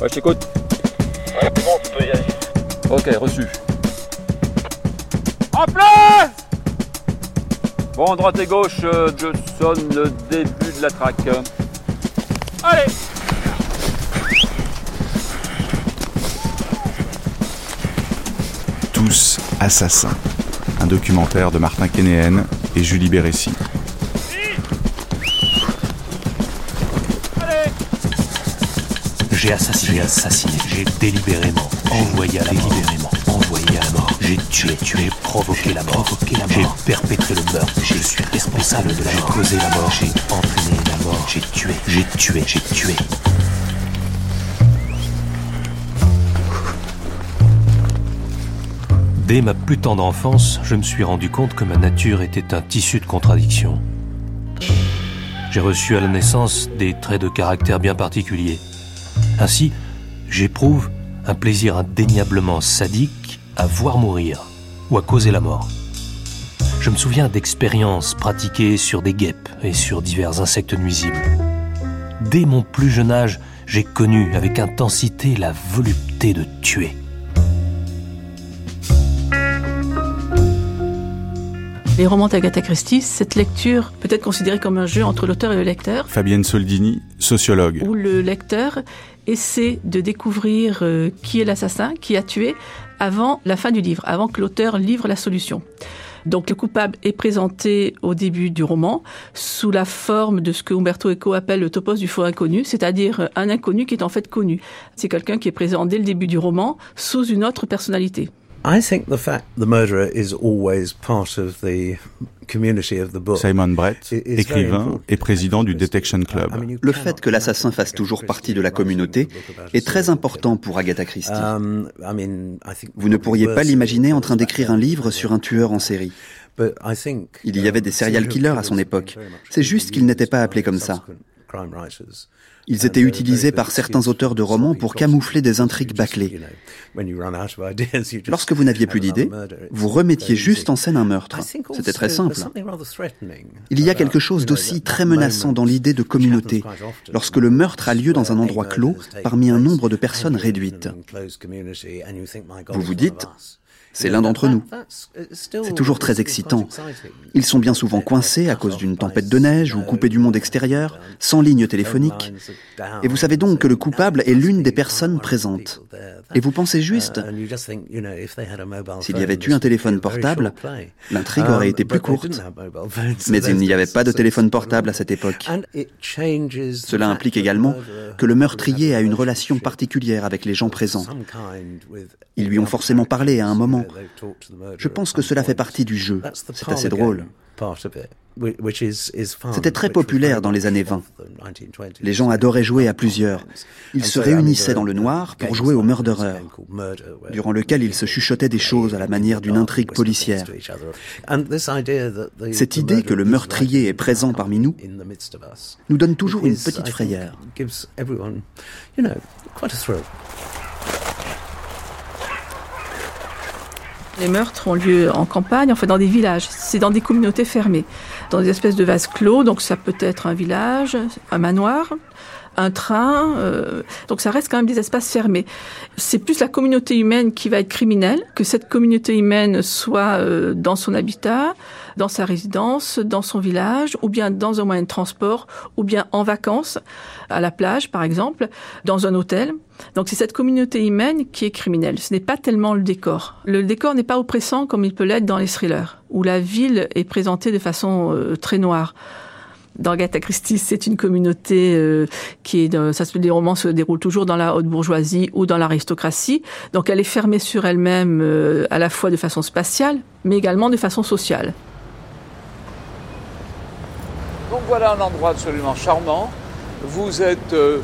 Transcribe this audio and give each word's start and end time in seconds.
Ouais, 0.00 0.08
je 0.08 0.14
t'écoute. 0.14 0.48
Bon, 1.42 1.78
tu 1.84 1.90
peux 1.90 2.04
y 2.04 2.10
aller. 2.10 2.24
Ok, 2.88 3.10
reçu. 3.20 3.46
En 5.52 5.64
place 5.66 6.30
Bon, 7.94 8.16
droite 8.16 8.38
et 8.38 8.46
gauche, 8.46 8.78
euh, 8.82 9.10
je 9.18 9.26
sonne 9.58 9.94
le 9.94 10.10
début 10.30 10.72
de 10.74 10.80
la 10.80 10.88
traque. 10.88 11.16
Allez 12.62 12.90
Tous 18.94 19.38
assassins. 19.60 20.16
Un 20.80 20.86
documentaire 20.86 21.50
de 21.50 21.58
Martin 21.58 21.88
Kénéen 21.88 22.46
et 22.74 22.82
Julie 22.82 23.10
Bérécy. 23.10 23.52
J'ai 29.50 29.54
assassiné, 29.54 29.94
j'ai 29.96 30.00
assassiné, 30.02 30.52
j'ai 30.68 30.84
délibérément 31.00 31.68
envoyé 31.90 32.38
à 32.38 32.44
la 32.44 32.52
mort, 32.52 32.68
délibérément 32.68 33.10
envoyé 33.26 33.78
à 33.78 33.82
la 33.82 33.90
mort. 33.90 34.10
J'ai 34.20 34.36
tué, 34.36 34.76
tué, 34.76 35.10
provoqué 35.24 35.74
la 35.74 35.82
mort, 35.82 36.04
provoqué 36.04 36.36
la 36.36 36.46
mort. 36.46 36.76
J'ai 36.86 36.92
perpétré 36.92 37.34
le 37.34 37.42
meurtre. 37.52 37.72
Je 37.82 37.94
suis 37.94 38.22
responsable 38.32 38.94
de 38.94 39.02
la 39.02 39.12
mort. 39.12 39.26
J'ai 39.26 39.32
causé 39.32 39.56
la 39.56 39.70
mort. 39.70 39.90
J'ai 39.90 40.06
entraîné 40.32 40.76
la 40.86 41.04
mort. 41.04 41.26
J'ai 41.28 41.40
tué, 41.40 41.72
j'ai 41.88 42.04
tué, 42.16 42.44
j'ai 42.46 42.60
tué. 42.60 42.94
Dès 49.26 49.42
ma 49.42 49.54
plus 49.54 49.78
tendre 49.78 50.04
enfance, 50.04 50.60
je 50.62 50.76
me 50.76 50.82
suis 50.82 51.02
rendu 51.02 51.28
compte 51.28 51.54
que 51.54 51.64
ma 51.64 51.76
nature 51.76 52.22
était 52.22 52.54
un 52.54 52.62
tissu 52.62 53.00
de 53.00 53.06
contradictions. 53.06 53.80
J'ai 55.50 55.58
reçu 55.58 55.96
à 55.96 56.00
la 56.00 56.06
naissance 56.06 56.68
des 56.78 56.94
traits 56.94 57.20
de 57.22 57.28
caractère 57.28 57.80
bien 57.80 57.96
particuliers. 57.96 58.60
Ainsi, 59.40 59.72
j'éprouve 60.28 60.90
un 61.26 61.34
plaisir 61.34 61.78
indéniablement 61.78 62.60
sadique 62.60 63.40
à 63.56 63.66
voir 63.66 63.96
mourir 63.96 64.42
ou 64.90 64.98
à 64.98 65.02
causer 65.02 65.30
la 65.30 65.40
mort. 65.40 65.66
Je 66.80 66.90
me 66.90 66.96
souviens 66.96 67.28
d'expériences 67.28 68.14
pratiquées 68.14 68.76
sur 68.76 69.00
des 69.00 69.14
guêpes 69.14 69.48
et 69.62 69.72
sur 69.72 70.02
divers 70.02 70.40
insectes 70.40 70.74
nuisibles. 70.74 71.16
Dès 72.30 72.44
mon 72.44 72.62
plus 72.62 72.90
jeune 72.90 73.10
âge, 73.10 73.40
j'ai 73.66 73.84
connu 73.84 74.34
avec 74.34 74.58
intensité 74.58 75.34
la 75.36 75.52
volupté 75.52 76.34
de 76.34 76.44
tuer. 76.60 76.96
Les 82.00 82.06
romans 82.06 82.28
d'Agatha 82.28 82.62
Christie, 82.62 83.02
cette 83.02 83.34
lecture 83.34 83.92
peut 84.00 84.08
être 84.10 84.24
considérée 84.24 84.58
comme 84.58 84.78
un 84.78 84.86
jeu 84.86 85.04
entre 85.04 85.26
l'auteur 85.26 85.52
et 85.52 85.56
le 85.56 85.62
lecteur, 85.62 86.08
Fabienne 86.08 86.44
Soldini, 86.44 87.02
sociologue. 87.18 87.82
où 87.86 87.92
le 87.92 88.22
lecteur 88.22 88.78
essaie 89.30 89.78
de 89.84 90.00
découvrir 90.00 90.80
euh, 90.82 91.10
qui 91.22 91.40
est 91.40 91.44
l'assassin, 91.44 91.94
qui 92.00 92.16
a 92.16 92.22
tué, 92.22 92.54
avant 92.98 93.40
la 93.44 93.56
fin 93.56 93.70
du 93.70 93.80
livre, 93.80 94.02
avant 94.06 94.28
que 94.28 94.40
l'auteur 94.40 94.78
livre 94.78 95.08
la 95.08 95.16
solution. 95.16 95.62
Donc 96.26 96.50
le 96.50 96.56
coupable 96.56 96.98
est 97.02 97.12
présenté 97.12 97.94
au 98.02 98.14
début 98.14 98.50
du 98.50 98.62
roman 98.62 99.02
sous 99.32 99.70
la 99.70 99.86
forme 99.86 100.42
de 100.42 100.52
ce 100.52 100.62
que 100.62 100.74
Umberto 100.74 101.10
Eco 101.10 101.32
appelle 101.32 101.60
le 101.60 101.70
topos 101.70 101.94
du 101.94 102.08
faux 102.08 102.22
inconnu, 102.22 102.64
c'est-à-dire 102.64 103.30
un 103.36 103.48
inconnu 103.48 103.86
qui 103.86 103.94
est 103.94 104.02
en 104.02 104.10
fait 104.10 104.28
connu. 104.28 104.60
C'est 104.96 105.08
quelqu'un 105.08 105.38
qui 105.38 105.48
est 105.48 105.52
présent 105.52 105.86
dès 105.86 105.96
le 105.96 106.04
début 106.04 106.26
du 106.26 106.36
roman 106.36 106.76
sous 106.94 107.24
une 107.24 107.44
autre 107.44 107.66
personnalité. 107.66 108.28
I 108.64 108.82
think 108.82 109.08
the 109.08 109.16
fact 109.16 109.44
the 109.56 109.64
murderer 109.66 110.10
is 110.12 110.34
always 110.34 110.92
part 110.92 111.38
of 111.38 111.60
the 111.62 111.96
community 112.46 112.98
of 112.98 113.12
the 113.12 113.18
book. 113.18 113.38
Simon 113.38 113.68
Brett, 113.68 114.12
écrivain 114.12 115.00
et 115.08 115.16
président 115.16 115.64
du 115.64 115.74
Detection 115.74 116.20
Club. 116.24 116.50
Le 116.82 116.92
fait 116.92 117.20
que 117.20 117.30
l'assassin 117.30 117.70
fasse 117.70 117.92
toujours 117.92 118.24
partie 118.26 118.52
de 118.52 118.60
la 118.60 118.70
communauté 118.70 119.28
est 119.72 119.86
très 119.86 120.10
important 120.10 120.56
pour 120.56 120.76
Agatha 120.78 121.04
Christie. 121.06 121.32
Um, 121.32 121.88
Vous 122.96 123.08
ne 123.08 123.16
pourriez 123.16 123.46
pas 123.46 123.62
l'imaginer 123.62 124.12
en 124.12 124.20
train 124.20 124.36
d'écrire 124.36 124.70
un 124.70 124.76
livre 124.78 125.10
sur 125.10 125.32
un 125.32 125.38
tueur 125.38 125.72
en 125.72 125.78
série. 125.78 126.12
But 126.58 126.74
I 126.84 126.94
think, 126.94 127.28
Il 127.44 127.58
y 127.58 127.68
avait 127.68 127.80
des 127.80 127.92
serial 127.92 128.28
killers 128.28 128.58
à 128.58 128.62
son 128.62 128.76
époque. 128.76 129.16
C'est 129.48 129.62
juste 129.62 129.90
qu'ils 129.90 130.04
n'étaient 130.04 130.26
pas 130.26 130.42
appelés 130.42 130.62
comme 130.62 130.78
ça. 130.78 131.04
Ils 132.70 132.86
étaient 132.86 133.00
utilisés 133.00 133.50
par 133.50 133.72
certains 133.72 134.06
auteurs 134.06 134.36
de 134.36 134.42
romans 134.42 134.76
pour 134.76 134.94
camoufler 134.94 135.42
des 135.42 135.60
intrigues 135.60 135.92
bâclées. 135.92 136.40
Lorsque 138.28 138.52
vous 138.52 138.62
n'aviez 138.62 138.86
plus 138.86 139.00
d'idées, 139.00 139.28
vous 139.72 139.88
remettiez 139.88 140.36
juste 140.36 140.70
en 140.70 140.76
scène 140.76 140.96
un 140.96 141.04
meurtre. 141.04 141.40
C'était 141.42 141.92
très 141.92 142.08
simple. 142.08 142.36
Il 143.70 143.80
y 143.80 143.90
a 143.90 143.94
quelque 143.94 144.20
chose 144.20 144.46
d'aussi 144.46 144.82
très 144.82 145.04
menaçant 145.04 145.52
dans 145.52 145.64
l'idée 145.64 145.94
de 145.94 146.04
communauté, 146.04 146.62
lorsque 147.12 147.38
le 147.38 147.50
meurtre 147.50 147.88
a 147.88 147.94
lieu 147.94 148.12
dans 148.12 148.30
un 148.30 148.38
endroit 148.38 148.66
clos, 148.66 148.96
parmi 149.24 149.50
un 149.50 149.58
nombre 149.58 149.88
de 149.88 149.96
personnes 149.96 150.36
réduites. 150.36 150.88
Vous 152.68 152.82
vous 152.82 152.94
dites, 152.94 153.26
c'est 153.92 154.08
l'un 154.08 154.22
d'entre 154.22 154.48
nous. 154.48 154.62
C'est 155.32 155.74
toujours 155.74 155.98
très 155.98 156.20
excitant. 156.20 156.68
Ils 157.34 157.44
sont 157.44 157.58
bien 157.58 157.74
souvent 157.74 158.00
coincés 158.00 158.48
à 158.48 158.56
cause 158.56 158.76
d'une 158.76 158.96
tempête 158.96 159.28
de 159.28 159.38
neige 159.38 159.74
ou 159.74 159.82
coupés 159.82 160.08
du 160.08 160.18
monde 160.18 160.36
extérieur, 160.36 161.00
sans 161.18 161.40
ligne 161.40 161.66
téléphonique. 161.66 162.32
Et 163.02 163.08
vous 163.08 163.16
savez 163.16 163.36
donc 163.36 163.58
que 163.60 163.68
le 163.68 163.76
coupable 163.76 164.22
est 164.26 164.34
l'une 164.34 164.62
des 164.62 164.72
personnes 164.72 165.20
présentes. 165.20 165.82
Et 166.34 166.40
vous 166.40 166.52
pensez 166.52 166.80
juste, 166.82 167.20
s'il 169.00 169.18
y 169.18 169.22
avait 169.22 169.38
eu 169.46 169.52
un 169.52 169.58
téléphone 169.58 170.00
portable, 170.00 170.52
l'intrigue 171.10 171.48
aurait 171.48 171.70
été 171.70 171.84
plus 171.84 172.00
courte. 172.00 172.42
Mais 173.28 173.38
il 173.38 173.56
n'y 173.56 173.72
avait 173.72 173.86
pas 173.86 174.04
de 174.04 174.12
téléphone 174.12 174.50
portable 174.50 174.88
à 174.88 174.92
cette 174.92 175.10
époque. 175.10 175.48
Cela 176.02 177.08
implique 177.08 177.36
également 177.36 177.74
que 178.16 178.26
le 178.26 178.34
meurtrier 178.34 178.94
a 178.94 179.00
une 179.00 179.14
relation 179.14 179.58
particulière 179.58 180.24
avec 180.24 180.44
les 180.44 180.54
gens 180.54 180.68
présents. 180.68 181.06
Ils 182.36 182.48
lui 182.48 182.58
ont 182.58 182.66
forcément 182.66 183.04
parlé 183.04 183.40
à 183.40 183.48
un 183.48 183.54
moment. 183.54 183.79
Je 184.78 184.88
pense 184.88 185.12
que 185.12 185.22
cela 185.22 185.42
fait 185.42 185.54
partie 185.54 185.84
du 185.84 185.96
jeu. 185.96 186.22
C'est 186.34 186.68
assez 186.68 186.88
drôle. 186.88 187.26
C'était 189.52 189.70
très 189.70 189.90
populaire 189.90 190.40
dans 190.40 190.50
les 190.50 190.66
années 190.66 190.82
20. 190.82 191.02
Les 192.00 192.12
gens 192.12 192.30
adoraient 192.30 192.62
jouer 192.62 192.88
à 192.88 192.94
plusieurs. 192.94 193.46
Ils 193.94 194.04
se 194.04 194.18
réunissaient 194.18 194.74
dans 194.74 194.84
le 194.84 194.92
noir 194.92 195.36
pour 195.36 195.54
jouer 195.54 195.74
au 195.74 195.82
murderer, 195.82 196.40
durant 197.30 197.52
lequel 197.52 197.82
ils 197.82 197.94
se 197.94 198.06
chuchotaient 198.06 198.48
des 198.48 198.58
choses 198.58 198.94
à 198.94 198.98
la 198.98 199.08
manière 199.08 199.40
d'une 199.40 199.56
intrigue 199.56 199.92
policière. 199.92 200.44
Cette 202.52 202.76
idée 202.76 203.02
que 203.02 203.14
le 203.14 203.24
meurtrier 203.24 203.88
est 203.88 203.94
présent 203.94 204.32
parmi 204.32 204.58
nous 204.58 204.76
nous 205.88 205.96
donne 205.96 206.16
toujours 206.16 206.46
une 206.46 206.56
petite 206.56 206.88
frayeur. 206.88 207.38
Les 214.20 214.28
meurtres 214.28 214.68
ont 214.68 214.74
lieu 214.74 215.10
en 215.10 215.24
campagne, 215.24 215.72
enfin 215.72 215.86
dans 215.86 215.96
des 215.96 216.06
villages. 216.06 216.46
C'est 216.50 216.78
dans 216.78 216.90
des 216.90 217.00
communautés 217.00 217.46
fermées, 217.46 217.86
dans 218.30 218.42
des 218.42 218.50
espèces 218.50 218.76
de 218.76 218.84
vases 218.84 219.06
clos. 219.06 219.44
Donc 219.44 219.62
ça 219.62 219.76
peut 219.76 219.94
être 219.98 220.26
un 220.26 220.34
village, 220.34 220.96
un 221.32 221.38
manoir, 221.38 221.94
un 222.56 222.70
train. 222.70 223.36
euh, 223.36 223.82
donc 224.08 224.20
ça 224.20 224.30
reste 224.30 224.50
quand 224.50 224.56
même 224.56 224.66
des 224.66 224.78
espaces 224.78 225.10
fermés. 225.10 225.46
C'est 225.96 226.18
plus 226.18 226.40
la 226.40 226.48
communauté 226.48 226.98
humaine 226.98 227.32
qui 227.32 227.48
va 227.48 227.60
être 227.60 227.68
criminelle, 227.68 228.22
que 228.34 228.44
cette 228.44 228.68
communauté 228.68 229.16
humaine 229.16 229.62
soit 229.62 230.18
euh, 230.18 230.54
dans 230.54 230.76
son 230.76 230.94
habitat, 230.94 231.54
dans 231.96 232.08
sa 232.08 232.24
résidence, 232.24 232.98
dans 232.98 233.22
son 233.22 233.38
village, 233.38 233.96
ou 234.02 234.08
bien 234.08 234.30
dans 234.30 234.60
un 234.60 234.64
moyen 234.64 234.82
de 234.82 234.86
transport, 234.86 235.46
ou 235.76 235.84
bien 235.84 236.06
en 236.12 236.22
vacances, 236.22 236.78
à 237.28 237.40
la 237.40 237.50
plage 237.50 237.90
par 237.90 238.02
exemple, 238.02 238.48
dans 238.84 239.06
un 239.06 239.14
hôtel. 239.14 239.52
Donc 239.94 240.08
c'est 240.08 240.16
cette 240.16 240.32
communauté 240.32 240.86
humaine 240.86 241.26
qui 241.30 241.46
est 241.46 241.50
criminelle. 241.50 241.98
Ce 241.98 242.12
n'est 242.12 242.20
pas 242.20 242.36
tellement 242.36 242.74
le 242.74 242.82
décor. 242.82 243.36
Le 243.44 243.62
décor 243.62 243.94
n'est 243.94 244.02
pas 244.02 244.18
oppressant 244.18 244.66
comme 244.66 244.84
il 244.84 244.94
peut 244.94 245.04
l'être 245.04 245.24
dans 245.24 245.38
les 245.38 245.46
thrillers, 245.46 245.98
où 246.10 246.22
la 246.22 246.40
ville 246.40 246.88
est 246.94 247.04
présentée 247.04 247.52
de 247.52 247.58
façon 247.58 248.12
euh, 248.12 248.36
très 248.36 248.58
noire. 248.58 248.94
Dans 249.78 249.92
Agatha 249.92 250.20
Christie, 250.20 250.58
c'est 250.58 250.86
une 250.86 250.96
communauté 250.96 251.74
euh, 251.74 252.06
qui 252.42 252.64
est, 252.64 252.68
de- 252.68 252.92
ça 252.92 253.04
se 253.04 253.16
les 253.16 253.30
romans 253.30 253.54
se 253.54 253.68
déroulent 253.68 253.98
toujours 254.00 254.26
dans 254.26 254.36
la 254.36 254.54
haute 254.54 254.66
bourgeoisie 254.66 255.30
ou 255.32 255.46
dans 255.46 255.56
l'aristocratie. 255.58 256.42
Donc 256.72 256.90
elle 256.90 257.00
est 257.00 257.04
fermée 257.04 257.38
sur 257.38 257.64
elle-même 257.64 258.20
euh, 258.20 258.66
à 258.70 258.78
la 258.78 258.90
fois 258.90 259.10
de 259.10 259.16
façon 259.16 259.42
spatiale, 259.42 259.98
mais 260.24 260.36
également 260.36 260.68
de 260.70 260.76
façon 260.76 261.02
sociale. 261.02 261.54
Donc 264.50 264.60
voilà 264.66 264.92
un 264.94 265.00
endroit 265.00 265.30
absolument 265.30 265.74
charmant. 265.74 266.30
Vous 266.82 267.22
êtes 267.22 267.52
euh, 267.52 267.78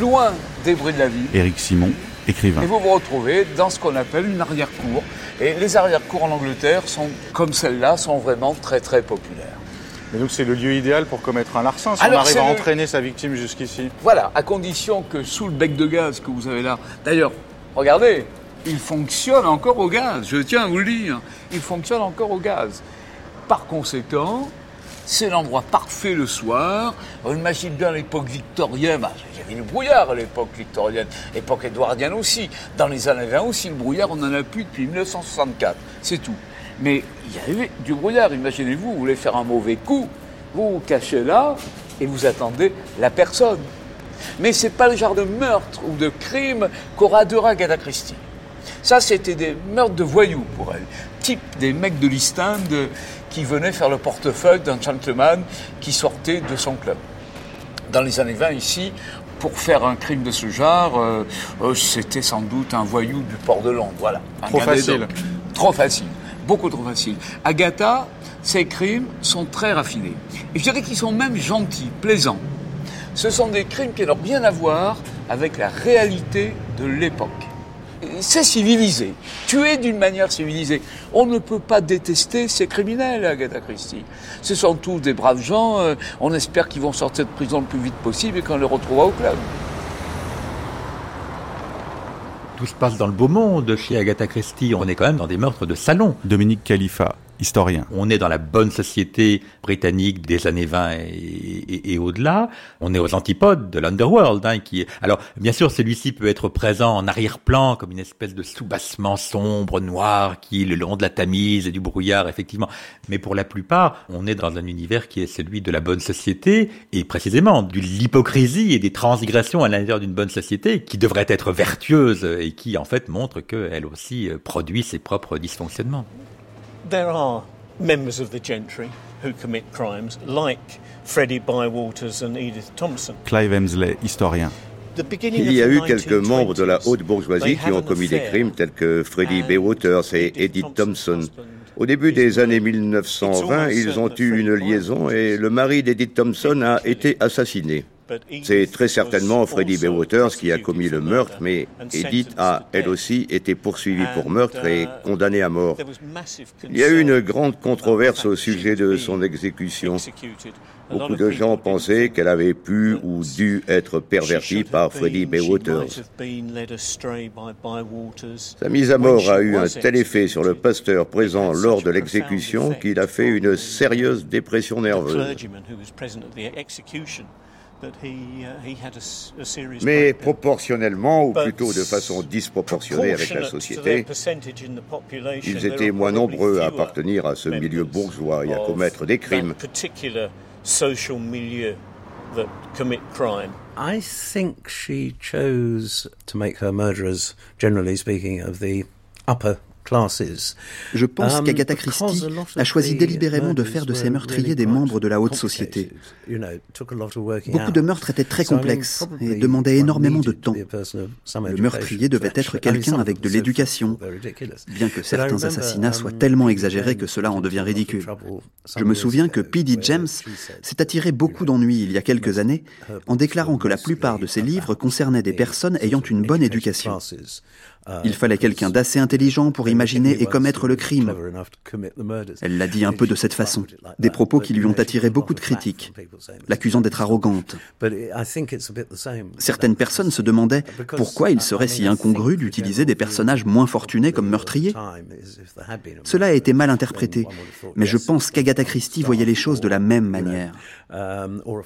loin 0.00 0.32
des 0.64 0.74
bruits 0.74 0.94
de 0.94 0.98
la 0.98 1.08
ville. 1.08 1.26
Éric 1.34 1.58
Simon, 1.58 1.90
écrivain. 2.26 2.62
Et 2.62 2.66
vous 2.66 2.78
vous 2.80 2.90
retrouvez 2.94 3.46
dans 3.56 3.68
ce 3.70 3.78
qu'on 3.78 3.94
appelle 3.96 4.26
une 4.26 4.40
arrière-cour. 4.40 5.02
Et 5.40 5.54
les 5.54 5.76
arrière-cours 5.76 6.24
en 6.24 6.30
Angleterre 6.30 6.82
sont, 6.88 7.08
comme 7.32 7.52
celle-là, 7.52 7.96
sont 7.96 8.18
vraiment 8.18 8.54
très 8.60 8.80
très 8.80 9.02
populaires. 9.02 9.44
Mais 10.12 10.18
donc 10.18 10.30
c'est 10.30 10.44
le 10.44 10.54
lieu 10.54 10.74
idéal 10.74 11.04
pour 11.06 11.20
commettre 11.20 11.56
un 11.56 11.62
larcin, 11.62 11.94
si 11.96 12.02
Alors, 12.02 12.20
on 12.20 12.22
arrive 12.24 12.38
à 12.38 12.44
le- 12.44 12.50
entraîner 12.52 12.86
sa 12.86 13.00
victime 13.00 13.34
jusqu'ici. 13.34 13.90
Voilà, 14.02 14.30
à 14.34 14.42
condition 14.42 15.02
que 15.02 15.22
sous 15.22 15.46
le 15.46 15.52
bec 15.52 15.76
de 15.76 15.86
gaz 15.86 16.20
que 16.20 16.30
vous 16.30 16.48
avez 16.48 16.62
là, 16.62 16.78
d'ailleurs, 17.04 17.32
regardez, 17.76 18.24
il 18.66 18.78
fonctionne 18.78 19.46
encore 19.46 19.78
au 19.78 19.88
gaz, 19.88 20.26
je 20.28 20.38
tiens 20.38 20.64
à 20.64 20.66
vous 20.66 20.78
le 20.78 20.84
dire, 20.86 21.20
il 21.52 21.60
fonctionne 21.60 22.00
encore 22.02 22.30
au 22.30 22.38
gaz. 22.38 22.82
Par 23.48 23.66
conséquent, 23.66 24.48
c'est 25.04 25.30
l'endroit 25.30 25.62
parfait 25.70 26.12
le 26.14 26.26
soir. 26.26 26.94
On 27.24 27.34
imagine 27.34 27.70
bien 27.74 27.92
l'époque 27.92 28.28
victorienne, 28.28 29.00
bah, 29.00 29.12
il 29.34 29.38
y 29.38 29.42
avait 29.42 29.54
le 29.54 29.62
brouillard 29.62 30.10
à 30.10 30.14
l'époque 30.14 30.48
victorienne, 30.56 31.06
l'époque 31.34 31.64
édouardienne 31.64 32.12
aussi. 32.14 32.50
Dans 32.76 32.88
les 32.88 33.08
années 33.08 33.26
20 33.26 33.40
aussi, 33.42 33.68
le 33.68 33.74
brouillard, 33.74 34.10
on 34.10 34.16
n'en 34.16 34.32
a 34.34 34.42
plus 34.42 34.64
depuis 34.64 34.84
1964, 34.86 35.76
c'est 36.02 36.18
tout. 36.18 36.34
Mais 36.80 37.02
il 37.26 37.34
y 37.34 37.60
a 37.60 37.64
eu 37.64 37.70
du 37.84 37.94
brouillard, 37.94 38.32
imaginez-vous, 38.32 38.92
vous 38.92 38.98
voulez 38.98 39.16
faire 39.16 39.36
un 39.36 39.44
mauvais 39.44 39.76
coup, 39.76 40.08
vous 40.54 40.74
vous 40.74 40.80
cachez 40.80 41.24
là 41.24 41.56
et 42.00 42.06
vous 42.06 42.26
attendez 42.26 42.72
la 43.00 43.10
personne. 43.10 43.58
Mais 44.40 44.52
ce 44.52 44.64
n'est 44.66 44.72
pas 44.72 44.88
le 44.88 44.96
genre 44.96 45.14
de 45.14 45.22
meurtre 45.22 45.80
ou 45.86 45.96
de 45.96 46.08
crime 46.08 46.68
qu'aura 46.96 47.24
Dora 47.24 47.54
Christie. 47.56 48.14
Ça, 48.82 49.00
c'était 49.00 49.34
des 49.34 49.56
meurtres 49.72 49.94
de 49.94 50.04
voyous 50.04 50.44
pour 50.56 50.72
elle. 50.74 50.84
Type 51.20 51.40
des 51.58 51.72
mecs 51.72 51.98
de 51.98 52.06
l'East 52.06 52.40
qui 53.30 53.44
venaient 53.44 53.72
faire 53.72 53.88
le 53.88 53.98
portefeuille 53.98 54.60
d'un 54.60 54.80
gentleman 54.80 55.42
qui 55.80 55.92
sortait 55.92 56.40
de 56.40 56.56
son 56.56 56.74
club. 56.74 56.96
Dans 57.92 58.02
les 58.02 58.20
années 58.20 58.34
20, 58.34 58.52
ici, 58.52 58.92
pour 59.38 59.52
faire 59.52 59.84
un 59.84 59.96
crime 59.96 60.22
de 60.22 60.30
ce 60.30 60.48
genre, 60.48 60.98
euh, 60.98 61.24
euh, 61.62 61.74
c'était 61.74 62.22
sans 62.22 62.40
doute 62.40 62.74
un 62.74 62.84
voyou 62.84 63.22
du 63.22 63.34
port 63.46 63.62
de 63.62 63.70
Londres. 63.70 63.92
Voilà. 63.98 64.20
trop 64.48 64.60
facile. 64.60 65.06
Trop 65.54 65.72
facile. 65.72 66.06
Beaucoup 66.48 66.68
trop 66.70 66.82
facile. 66.82 67.14
Agatha, 67.44 68.08
ses 68.42 68.64
crimes 68.64 69.06
sont 69.22 69.44
très 69.44 69.72
raffinés. 69.72 70.14
Et 70.54 70.58
je 70.58 70.64
dirais 70.64 70.82
qu'ils 70.82 70.96
sont 70.96 71.12
même 71.12 71.36
gentils, 71.36 71.90
plaisants. 72.00 72.38
Ce 73.14 73.30
sont 73.30 73.48
des 73.48 73.64
crimes 73.64 73.92
qui 73.92 74.04
n'ont 74.04 74.18
rien 74.20 74.42
à 74.42 74.50
voir 74.50 74.96
avec 75.28 75.58
la 75.58 75.68
réalité 75.68 76.54
de 76.78 76.86
l'époque 76.86 77.48
c'est 78.20 78.44
civilisé. 78.44 79.14
Tuer 79.46 79.76
d'une 79.76 79.98
manière 79.98 80.30
civilisée. 80.30 80.82
On 81.12 81.26
ne 81.26 81.38
peut 81.38 81.58
pas 81.58 81.80
détester 81.80 82.48
ces 82.48 82.66
criminels, 82.66 83.24
Agatha 83.24 83.60
Christie. 83.60 84.04
Ce 84.42 84.54
sont 84.54 84.74
tous 84.74 85.00
des 85.00 85.14
braves 85.14 85.42
gens. 85.42 85.80
Euh, 85.80 85.94
on 86.20 86.32
espère 86.32 86.68
qu'ils 86.68 86.82
vont 86.82 86.92
sortir 86.92 87.26
de 87.26 87.30
prison 87.30 87.60
le 87.60 87.66
plus 87.66 87.80
vite 87.80 87.94
possible 87.94 88.38
et 88.38 88.42
qu'on 88.42 88.56
les 88.56 88.64
retrouvera 88.64 89.06
au 89.06 89.10
club. 89.10 89.36
Tout 92.58 92.66
se 92.66 92.74
passe 92.74 92.98
dans 92.98 93.06
le 93.06 93.12
beau 93.12 93.28
monde 93.28 93.76
chez 93.76 93.96
Agatha 93.96 94.26
Christie. 94.26 94.74
On 94.74 94.88
est 94.88 94.96
quand 94.96 95.06
même 95.06 95.18
dans 95.18 95.28
des 95.28 95.36
meurtres 95.36 95.64
de 95.64 95.76
salon. 95.76 96.16
Dominique 96.24 96.64
Khalifa, 96.64 97.14
historien. 97.40 97.86
On 97.92 98.10
est 98.10 98.18
dans 98.18 98.28
la 98.28 98.38
bonne 98.38 98.70
société 98.70 99.42
britannique 99.62 100.26
des 100.26 100.46
années 100.46 100.66
20 100.66 100.90
et, 100.92 101.98
au-delà. 101.98 102.50
On 102.80 102.94
est 102.94 102.98
aux 102.98 103.14
antipodes 103.14 103.70
de 103.70 103.78
l'underworld. 103.78 104.44
Hein, 104.44 104.58
qui 104.58 104.86
Alors, 105.02 105.18
bien 105.36 105.52
sûr, 105.52 105.70
celui-ci 105.70 106.12
peut 106.12 106.26
être 106.26 106.48
présent 106.48 106.96
en 106.96 107.06
arrière-plan 107.06 107.76
comme 107.76 107.92
une 107.92 107.98
espèce 107.98 108.34
de 108.34 108.42
soubassement 108.42 109.16
sombre, 109.16 109.80
noir, 109.80 110.40
qui 110.40 110.64
le 110.64 110.74
long 110.74 110.96
de 110.96 111.02
la 111.02 111.10
Tamise 111.10 111.66
et 111.66 111.72
du 111.72 111.80
brouillard, 111.80 112.28
effectivement. 112.28 112.68
Mais 113.08 113.18
pour 113.18 113.34
la 113.34 113.44
plupart, 113.44 114.04
on 114.08 114.26
est 114.26 114.34
dans 114.34 114.56
un 114.56 114.66
univers 114.66 115.08
qui 115.08 115.22
est 115.22 115.26
celui 115.26 115.60
de 115.60 115.70
la 115.70 115.80
bonne 115.80 116.00
société 116.00 116.70
et 116.92 117.04
précisément 117.04 117.62
de 117.62 117.78
l'hypocrisie 117.78 118.72
et 118.72 118.78
des 118.78 118.92
transgressions 118.92 119.64
à 119.64 119.68
l'intérieur 119.68 120.00
d'une 120.00 120.14
bonne 120.14 120.30
société 120.30 120.82
qui 120.82 120.98
devrait 120.98 121.26
être 121.28 121.52
vertueuse 121.52 122.24
et 122.24 122.52
qui, 122.52 122.76
en 122.76 122.84
fait, 122.84 123.08
montre 123.08 123.40
qu'elle 123.40 123.86
aussi 123.86 124.30
produit 124.44 124.82
ses 124.82 124.98
propres 124.98 125.38
dysfonctionnements. 125.38 126.06
There 126.90 127.10
are 127.10 127.42
members 127.78 128.20
of 128.20 128.30
the 128.30 128.40
gentry 128.40 128.90
who 129.22 129.32
commit 129.32 129.64
crimes, 129.72 130.18
like 130.26 130.80
Freddie 131.04 131.40
Bywaters 131.40 132.22
and 132.22 132.36
Edith 132.36 132.70
Thompson. 132.76 133.16
Clive 133.24 133.52
Emsley, 133.52 133.96
historien. 134.02 134.50
Il 135.22 135.52
y 135.52 135.62
a 135.62 135.68
eu 135.68 135.80
quelques 135.82 136.10
membres 136.26 136.54
de 136.54 136.64
la 136.64 136.80
haute 136.84 137.04
bourgeoisie 137.04 137.56
qui 137.56 137.70
ont 137.70 137.82
commis 137.82 138.08
des 138.08 138.20
crimes 138.20 138.50
tels 138.50 138.72
que 138.72 139.04
Freddie 139.04 139.44
Bywaters 139.44 140.12
et 140.12 140.32
Edith 140.42 140.74
Thompson. 140.74 141.20
Au 141.76 141.86
début 141.86 142.12
des 142.12 142.40
années 142.40 142.58
1920, 142.58 143.70
ils 143.70 144.00
ont 144.00 144.10
eu 144.18 144.40
une 144.40 144.54
liaison 144.54 145.08
et 145.08 145.36
le 145.36 145.50
mari 145.50 145.84
d'Edith 145.84 146.14
Thompson 146.14 146.62
a 146.62 146.80
été 146.84 147.16
assassiné. 147.20 147.84
C'est 148.42 148.70
très 148.70 148.88
certainement 148.88 149.46
Freddie 149.46 149.76
B. 149.76 149.84
Waters 149.84 150.36
qui 150.36 150.52
a 150.52 150.58
commis 150.58 150.88
le 150.88 151.00
meurtre, 151.00 151.38
mais 151.40 151.68
Edith 151.92 152.30
a, 152.36 152.66
elle 152.72 152.88
aussi, 152.88 153.26
été 153.30 153.54
poursuivie 153.54 154.06
pour 154.14 154.30
meurtre 154.30 154.64
et 154.66 154.86
condamnée 155.04 155.42
à 155.42 155.48
mort. 155.48 155.76
Il 156.70 156.78
y 156.78 156.84
a 156.84 156.88
eu 156.88 157.00
une 157.00 157.20
grande 157.20 157.58
controverse 157.60 158.24
au 158.24 158.36
sujet 158.36 158.76
de 158.76 158.96
son 158.96 159.22
exécution. 159.22 159.96
Beaucoup 160.90 161.16
de 161.16 161.30
gens 161.30 161.56
pensaient 161.58 162.08
qu'elle 162.08 162.28
avait 162.28 162.54
pu 162.54 162.96
ou 163.02 163.22
dû 163.22 163.62
être 163.68 164.00
pervertie 164.00 164.64
par 164.64 164.92
Freddie 164.92 165.26
B. 165.26 165.36
Waters. 165.46 165.86
Sa 168.36 168.68
mise 168.68 168.90
à 168.90 168.98
mort 168.98 169.30
a 169.30 169.40
eu 169.40 169.56
un 169.56 169.68
tel 169.68 169.96
effet 169.96 170.28
sur 170.28 170.42
le 170.42 170.54
pasteur 170.54 171.06
présent 171.06 171.52
lors 171.52 171.82
de 171.82 171.90
l'exécution 171.90 172.72
qu'il 172.72 172.98
a 172.98 173.06
fait 173.06 173.28
une 173.28 173.56
sérieuse 173.56 174.24
dépression 174.26 174.80
nerveuse. 174.80 175.36
Mais 179.82 180.12
proportionnellement, 180.12 181.26
ou 181.26 181.32
plutôt 181.32 181.72
de 181.72 181.84
façon 181.84 182.22
disproportionnée 182.22 183.12
avec 183.12 183.30
la 183.30 183.44
société, 183.44 184.04
ils 185.44 185.66
étaient 185.66 185.90
moins 185.90 186.12
nombreux 186.12 186.60
à 186.60 186.66
appartenir 186.66 187.26
à 187.26 187.34
ce 187.34 187.48
milieu 187.48 187.84
bourgeois 187.84 188.46
et 188.46 188.52
à 188.52 188.58
commettre 188.58 189.06
des 189.06 189.18
crimes. 189.18 189.54
I 193.80 194.00
think 194.00 194.68
she 194.68 195.14
chose 195.20 196.10
to 196.26 196.36
make 196.36 196.58
her 196.58 196.72
murderers, 196.72 197.36
generally 197.58 197.96
speaking, 197.96 198.40
of 198.40 198.58
the 198.58 198.84
upper 199.28 199.58
je 200.94 201.06
pense 201.06 201.38
um, 201.38 201.44
qu'Agatha 201.44 201.74
Christie 201.74 202.24
a 202.56 202.64
choisi 202.64 202.94
délibérément 202.94 203.54
de 203.54 203.62
faire 203.62 203.86
de 203.86 203.94
ses 203.94 204.10
meurtriers 204.10 204.54
des 204.54 204.66
membres 204.66 205.00
de 205.00 205.08
la 205.08 205.20
haute 205.20 205.34
société. 205.34 205.90
Beaucoup 206.28 207.72
de 207.72 207.80
meurtres 207.80 208.10
étaient 208.10 208.24
très 208.24 208.44
complexes 208.44 209.06
et 209.20 209.36
demandaient 209.36 209.78
énormément 209.78 210.20
de 210.20 210.32
temps. 210.32 210.54
Le 210.54 211.56
meurtrier 211.56 212.08
devait 212.08 212.32
être 212.34 212.58
quelqu'un 212.58 212.98
avec 212.98 213.20
de 213.20 213.28
l'éducation, 213.28 213.98
bien 214.68 214.88
que 214.88 215.02
certains 215.02 215.44
assassinats 215.44 215.92
soient 215.92 216.12
um, 216.12 216.18
tellement 216.18 216.48
exagérés 216.48 216.96
que 216.96 217.06
cela 217.06 217.32
en 217.32 217.40
devient 217.40 217.60
ridicule. 217.60 218.06
Je 218.76 218.84
me 218.84 218.94
souviens 218.94 219.28
que 219.28 219.40
P.D. 219.40 219.78
James 219.80 220.06
s'est 220.06 220.80
attiré 220.80 221.12
beaucoup 221.12 221.44
d'ennuis 221.44 221.82
il 221.82 221.92
y 221.92 221.98
a 221.98 222.02
quelques 222.02 222.38
années 222.38 222.64
en 223.06 223.16
déclarant 223.16 223.58
que 223.58 223.68
la 223.68 223.76
plupart 223.76 224.18
de 224.18 224.26
ses 224.26 224.42
livres 224.42 224.74
concernaient 224.74 225.22
des 225.22 225.32
personnes 225.32 225.78
ayant 225.80 226.00
une 226.00 226.22
bonne 226.22 226.42
éducation. 226.42 226.98
Il 228.04 228.14
fallait 228.14 228.38
quelqu'un 228.38 228.70
d'assez 228.70 228.98
intelligent 228.98 229.50
pour 229.50 229.68
imaginer 229.68 230.22
et 230.22 230.26
commettre 230.26 230.68
le 230.68 230.76
crime. 230.76 231.14
Elle 232.40 232.58
l'a 232.58 232.66
dit 232.66 232.84
un 232.84 232.92
peu 232.92 233.06
de 233.06 233.14
cette 233.14 233.34
façon, 233.34 233.64
des 233.98 234.10
propos 234.10 234.40
qui 234.40 234.54
lui 234.54 234.66
ont 234.66 234.78
attiré 234.78 235.10
beaucoup 235.10 235.34
de 235.34 235.40
critiques, 235.40 235.92
l'accusant 236.48 236.80
d'être 236.80 237.00
arrogante. 237.00 237.56
Certaines 239.38 239.76
personnes 239.76 240.10
se 240.10 240.22
demandaient 240.22 240.64
pourquoi 240.96 241.30
il 241.30 241.40
serait 241.40 241.68
si 241.68 241.86
incongru 241.86 242.36
d'utiliser 242.36 242.84
des 242.84 242.94
personnages 242.94 243.44
moins 243.44 243.66
fortunés 243.66 244.12
comme 244.12 244.28
meurtriers. 244.28 244.74
Cela 246.04 246.26
a 246.26 246.32
été 246.32 246.52
mal 246.52 246.70
interprété, 246.70 247.26
mais 247.76 247.86
je 247.86 247.96
pense 247.96 248.30
qu'Agatha 248.30 248.64
Christie 248.64 249.02
voyait 249.02 249.24
les 249.24 249.34
choses 249.34 249.60
de 249.60 249.68
la 249.68 249.78
même 249.78 250.08
manière. 250.08 250.52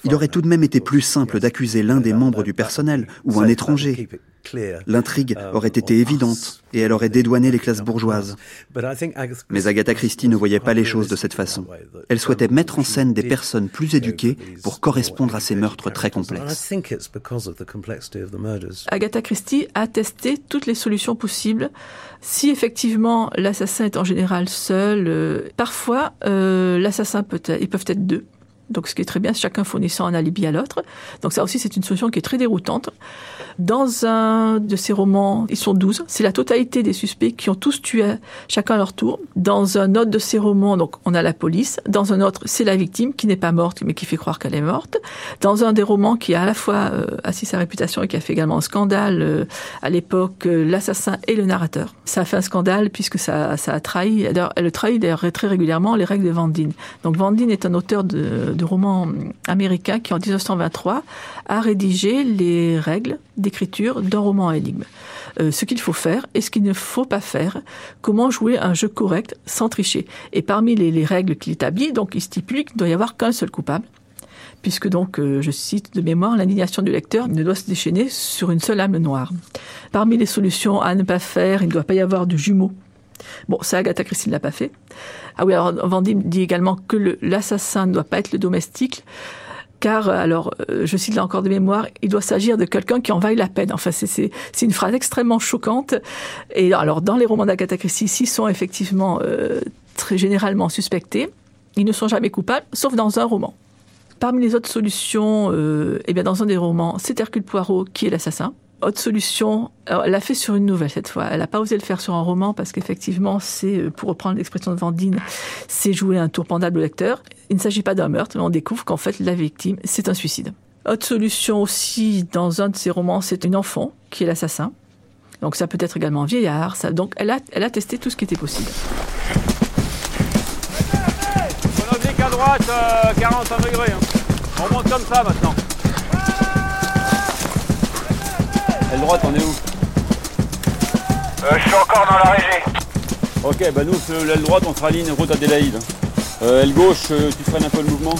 Il 0.05 0.15
aurait 0.15 0.29
tout 0.29 0.43
de 0.43 0.49
même 0.49 0.63
été 0.63 0.81
plus 0.81 1.01
simple 1.01 1.41
d'accuser 1.41 1.83
l'un 1.83 2.01
des 2.01 2.13
membres 2.13 2.43
du 2.43 2.55
personnel 2.55 3.07
ou 3.25 3.41
un 3.41 3.49
étranger 3.49 4.09
L'intrigue 4.87 5.37
uh, 5.39 5.57
aurait 5.57 5.69
été 5.69 5.99
évidente 5.99 6.63
et 6.73 6.81
elle 6.81 6.93
aurait 6.93 7.09
dédouané 7.09 7.51
les 7.51 7.59
classes 7.59 7.81
bourgeoises. 7.81 8.37
Mais 9.51 9.67
Agatha 9.67 9.95
Christie 9.95 10.29
ne 10.29 10.37
voyait 10.37 10.61
pas 10.61 10.75
les 10.75 10.85
choses 10.85 11.09
de 11.09 11.17
cette 11.17 11.35
façon. 11.35 11.67
Elle 12.09 12.19
souhaitait 12.19 12.49
mettre 12.49 12.79
en 12.79 12.85
scène 12.85 13.13
des 13.13 13.23
personnes 13.23 13.69
plus 13.69 13.95
éduquées 13.95 14.37
pour 14.63 14.81
correspondre 14.81 15.35
à 15.35 15.41
ces 15.41 15.55
meurtres 15.55 15.91
très 15.91 16.11
complexes. 16.11 16.73
Agatha 18.89 19.23
Christie 19.23 19.69
a 19.75 19.87
testé 19.87 20.39
toutes 20.49 20.67
les 20.67 20.75
solutions 20.75 21.17
possibles. 21.17 21.71
Si 22.21 22.51
effectivement 22.51 23.31
l'assassin 23.37 23.85
est 23.85 23.97
en 23.97 24.05
général 24.05 24.49
seul, 24.49 25.07
euh, 25.09 25.49
parfois 25.57 26.13
euh, 26.25 26.79
l'assassin 26.79 27.23
peut 27.23 27.37
être, 27.45 27.61
ils 27.61 27.69
peuvent 27.69 27.85
être 27.87 28.07
deux. 28.07 28.25
Donc, 28.71 28.89
ce 28.89 28.95
qui 28.95 29.03
est 29.03 29.07
très 29.07 29.21
bien, 29.21 29.33
chacun 29.33 29.65
fournissant 29.65 30.07
un 30.07 30.15
alibi 30.15 30.47
à 30.47 30.53
l'autre. 30.53 30.83
Donc, 31.21 31.33
ça 31.33 31.43
aussi, 31.43 31.59
c'est 31.59 31.77
une 31.77 31.83
solution 31.83 32.09
qui 32.09 32.19
est 32.19 32.23
très 32.23 32.39
déroutante. 32.39 32.91
Dans 33.59 34.07
un 34.07 34.61
de 34.61 34.77
ces 34.77 34.93
romans, 34.93 35.47
ils 35.51 35.57
sont 35.57 35.75
12. 35.75 36.05
C'est 36.07 36.23
la 36.23 36.33
totalité 36.33 36.83
des 36.83 36.93
suspects 36.93 37.35
qui 37.37 37.51
ont 37.51 37.55
tous 37.55 37.83
tué 37.83 38.15
chacun 38.49 38.77
leur 38.77 38.93
tour. 38.93 39.21
Dans 39.37 39.79
un 39.79 39.95
autre 39.95 40.11
de 40.11 40.19
ces 40.19 40.39
romans, 40.39 40.77
donc, 40.77 40.97
on 41.05 41.15
a 41.15 41.23
la 41.23 41.33
police. 41.33 41.81
Dans 41.87 42.13
un 42.13 42.21
autre, 42.21 42.41
c'est 42.47 42.65
la 42.65 42.77
victime 42.77 43.13
qui 43.13 43.27
n'est 43.27 43.37
pas 43.37 43.53
morte, 43.53 43.83
mais 43.85 43.95
qui 43.95 44.07
fait 44.07 44.17
croire 44.17 44.39
qu'elle 44.39 44.55
est 44.55 44.63
morte. 44.63 44.99
Dans 45.41 45.65
un 45.65 45.73
des 45.73 45.83
romans 45.83 46.17
qui 46.17 46.35
a 46.35 46.43
à 46.43 46.47
la 46.47 46.55
fois 46.55 46.91
euh, 46.93 47.07
assis 47.25 47.47
sa 47.47 47.59
réputation 47.59 48.03
et 48.03 48.09
qui 48.09 48.17
a 48.17 48.21
fait 48.21 48.33
également 48.33 48.59
un 48.59 48.63
scandale 48.63 49.23
euh, 49.23 49.45
à 49.83 49.91
l'époque, 49.91 50.47
euh, 50.47 50.65
l'assassin 50.65 51.19
et 51.27 51.35
le 51.35 51.45
narrateur. 51.45 51.95
Ça 52.05 52.23
a 52.23 52.25
fait 52.25 52.37
un 52.37 52.43
scandale 52.43 52.91
puisque 52.91 53.19
ça, 53.19 53.57
ça 53.57 53.75
a 53.75 53.81
trahi, 53.81 54.23
elle 54.57 54.73
trahit 54.73 55.05
très 55.33 55.47
régulièrement 55.47 55.97
les 55.97 56.05
règles 56.05 56.25
de 56.25 56.31
Vandine. 56.31 56.73
Donc, 57.03 57.17
Vandine 57.17 57.51
est 57.51 57.67
un 57.67 57.75
auteur 57.75 58.05
de, 58.05 58.52
de 58.55 58.65
roman 58.65 59.09
américain 59.47 60.01
qui, 60.01 60.15
en 60.15 60.19
1923, 60.19 61.03
a 61.47 61.61
rédigé 61.61 62.25
les 62.25 62.79
règles 62.79 63.19
d'écriture 63.37 64.03
d'un 64.03 64.19
roman 64.19 64.49
à 64.49 64.57
énigme. 64.57 64.85
Euh, 65.41 65.51
ce 65.51 65.65
qu'il 65.65 65.81
faut 65.81 65.93
faire 65.93 66.27
et 66.35 66.41
ce 66.41 66.51
qu'il 66.51 66.63
ne 66.63 66.73
faut 66.73 67.05
pas 67.05 67.21
faire, 67.21 67.63
comment 68.03 68.31
jouer 68.31 68.59
un 68.59 68.75
jeu 68.75 68.89
correct 68.89 69.37
sans 69.47 69.69
tricher. 69.69 70.07
Et 70.33 70.43
parmi 70.43 70.75
les, 70.75 71.05
règles 71.05 71.37
qu'il 71.37 71.53
établit, 71.53 71.93
donc 71.93 72.13
il 72.15 72.21
stipule 72.21 72.65
qu'il 72.65 72.75
ne 72.75 72.79
doit 72.79 72.89
y 72.89 72.93
avoir 72.93 73.17
qu'un 73.17 73.33
seul 73.33 73.51
coupable, 73.51 73.85
puisque 74.61 74.89
donc, 74.89 75.19
euh, 75.19 75.41
je 75.41 75.51
cite 75.51 75.95
de 75.95 76.01
mémoire, 76.03 76.37
l'indignation 76.37 76.83
du 76.83 76.93
lecteur 76.93 77.29
ne 77.29 77.43
doit 77.43 77.55
se 77.55 77.67
déchaîner 77.67 78.09
sur 78.09 78.51
une 78.51 78.61
seule 78.61 78.81
âme 78.81 78.99
noire. 78.99 79.33
Parmi 79.91 80.17
les 80.17 80.27
solutions 80.27 80.81
à 80.81 80.95
ne 80.95 81.03
pas 81.03 81.19
faire, 81.19 81.63
il 81.63 81.69
ne 81.69 81.73
doit 81.73 81.85
pas 81.85 81.95
y 81.95 82.01
avoir 82.01 82.27
de 82.27 82.37
jumeaux. 82.37 82.73
Bon, 83.49 83.59
ça, 83.63 83.79
Agatha 83.79 84.05
Christie 84.05 84.29
ne 84.29 84.33
l'a 84.33 84.41
pas 84.41 84.51
fait. 84.51 84.71
Ah 85.37 85.45
oui, 85.45 85.55
alors 85.55 85.73
Vandine 85.87 86.23
dit 86.25 86.43
également 86.43 86.77
que 86.89 87.19
l'assassin 87.23 87.87
ne 87.87 87.93
doit 87.93 88.05
pas 88.05 88.19
être 88.19 88.33
le 88.33 88.39
domestique 88.39 89.05
car, 89.83 90.09
alors, 90.09 90.55
euh, 90.71 90.87
je 90.87 90.97
cite 90.97 91.17
là 91.17 91.25
encore 91.25 91.43
de 91.43 91.49
mémoire, 91.49 91.89
il 92.03 92.09
doit 92.09 92.21
s'agir 92.21 92.57
de 92.57 92.65
quelqu'un 92.65 93.01
qui 93.01 93.11
en 93.11 93.19
vaille 93.19 93.35
la 93.35 93.49
peine. 93.49 93.73
Enfin, 93.73 93.91
c'est 93.91 94.31
une 94.63 94.71
phrase 94.71 94.95
extrêmement 94.95 95.41
choquante. 95.41 95.97
Et 96.55 96.73
alors, 96.73 97.03
dans 97.03 97.17
les 97.17 97.27
romans 97.27 97.47
d'Agatha 97.47 97.77
Christie, 97.77 98.07
s'ils 98.07 98.29
sont 98.29 98.47
effectivement 98.47 99.19
euh, 99.23 99.61
très 99.97 100.19
généralement 100.19 100.69
suspectés, 100.69 101.31
ils 101.75 101.85
ne 101.85 101.91
sont 101.91 102.07
jamais 102.07 102.31
coupables, 102.31 102.65
sauf 102.73 102.95
dans 102.95 103.19
un 103.19 103.25
roman. 103.25 103.55
Parmi 104.21 104.41
les 104.41 104.55
autres 104.55 104.69
solutions, 104.69 105.51
euh, 105.51 105.99
eh 106.07 106.13
bien, 106.13 106.23
dans 106.23 106.45
un 106.45 106.47
des 106.47 106.57
romans, 106.57 106.95
c'est 107.01 107.19
Hercule 107.19 107.43
Poirot 107.43 107.85
qui 107.93 108.07
est 108.07 108.11
l'assassin 108.11 108.55
autre 108.83 108.99
solution, 108.99 109.71
elle 109.87 110.11
l'a 110.11 110.21
fait 110.21 110.35
sur 110.35 110.55
une 110.55 110.67
nouvelle 110.67 110.91
cette 110.91 111.09
fois. 111.09 111.27
Elle 111.31 111.39
n'a 111.39 111.47
pas 111.47 111.61
osé 111.61 111.77
le 111.77 111.83
faire 111.83 112.01
sur 112.01 112.15
un 112.15 112.23
roman 112.23 112.53
parce 112.53 112.73
qu'effectivement, 112.73 113.39
c'est, 113.39 113.79
euh, 113.79 113.91
pour 113.91 114.09
reprendre 114.09 114.37
l'expression 114.37 114.73
de 114.73 114.77
Vandine, 114.77 115.19
c'est 115.69 115.93
jouer 115.93 116.19
un 116.19 116.29
tour 116.29 116.47
pendable 116.47 116.79
au 116.79 116.83
lecteur. 116.83 117.23
Il 117.49 117.57
ne 117.57 117.61
s'agit 117.61 117.83
pas 117.83 117.95
d'un 117.95 118.09
meurtre, 118.09 118.37
mais 118.37 118.43
on 118.43 118.51
découvre 118.51 118.85
qu'en 118.85 118.97
fait, 118.97 119.21
la 119.21 119.35
victime, 119.35 119.77
c'est 119.85 120.09
un 120.09 120.15
suicide. 120.15 120.53
Autre 120.89 121.07
solution 121.07 121.63
aussi, 121.63 122.25
dans 122.33 122.61
un 122.61 122.69
de 122.69 122.77
ses 122.77 122.91
romans, 122.91 123.21
c'est 123.21 123.45
une 123.45 123.55
enfant 123.55 123.93
qui 124.11 124.25
est 124.25 124.27
l'assassin. 124.27 124.73
Donc 125.41 125.57
ça 125.57 125.67
peut 125.67 125.79
être 125.81 125.97
également 125.97 126.23
un 126.23 126.27
vieillard. 126.27 126.77
Donc 126.93 127.15
elle 127.17 127.31
a, 127.31 127.39
elle 127.53 127.63
a 127.63 127.71
testé 127.71 127.99
tout 127.99 128.11
ce 128.11 128.17
qui 128.17 128.25
était 128.25 128.37
possible. 128.37 128.71
On 131.91 132.25
à 132.25 132.31
droite, 132.31 132.71
45 133.19 133.55
euh, 133.55 133.71
degrés. 133.71 133.93
Hein. 133.93 133.99
On 134.61 134.75
monte 134.75 134.89
comme 134.89 135.03
ça 135.03 135.23
maintenant. 135.23 135.55
L'aile 138.93 139.01
droite, 139.01 139.23
on 139.25 139.35
est 139.35 139.43
où 139.43 139.55
euh, 141.45 141.57
Je 141.57 141.63
suis 141.63 141.75
encore 141.75 142.07
dans 142.11 142.19
la 142.23 142.31
régie. 142.33 142.63
Ok, 143.43 143.73
bah 143.73 143.85
nous, 143.85 144.27
l'aile 144.27 144.43
droite, 144.43 144.65
on 144.67 144.75
sera 144.75 144.91
ligne 144.91 145.11
route 145.13 145.31
Adélaïde. 145.31 145.79
Euh, 146.43 146.63
aile 146.63 146.75
gauche, 146.75 147.11
euh, 147.11 147.31
tu 147.31 147.51
freines 147.51 147.65
un 147.65 147.71
peu 147.71 147.79
le 147.79 147.89
mouvement 147.89 148.15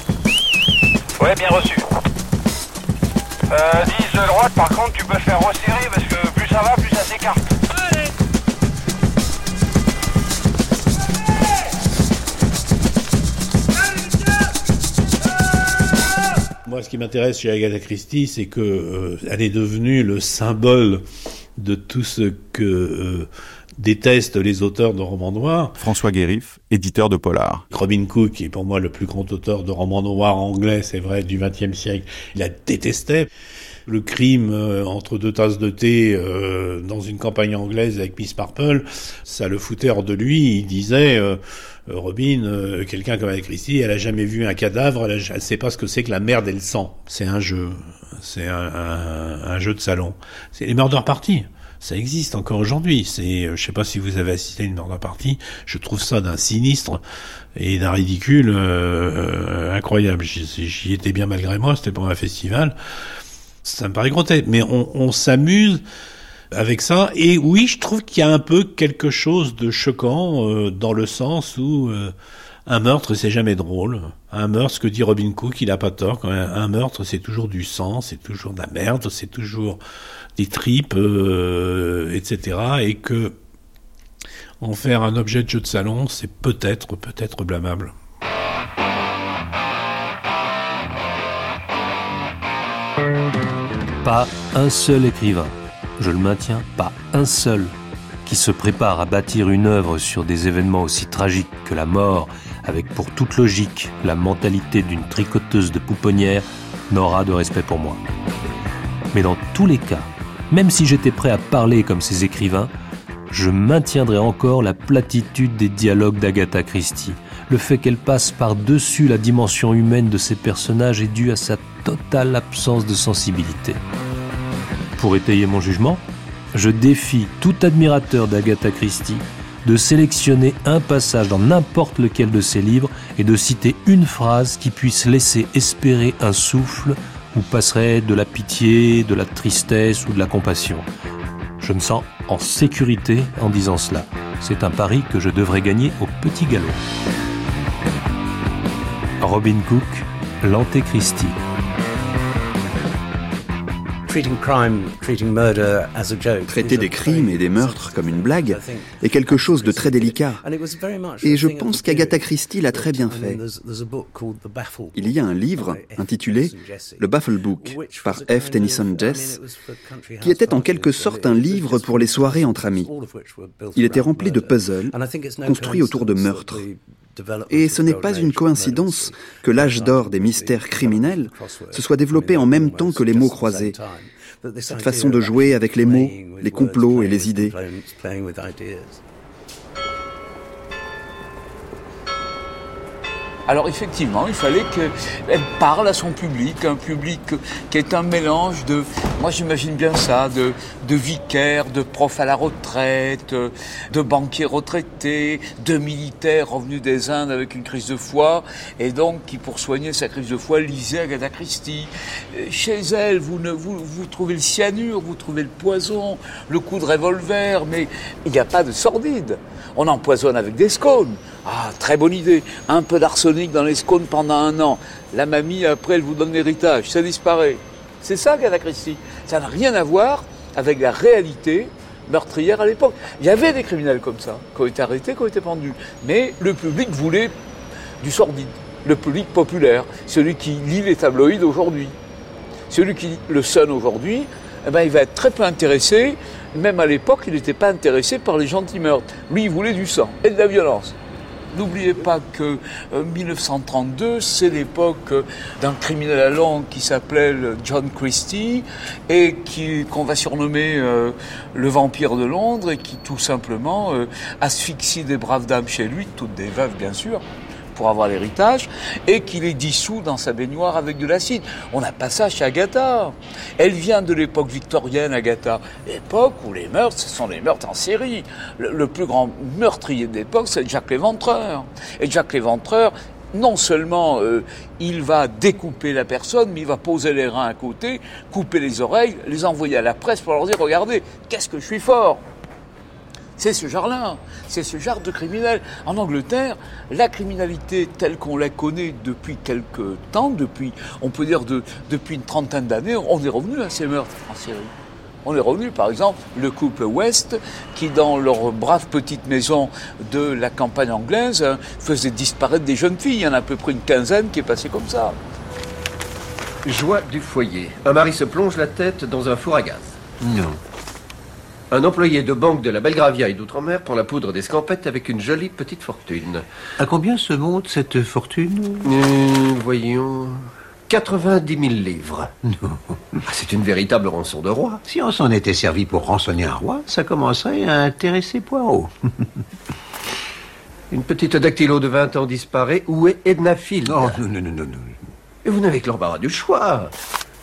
Ouais, 1.21 1.35
bien 1.35 1.49
reçu. 1.51 1.77
Euh, 3.53 3.85
10 4.15 4.19
droite, 4.29 4.53
par 4.55 4.69
contre, 4.71 4.93
tu 4.93 5.05
peux 5.05 5.19
faire 5.19 5.41
resserrer 5.41 5.91
parce 5.95 6.07
que 6.07 6.27
plus 6.31 6.49
ça 6.49 6.63
va, 6.63 6.71
plus 6.77 6.89
ça 6.89 7.03
s'écarte. 7.03 7.42
Moi, 16.73 16.83
ce 16.83 16.89
qui 16.89 16.97
m'intéresse 16.97 17.39
chez 17.39 17.51
Agatha 17.51 17.79
Christie, 17.79 18.27
c'est 18.27 18.47
que 18.47 18.63
euh, 18.63 19.19
elle 19.29 19.43
est 19.43 19.51
devenue 19.51 20.03
le 20.03 20.21
symbole 20.21 21.03
de 21.59 21.75
tout 21.75 22.03
ce 22.03 22.33
que 22.55 22.63
euh, 22.63 23.29
détestent 23.77 24.39
les 24.39 24.63
auteurs 24.63 24.95
de 24.95 25.03
romans 25.03 25.33
noirs. 25.33 25.73
François 25.75 26.11
Guérif, 26.13 26.61
éditeur 26.71 27.11
de 27.11 27.19
Polar. 27.19 27.67
Robin 27.73 28.07
Cook, 28.07 28.33
qui 28.33 28.45
est 28.45 28.49
pour 28.49 28.65
moi 28.65 28.81
le 28.81 28.89
plus 28.89 29.05
grand 29.05 29.31
auteur 29.33 29.65
de 29.65 29.71
romans 29.71 30.01
noirs 30.01 30.39
anglais, 30.39 30.81
c'est 30.83 30.99
vrai, 30.99 31.23
du 31.23 31.37
XXe 31.37 31.77
siècle, 31.77 32.07
il 32.35 32.39
la 32.39 32.49
détestait. 32.49 33.29
Le 33.87 34.01
crime 34.01 34.51
euh, 34.53 34.85
entre 34.85 35.19
deux 35.19 35.33
tasses 35.33 35.59
de 35.59 35.71
thé 35.71 36.19
dans 36.87 37.01
une 37.01 37.19
campagne 37.19 37.57
anglaise 37.57 37.99
avec 37.99 38.19
Miss 38.19 38.37
Marple, 38.37 38.85
ça 39.25 39.49
le 39.49 39.59
foutait 39.59 39.91
hors 39.91 40.03
de 40.03 40.15
lui. 40.15 40.59
Il 40.59 40.67
disait 40.67 41.19
euh, 41.91 41.99
Robin, 41.99 42.45
euh, 42.45 42.85
quelqu'un 42.85 43.19
comme 43.19 43.29
avec 43.29 43.45
Christie, 43.45 43.79
elle 43.79 43.91
a 43.91 43.99
jamais 43.99 44.25
vu 44.25 44.47
un 44.47 44.55
cadavre, 44.55 45.11
elle, 45.11 45.17
ne 45.17 45.41
sait 45.41 45.57
pas 45.57 45.71
ce 45.71 45.77
que 45.77 45.89
c'est 45.89 46.05
que 46.05 46.11
la 46.11 46.21
merde 46.21 46.47
et 46.47 46.53
le 46.53 46.61
sang. 46.61 46.97
C'est 47.07 47.25
un 47.25 47.41
jeu, 47.41 47.71
c'est 48.21 48.47
un, 48.47 49.59
jeu 49.59 49.75
de 49.75 49.81
salon. 49.81 50.15
C'est 50.53 50.67
les 50.67 50.75
murder 50.75 51.01
parties. 51.05 51.45
Ça 51.81 51.97
existe 51.97 52.37
encore 52.37 52.61
aujourd'hui. 52.61 53.05
C'est, 53.05 53.47
euh, 53.47 53.57
je 53.57 53.65
sais 53.65 53.73
pas 53.73 53.83
si 53.83 53.99
vous 53.99 54.17
avez 54.17 54.33
assisté 54.33 54.63
à 54.63 54.67
une 54.67 54.75
murder 54.75 54.99
party. 55.01 55.39
Je 55.67 55.79
trouve 55.79 56.01
ça 56.01 56.21
d'un 56.21 56.37
sinistre 56.37 57.01
et 57.57 57.81
d'un 57.81 57.91
ridicule 57.91 58.51
incroyable. 59.73 60.25
J'y 60.25 60.93
étais 60.93 61.13
bien 61.13 61.27
malgré 61.27 61.59
moi. 61.59 61.75
C'était 61.75 61.91
pour 61.91 62.09
un 62.09 62.15
festival. 62.15 62.77
Ça 63.63 63.89
me 63.89 63.93
paraît 63.93 64.11
grotesque, 64.11 64.45
mais 64.49 64.63
on, 64.63 65.13
s'amuse 65.13 65.83
avec 66.51 66.81
ça. 66.81 67.11
Et 67.15 67.39
oui, 67.39 67.67
je 67.67 67.79
trouve 67.79 68.03
qu'il 68.03 68.21
y 68.21 68.25
a 68.25 68.29
un 68.29 68.39
peu 68.39 68.65
quelque 68.65 69.11
chose 69.11 69.55
de 69.55 69.71
choquant 69.71 70.49
euh, 70.49 70.71
dans 70.71 70.93
le 70.93 71.07
sens 71.07 71.57
où 71.59 71.89
euh, 71.89 72.13
un 72.67 72.81
meurtre, 72.81 73.15
c'est 73.15 73.31
jamais 73.31 73.55
drôle. 73.55 74.01
Un 74.33 74.49
meurtre, 74.49 74.75
ce 74.75 74.81
que 74.81 74.89
dit 74.89 75.03
Robin 75.03 75.33
Cook, 75.33 75.61
il 75.61 75.71
a 75.71 75.77
pas 75.77 75.91
tort. 75.91 76.19
Quand 76.19 76.31
un 76.31 76.69
meurtre, 76.69 77.05
c'est 77.05 77.21
toujours 77.21 77.49
du 77.49 77.65
sang, 77.65 78.01
c'est 78.01 78.23
toujours 78.23 78.53
de 78.53 78.61
la 78.61 78.69
merde, 78.69 79.09
c'est 79.11 79.31
toujours 79.31 79.79
des 80.37 80.47
tripes, 80.47 80.95
euh, 80.97 82.13
etc. 82.15 82.59
Et 82.81 82.95
que 82.97 83.33
en 84.61 84.75
faire 84.75 85.03
un 85.03 85.17
objet 85.17 85.43
de 85.43 85.49
jeu 85.49 85.61
de 85.61 85.67
salon, 85.67 86.07
c'est 86.07 86.31
peut-être, 86.31 86.97
peut-être 86.97 87.45
blâmable. 87.45 87.93
Pas 94.05 94.27
un 94.55 94.69
seul 94.69 95.05
écrivain 95.05 95.47
je 96.03 96.11
le 96.11 96.19
maintiens, 96.19 96.63
pas 96.77 96.93
un 97.13 97.25
seul 97.25 97.67
qui 98.25 98.35
se 98.35 98.51
prépare 98.51 99.01
à 99.01 99.05
bâtir 99.05 99.51
une 99.51 99.67
œuvre 99.67 99.99
sur 99.99 100.25
des 100.25 100.49
événements 100.49 100.83
aussi 100.83 101.07
tragiques 101.07 101.47
que 101.65 101.75
la 101.75 101.87
mort, 101.87 102.29
avec 102.65 102.89
pour 102.89 103.11
toute 103.11 103.37
logique 103.37 103.91
la 104.05 104.15
mentalité 104.15 104.83
d'une 104.83 105.07
tricoteuse 105.09 105.71
de 105.71 105.79
pouponnière, 105.79 106.43
n'aura 106.91 107.25
de 107.25 107.33
respect 107.33 107.63
pour 107.63 107.79
moi. 107.79 107.97
Mais 109.15 109.23
dans 109.23 109.37
tous 109.55 109.67
les 109.67 109.79
cas, 109.79 110.01
même 110.51 110.71
si 110.71 110.87
j'étais 110.87 111.11
prêt 111.11 111.31
à 111.31 111.39
parler 111.39 111.83
comme 111.83 112.01
ces 112.01 112.25
écrivains, 112.25 112.69
je 113.31 113.51
maintiendrai 113.51 114.19
encore 114.19 114.63
la 114.63 114.75
platitude 114.75 115.57
des 115.57 115.69
dialogues 115.69 116.19
d'Agatha 116.19 116.63
Christie. 116.63 117.15
Le 117.53 117.59
fait 117.59 117.77
qu'elle 117.77 117.99
passe 117.99 118.31
par-dessus 118.31 119.09
la 119.09 119.19
dimension 119.19 119.75
humaine 119.75 120.09
de 120.09 120.17
ses 120.17 120.37
personnages 120.37 121.03
est 121.03 121.13
dû 121.13 121.31
à 121.33 121.37
sa 121.37 121.59
totale 121.85 122.35
absence 122.35 122.87
de 122.87 122.95
sensibilité. 122.95 123.75
Pour 124.97 125.17
étayer 125.17 125.45
mon 125.45 125.61
jugement, 125.61 125.99
je 126.55 126.71
défie 126.71 127.27
tout 127.43 127.55
admirateur 127.61 128.27
d'Agatha 128.27 128.71
Christie 128.71 129.19
de 129.67 129.77
sélectionner 129.77 130.55
un 130.65 130.81
passage 130.81 131.29
dans 131.29 131.39
n'importe 131.39 131.99
lequel 131.99 132.31
de 132.31 132.41
ses 132.41 132.63
livres 132.63 132.89
et 133.19 133.23
de 133.23 133.37
citer 133.37 133.77
une 133.87 134.07
phrase 134.07 134.57
qui 134.57 134.71
puisse 134.71 135.05
laisser 135.05 135.47
espérer 135.55 136.15
un 136.23 136.33
souffle 136.33 136.95
ou 137.37 137.41
passerait 137.41 138.01
de 138.01 138.15
la 138.15 138.25
pitié, 138.25 139.05
de 139.05 139.15
la 139.15 139.27
tristesse 139.27 140.07
ou 140.07 140.15
de 140.15 140.19
la 140.19 140.27
compassion. 140.27 140.79
Je 141.59 141.75
me 141.75 141.81
sens 141.81 142.03
en 142.29 142.39
sécurité 142.39 143.23
en 143.43 143.51
disant 143.51 143.77
cela. 143.77 144.07
C'est 144.41 144.65
un 144.65 144.71
pari 144.71 145.03
que 145.13 145.21
je 145.21 145.29
devrais 145.29 145.61
gagner 145.61 145.93
au 146.01 146.09
petit 146.23 146.47
galop. 146.47 146.67
Robin 149.23 149.61
Cook, 149.69 149.83
l'Antéchristie. 150.43 151.27
Traiter 156.49 156.77
des 156.77 156.89
crimes 156.89 157.29
et 157.29 157.39
des 157.39 157.49
meurtres 157.49 157.95
comme 157.95 158.09
une 158.09 158.21
blague 158.21 158.59
est 159.03 159.09
quelque 159.09 159.37
chose 159.37 159.63
de 159.63 159.71
très 159.71 159.93
délicat. 159.93 160.35
Et 161.23 161.37
je 161.37 161.49
pense 161.49 161.83
qu'Agatha 161.83 162.19
Christie 162.19 162.61
l'a 162.61 162.73
très 162.73 162.91
bien 162.91 163.09
fait. 163.09 163.39
Il 164.97 165.11
y 165.11 165.21
a 165.21 165.25
un 165.25 165.35
livre 165.35 165.79
intitulé 165.99 166.51
Le 166.99 167.07
Baffle 167.07 167.39
Book 167.39 167.77
par 168.03 168.19
F. 168.29 168.51
Tennyson 168.51 168.97
Jess, 168.99 169.41
qui 170.21 170.33
était 170.33 170.53
en 170.53 170.61
quelque 170.61 170.91
sorte 170.91 171.27
un 171.27 171.35
livre 171.35 171.79
pour 171.79 171.99
les 171.99 172.09
soirées 172.09 172.45
entre 172.45 172.67
amis. 172.67 172.89
Il 173.77 173.85
était 173.85 174.01
rempli 174.01 174.33
de 174.33 174.41
puzzles 174.41 174.91
construits 175.47 175.81
autour 175.81 176.07
de 176.07 176.13
meurtres. 176.13 176.59
Et 177.51 177.69
ce 177.69 177.83
n'est 177.83 177.95
pas 177.95 178.15
une 178.15 178.33
coïncidence 178.33 179.13
que 179.43 179.51
l'âge 179.51 179.83
d'or 179.83 180.11
des 180.11 180.21
mystères 180.21 180.69
criminels 180.69 181.31
se 181.71 181.83
soit 181.83 181.97
développé 181.97 182.37
en 182.37 182.47
même 182.47 182.71
temps 182.71 182.93
que 182.93 183.03
les 183.03 183.15
mots 183.15 183.29
croisés. 183.29 183.73
Cette 184.59 184.83
façon 184.83 185.09
de 185.09 185.21
jouer 185.21 185.55
avec 185.55 185.77
les 185.77 185.85
mots, 185.87 186.11
les 186.41 186.51
complots 186.51 187.03
et 187.03 187.09
les 187.09 187.29
idées. 187.29 187.53
Alors 193.49 193.69
effectivement, 193.69 194.29
il 194.29 194.35
fallait 194.35 194.63
qu'elle 194.73 195.41
parle 195.59 195.89
à 195.89 195.93
son 195.93 196.13
public, 196.13 196.65
un 196.65 196.77
public 196.77 197.21
qui 197.71 197.79
est 197.79 197.93
un 197.93 198.05
mélange 198.05 198.65
de, 198.67 198.85
moi 199.21 199.33
j'imagine 199.33 199.75
bien 199.75 199.93
ça, 199.97 200.29
de, 200.29 200.53
de 200.87 200.95
vicaires, 200.95 201.65
de 201.65 201.83
profs 201.83 202.21
à 202.21 202.25
la 202.25 202.37
retraite, 202.37 203.35
de 203.35 204.01
banquiers 204.01 204.45
retraités, 204.45 205.41
de 205.65 205.77
militaires 205.77 206.51
revenus 206.51 206.81
des 206.83 207.11
Indes 207.11 207.33
avec 207.33 207.57
une 207.57 207.65
crise 207.65 207.89
de 207.89 207.97
foi, 207.97 208.45
et 208.79 208.93
donc 208.93 209.25
qui 209.27 209.39
pour 209.39 209.59
soigner 209.59 209.93
sa 209.93 210.09
crise 210.09 210.29
de 210.29 210.37
foi 210.37 210.61
lisait 210.61 211.01
Agatha 211.01 211.29
Christie. 211.29 211.89
Chez 212.51 212.79
elle, 212.95 213.19
vous, 213.19 213.41
ne, 213.41 213.51
vous, 213.51 213.77
vous 213.77 214.07
trouvez 214.07 214.35
le 214.35 214.41
cyanure, 214.41 215.01
vous 215.01 215.17
trouvez 215.17 215.43
le 215.43 215.49
poison, 215.49 216.17
le 216.49 216.61
coup 216.61 216.79
de 216.79 216.85
revolver, 216.85 217.67
mais 217.67 217.89
il 218.25 218.31
n'y 218.31 218.39
a 218.39 218.45
pas 218.45 218.63
de 218.63 218.71
sordide. 218.71 219.37
On 219.77 219.89
empoisonne 219.89 220.37
avec 220.37 220.55
des 220.55 220.69
scones. 220.69 221.17
Ah, 221.45 221.71
très 221.79 221.97
bonne 221.97 222.13
idée. 222.13 222.43
Un 222.69 222.83
peu 222.83 223.01
d'arsenic 223.01 223.51
dans 223.51 223.65
les 223.65 223.75
scones 223.75 224.07
pendant 224.07 224.37
un 224.37 224.61
an. 224.61 224.79
La 225.13 225.27
mamie, 225.27 225.67
après, 225.67 225.95
elle 225.95 226.03
vous 226.03 226.15
donne 226.15 226.33
l'héritage. 226.33 226.89
Ça 226.91 227.03
disparaît. 227.03 227.57
C'est 228.01 228.17
ça, 228.17 228.35
Agatha 228.35 228.61
Christie. 228.61 228.97
Ça 229.27 229.41
n'a 229.41 229.47
rien 229.47 229.75
à 229.75 229.83
voir 229.83 230.25
avec 230.55 230.81
la 230.81 230.93
réalité 230.93 231.69
meurtrière 232.11 232.61
à 232.61 232.67
l'époque. 232.67 232.95
Il 233.21 233.27
y 233.27 233.31
avait 233.31 233.53
des 233.53 233.65
criminels 233.65 234.01
comme 234.01 234.21
ça, 234.21 234.39
qui 234.55 234.63
ont 234.63 234.67
été 234.67 234.83
arrêtés, 234.83 235.15
qui 235.15 235.23
ont 235.23 235.27
été 235.27 235.41
pendus. 235.41 235.73
Mais 236.07 236.33
le 236.39 236.55
public 236.55 236.91
voulait 236.91 237.31
du 238.05 238.11
sordide. 238.13 238.47
Le 238.87 238.97
public 238.97 239.27
populaire, 239.33 239.85
celui 240.07 240.37
qui 240.37 240.51
lit 240.51 240.83
les 240.83 240.97
tabloïds 240.97 241.43
aujourd'hui. 241.43 241.89
Celui 242.69 242.95
qui 242.95 243.07
lit 243.07 243.19
le 243.29 243.43
Sun 243.43 243.71
aujourd'hui, 243.71 244.25
eh 244.67 244.71
ben, 244.71 244.83
il 244.83 244.91
va 244.91 245.03
être 245.03 245.15
très 245.15 245.31
peu 245.31 245.43
intéressé. 245.43 246.17
Même 246.55 246.79
à 246.81 246.87
l'époque, 246.87 247.25
il 247.27 247.35
n'était 247.35 247.53
pas 247.53 247.69
intéressé 247.69 248.19
par 248.19 248.39
les 248.39 248.47
gentils 248.47 248.81
meurtres. 248.81 249.13
Lui, 249.31 249.45
il 249.45 249.51
voulait 249.51 249.73
du 249.73 249.87
sang 249.87 250.09
et 250.25 250.31
de 250.31 250.39
la 250.39 250.47
violence. 250.47 250.95
N'oubliez 251.57 251.95
pas 251.95 252.19
que 252.33 252.59
1932, 252.93 254.05
euh, 254.05 254.21
c'est 254.21 254.49
l'époque 254.49 255.13
d'un 255.61 255.73
criminel 255.73 256.19
à 256.19 256.31
langue 256.31 256.65
qui 256.71 256.81
s'appelait 256.81 257.35
John 257.63 257.91
Christie 257.95 258.65
et 259.09 259.37
qu'on 259.91 260.05
va 260.05 260.15
surnommer 260.15 260.77
euh, 260.77 261.11
le 261.55 261.69
vampire 261.69 262.17
de 262.17 262.25
Londres 262.25 262.71
et 262.71 262.79
qui 262.79 262.97
tout 262.97 263.19
simplement 263.19 263.95
euh, 263.95 264.07
asphyxie 264.41 265.05
des 265.05 265.19
braves 265.19 265.47
dames 265.47 265.69
chez 265.69 265.89
lui, 265.89 266.07
toutes 266.17 266.35
des 266.35 266.49
veuves 266.49 266.75
bien 266.79 266.93
sûr, 266.93 267.21
pour 267.75 267.89
avoir 267.89 268.09
l'héritage, 268.09 268.69
et 269.07 269.21
qu'il 269.21 269.45
est 269.45 269.55
dissous 269.55 270.01
dans 270.03 270.17
sa 270.17 270.33
baignoire 270.33 270.77
avec 270.77 270.99
de 270.99 271.07
l'acide. 271.07 271.43
On 271.73 271.81
n'a 271.81 271.93
pas 271.93 272.11
ça 272.11 272.29
chez 272.29 272.45
Agatha. 272.45 273.13
Elle 273.59 273.73
vient 273.73 274.03
de 274.03 274.15
l'époque 274.15 274.49
victorienne, 274.49 275.13
Agatha. 275.13 275.61
L'époque 275.87 276.35
où 276.47 276.53
les 276.53 276.69
meurtres, 276.69 276.99
ce 276.99 277.09
sont 277.09 277.29
les 277.29 277.41
meurtres 277.41 277.69
en 277.69 277.75
série. 277.75 278.23
Le, 278.59 278.87
plus 278.87 279.07
grand 279.07 279.31
meurtrier 279.57 280.07
de 280.07 280.15
l'époque, 280.15 280.49
c'est 280.49 280.69
Jacques 280.69 280.91
Léventreur. 280.91 281.65
Et 282.01 282.11
Jacques 282.11 282.33
Léventreur, 282.33 282.93
non 283.35 283.57
seulement 283.57 284.21
euh, 284.21 284.45
il 284.81 285.03
va 285.03 285.29
découper 285.29 285.93
la 285.93 286.05
personne, 286.05 286.51
mais 286.53 286.61
il 286.61 286.67
va 286.67 286.77
poser 286.77 287.13
les 287.13 287.27
reins 287.27 287.47
à 287.47 287.55
côté, 287.55 288.01
couper 288.31 288.61
les 288.61 288.81
oreilles, 288.81 289.17
les 289.27 289.45
envoyer 289.45 289.79
à 289.79 289.83
la 289.83 289.95
presse 289.95 290.21
pour 290.21 290.35
leur 290.35 290.45
dire, 290.47 290.57
regardez, 290.59 291.03
qu'est-ce 291.29 291.49
que 291.49 291.59
je 291.59 291.65
suis 291.65 291.81
fort 291.81 292.19
c'est 293.43 293.53
ce 293.53 293.67
genre-là, 293.67 294.19
c'est 294.47 294.63
ce 294.63 294.79
genre 294.79 295.01
de 295.01 295.11
criminel. 295.11 295.61
En 295.85 295.97
Angleterre, 295.97 296.57
la 296.93 297.09
criminalité 297.09 297.89
telle 297.99 298.17
qu'on 298.17 298.37
la 298.37 298.51
connaît 298.51 298.95
depuis 299.05 299.37
quelque 299.37 299.97
temps, 300.13 300.31
depuis, 300.31 300.73
on 301.01 301.11
peut 301.11 301.27
dire 301.27 301.41
depuis 301.91 302.15
une 302.15 302.23
trentaine 302.23 302.69
d'années, 302.69 302.95
on 302.95 303.21
est 303.25 303.29
revenu 303.29 303.61
à 303.61 303.69
ces 303.69 303.89
meurtres 303.89 304.15
en 304.31 304.37
Syrie. 304.37 304.59
On 305.27 305.35
est 305.35 305.41
revenu, 305.41 305.73
par 305.73 305.91
exemple, 305.91 306.21
le 306.37 306.53
couple 306.53 306.85
West, 306.85 307.37
qui 307.75 307.91
dans 307.91 308.17
leur 308.17 308.53
brave 308.53 308.87
petite 308.87 309.27
maison 309.27 309.71
de 310.13 310.21
la 310.21 310.49
campagne 310.49 310.93
anglaise 310.93 311.45
faisait 311.81 312.13
disparaître 312.13 312.65
des 312.65 312.77
jeunes 312.77 312.97
filles. 312.97 313.17
Il 313.17 313.23
y 313.23 313.27
en 313.27 313.33
a 313.33 313.39
à 313.39 313.43
peu 313.43 313.57
près 313.57 313.73
une 313.73 313.81
quinzaine 313.81 314.31
qui 314.31 314.39
est 314.39 314.45
passée 314.45 314.69
comme 314.69 314.87
ça. 314.87 315.13
Joie 316.65 317.01
du 317.01 317.19
foyer. 317.19 317.73
Un 317.85 317.93
mari 317.93 318.13
se 318.13 318.23
plonge 318.23 318.57
la 318.57 318.69
tête 318.69 319.05
dans 319.05 319.29
un 319.29 319.35
four 319.35 319.57
à 319.57 319.63
gaz. 319.63 319.81
Non. 320.23 320.53
Un 321.75 321.85
employé 321.85 322.23
de 322.23 322.35
banque 322.35 322.61
de 322.61 322.69
la 322.69 322.81
Belgravia 322.81 323.31
et 323.31 323.33
d'Outre-mer 323.33 323.81
prend 323.81 323.95
la 323.95 324.05
poudre 324.05 324.31
d'escampette 324.31 324.87
avec 324.87 325.09
une 325.09 325.21
jolie 325.23 325.49
petite 325.49 325.83
fortune. 325.83 326.43
À 326.79 326.85
combien 326.85 327.17
se 327.17 327.33
monte 327.33 327.67
cette 327.67 328.03
fortune? 328.03 328.79
Euh, 328.87 329.55
Voyons. 329.65 330.29
90 330.91 331.59
000 331.59 331.73
livres. 331.73 332.29
Non. 332.45 332.77
Ah, 333.17 333.31
c'est 333.33 333.53
une 333.53 333.63
véritable 333.63 334.09
rançon 334.09 334.43
de 334.43 334.51
roi. 334.51 334.81
Si 334.85 335.01
on 335.01 335.11
s'en 335.11 335.31
était 335.31 335.55
servi 335.55 335.87
pour 335.87 336.05
rançonner 336.05 336.45
un 336.45 336.53
roi, 336.53 336.83
ça 336.85 337.05
commencerait 337.05 337.65
à 337.65 337.81
intéresser 337.81 338.43
Poirot. 338.43 338.91
une 340.93 341.03
petite 341.05 341.37
dactylo 341.37 341.81
de 341.81 341.89
20 341.89 342.17
ans 342.17 342.27
disparaît. 342.27 342.85
Où 342.87 343.09
est 343.09 343.17
Edna 343.25 343.57
Field 343.57 343.91
Oh, 343.91 344.11
non, 344.19 344.29
non, 344.29 344.43
non, 344.43 344.51
non. 344.51 344.65
non. 344.65 344.79
Et 345.47 345.49
vous 345.49 345.61
n'avez 345.61 345.81
que 345.81 345.89
l'embarras 345.89 346.19
du 346.19 346.29
choix. 346.29 346.91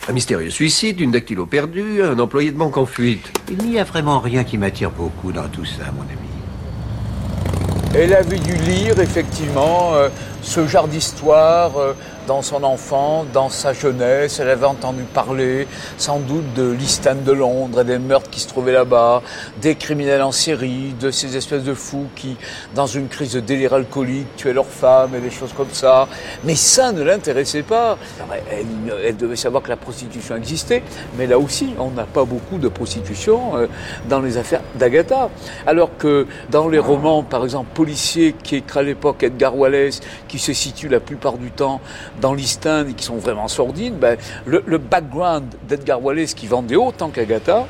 Un 0.09 0.11
mystérieux 0.11 0.49
suicide, 0.49 0.99
une 1.01 1.11
dactylo 1.11 1.45
perdue, 1.45 2.01
un 2.01 2.17
employé 2.17 2.49
de 2.49 2.57
banque 2.57 2.77
en 2.77 2.87
fuite. 2.87 3.31
Il 3.47 3.69
n'y 3.69 3.79
a 3.79 3.83
vraiment 3.83 4.17
rien 4.19 4.43
qui 4.43 4.57
m'attire 4.57 4.89
beaucoup 4.89 5.31
dans 5.31 5.47
tout 5.49 5.65
ça, 5.65 5.83
mon 5.95 6.01
ami. 6.01 6.17
Elle 7.93 8.15
avait 8.15 8.39
dû 8.39 8.55
lire, 8.55 8.99
effectivement, 8.99 9.93
euh, 9.93 10.09
ce 10.41 10.65
genre 10.65 10.87
d'histoire 10.87 11.77
euh, 11.77 11.93
dans 12.29 12.43
son 12.43 12.63
enfance, 12.63 13.25
dans 13.33 13.49
sa 13.49 13.73
jeunesse. 13.73 14.39
Elle 14.39 14.51
avait 14.51 14.67
entendu 14.67 15.01
parler 15.01 15.67
sans 15.97 16.19
doute 16.19 16.53
de 16.53 16.69
l'Istan 16.69 17.15
de 17.15 17.31
Londres 17.31 17.81
et 17.81 17.83
des 17.83 17.97
meurtres 17.97 18.29
qui 18.29 18.39
se 18.39 18.47
trouvaient 18.47 18.71
là-bas, 18.71 19.23
des 19.59 19.73
criminels 19.73 20.21
en 20.21 20.31
série, 20.31 20.93
de 20.99 21.09
ces 21.09 21.35
espèces 21.35 21.63
de 21.63 21.73
fous 21.73 22.05
qui, 22.15 22.37
dans 22.75 22.85
une 22.85 23.07
crise 23.07 23.33
de 23.33 23.39
délire 23.39 23.73
alcoolique, 23.73 24.35
tuaient 24.37 24.53
leurs 24.53 24.67
femmes 24.67 25.15
et 25.15 25.19
des 25.21 25.31
choses 25.31 25.53
comme 25.57 25.73
ça. 25.73 26.07
Mais 26.43 26.53
ça 26.53 26.91
ne 26.91 27.01
l'intéressait 27.01 27.63
pas. 27.63 27.97
Elle, 29.03 29.17
devait 29.17 29.35
savoir 29.35 29.63
que 29.63 29.69
la 29.69 29.77
prostitution 29.77 30.35
existait, 30.35 30.83
mais 31.17 31.25
là 31.25 31.39
aussi, 31.39 31.71
on 31.79 31.89
n'a 31.89 32.03
pas 32.03 32.25
beaucoup 32.25 32.59
de 32.59 32.67
prostitution 32.67 33.57
euh, 33.57 33.67
dans 34.07 34.21
les 34.21 34.37
affaires 34.37 34.61
d'Agatha. 34.75 35.29
Alors 35.65 35.97
que 35.97 36.27
dans 36.51 36.69
les 36.69 36.79
romans, 36.79 37.23
par 37.23 37.43
exemple, 37.43 37.69
policiers 37.73 38.35
qui 38.43 38.57
écrit 38.57 38.79
à 38.79 38.83
l'époque 38.83 39.23
Edgar 39.23 39.57
Wallace, 39.57 39.99
qui 40.27 40.37
se 40.37 40.53
situe 40.53 40.89
la 40.89 40.99
plupart 40.99 41.39
du 41.39 41.49
temps 41.49 41.81
dans 42.21 42.33
l'East 42.33 42.67
et 42.87 42.93
qui 42.93 43.03
sont 43.03 43.17
vraiment 43.17 43.47
sordides, 43.47 43.95
ben, 43.95 44.17
le, 44.45 44.77
background 44.77 45.45
d'Edgar 45.67 46.03
Wallace 46.03 46.33
qui 46.33 46.47
vendait 46.47 46.75
autant 46.75 47.09
qu'Agatha, 47.09 47.65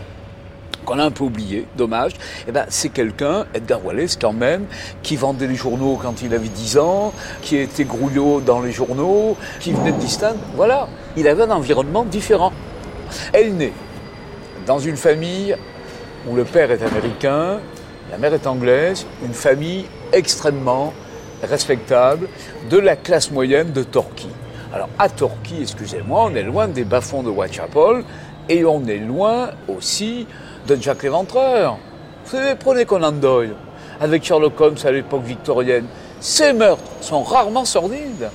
qu'on 0.86 0.98
a 0.98 1.04
un 1.04 1.12
peu 1.12 1.26
oublié, 1.26 1.68
dommage, 1.78 2.14
eh 2.48 2.52
ben, 2.52 2.66
c'est 2.70 2.90
quelqu'un, 2.90 3.46
Edgar 3.54 3.86
Wallace 3.86 4.18
quand 4.20 4.34
même, 4.34 4.66
qui 5.04 5.16
vendait 5.16 5.48
les 5.48 5.56
journaux 5.56 6.00
quand 6.02 6.22
il 6.22 6.34
avait 6.34 6.48
10 6.48 6.78
ans, 6.78 7.14
qui 7.42 7.58
était 7.58 7.84
grouillot 7.84 8.42
dans 8.42 8.62
les 8.62 8.72
journaux, 8.72 9.38
qui 9.60 9.72
venait 9.74 9.92
de 9.92 9.98
Voilà, 10.56 10.88
il 11.18 11.28
avait 11.28 11.44
un 11.44 11.52
environnement 11.52 12.06
différent. 12.06 12.54
Elle 13.34 13.56
naît 13.56 13.74
dans 14.66 14.80
une 14.80 14.98
famille 14.98 15.56
où 16.28 16.36
le 16.36 16.44
père 16.44 16.72
est 16.72 16.84
américain, 16.84 17.60
la 18.12 18.18
mère 18.18 18.34
est 18.34 18.48
anglaise, 18.48 19.06
une 19.24 19.34
famille 19.34 19.86
extrêmement 20.12 20.94
respectable 21.44 22.28
de 22.70 22.78
la 22.78 22.96
classe 22.96 23.32
moyenne 23.32 23.72
de 23.72 23.84
Torquay. 23.84 24.28
Alors 24.72 24.90
à 25.00 25.10
Torquay, 25.10 25.62
excusez-moi, 25.62 26.28
on 26.30 26.36
est 26.36 26.44
loin 26.44 26.68
des 26.68 26.84
bas-fonds 26.84 27.24
de 27.24 27.30
Whitechapel 27.30 28.04
et 28.48 28.64
on 28.66 28.86
est 28.86 29.00
loin 29.00 29.50
aussi 29.68 30.28
de 30.68 30.76
Jack 30.76 31.02
l'Éventreur. 31.02 31.80
Vous 32.26 32.32
savez, 32.38 32.54
prenez 32.54 32.86
Conan 32.86 33.12
Doyle 33.12 33.56
avec 34.00 34.24
Sherlock 34.24 34.62
Holmes 34.62 34.78
à 34.84 34.92
l'époque 34.92 35.24
victorienne. 35.24 35.86
Ces 36.20 36.54
meurtres 36.54 36.84
sont 37.02 37.24
rarement 37.24 37.66
sordides. 37.66 38.30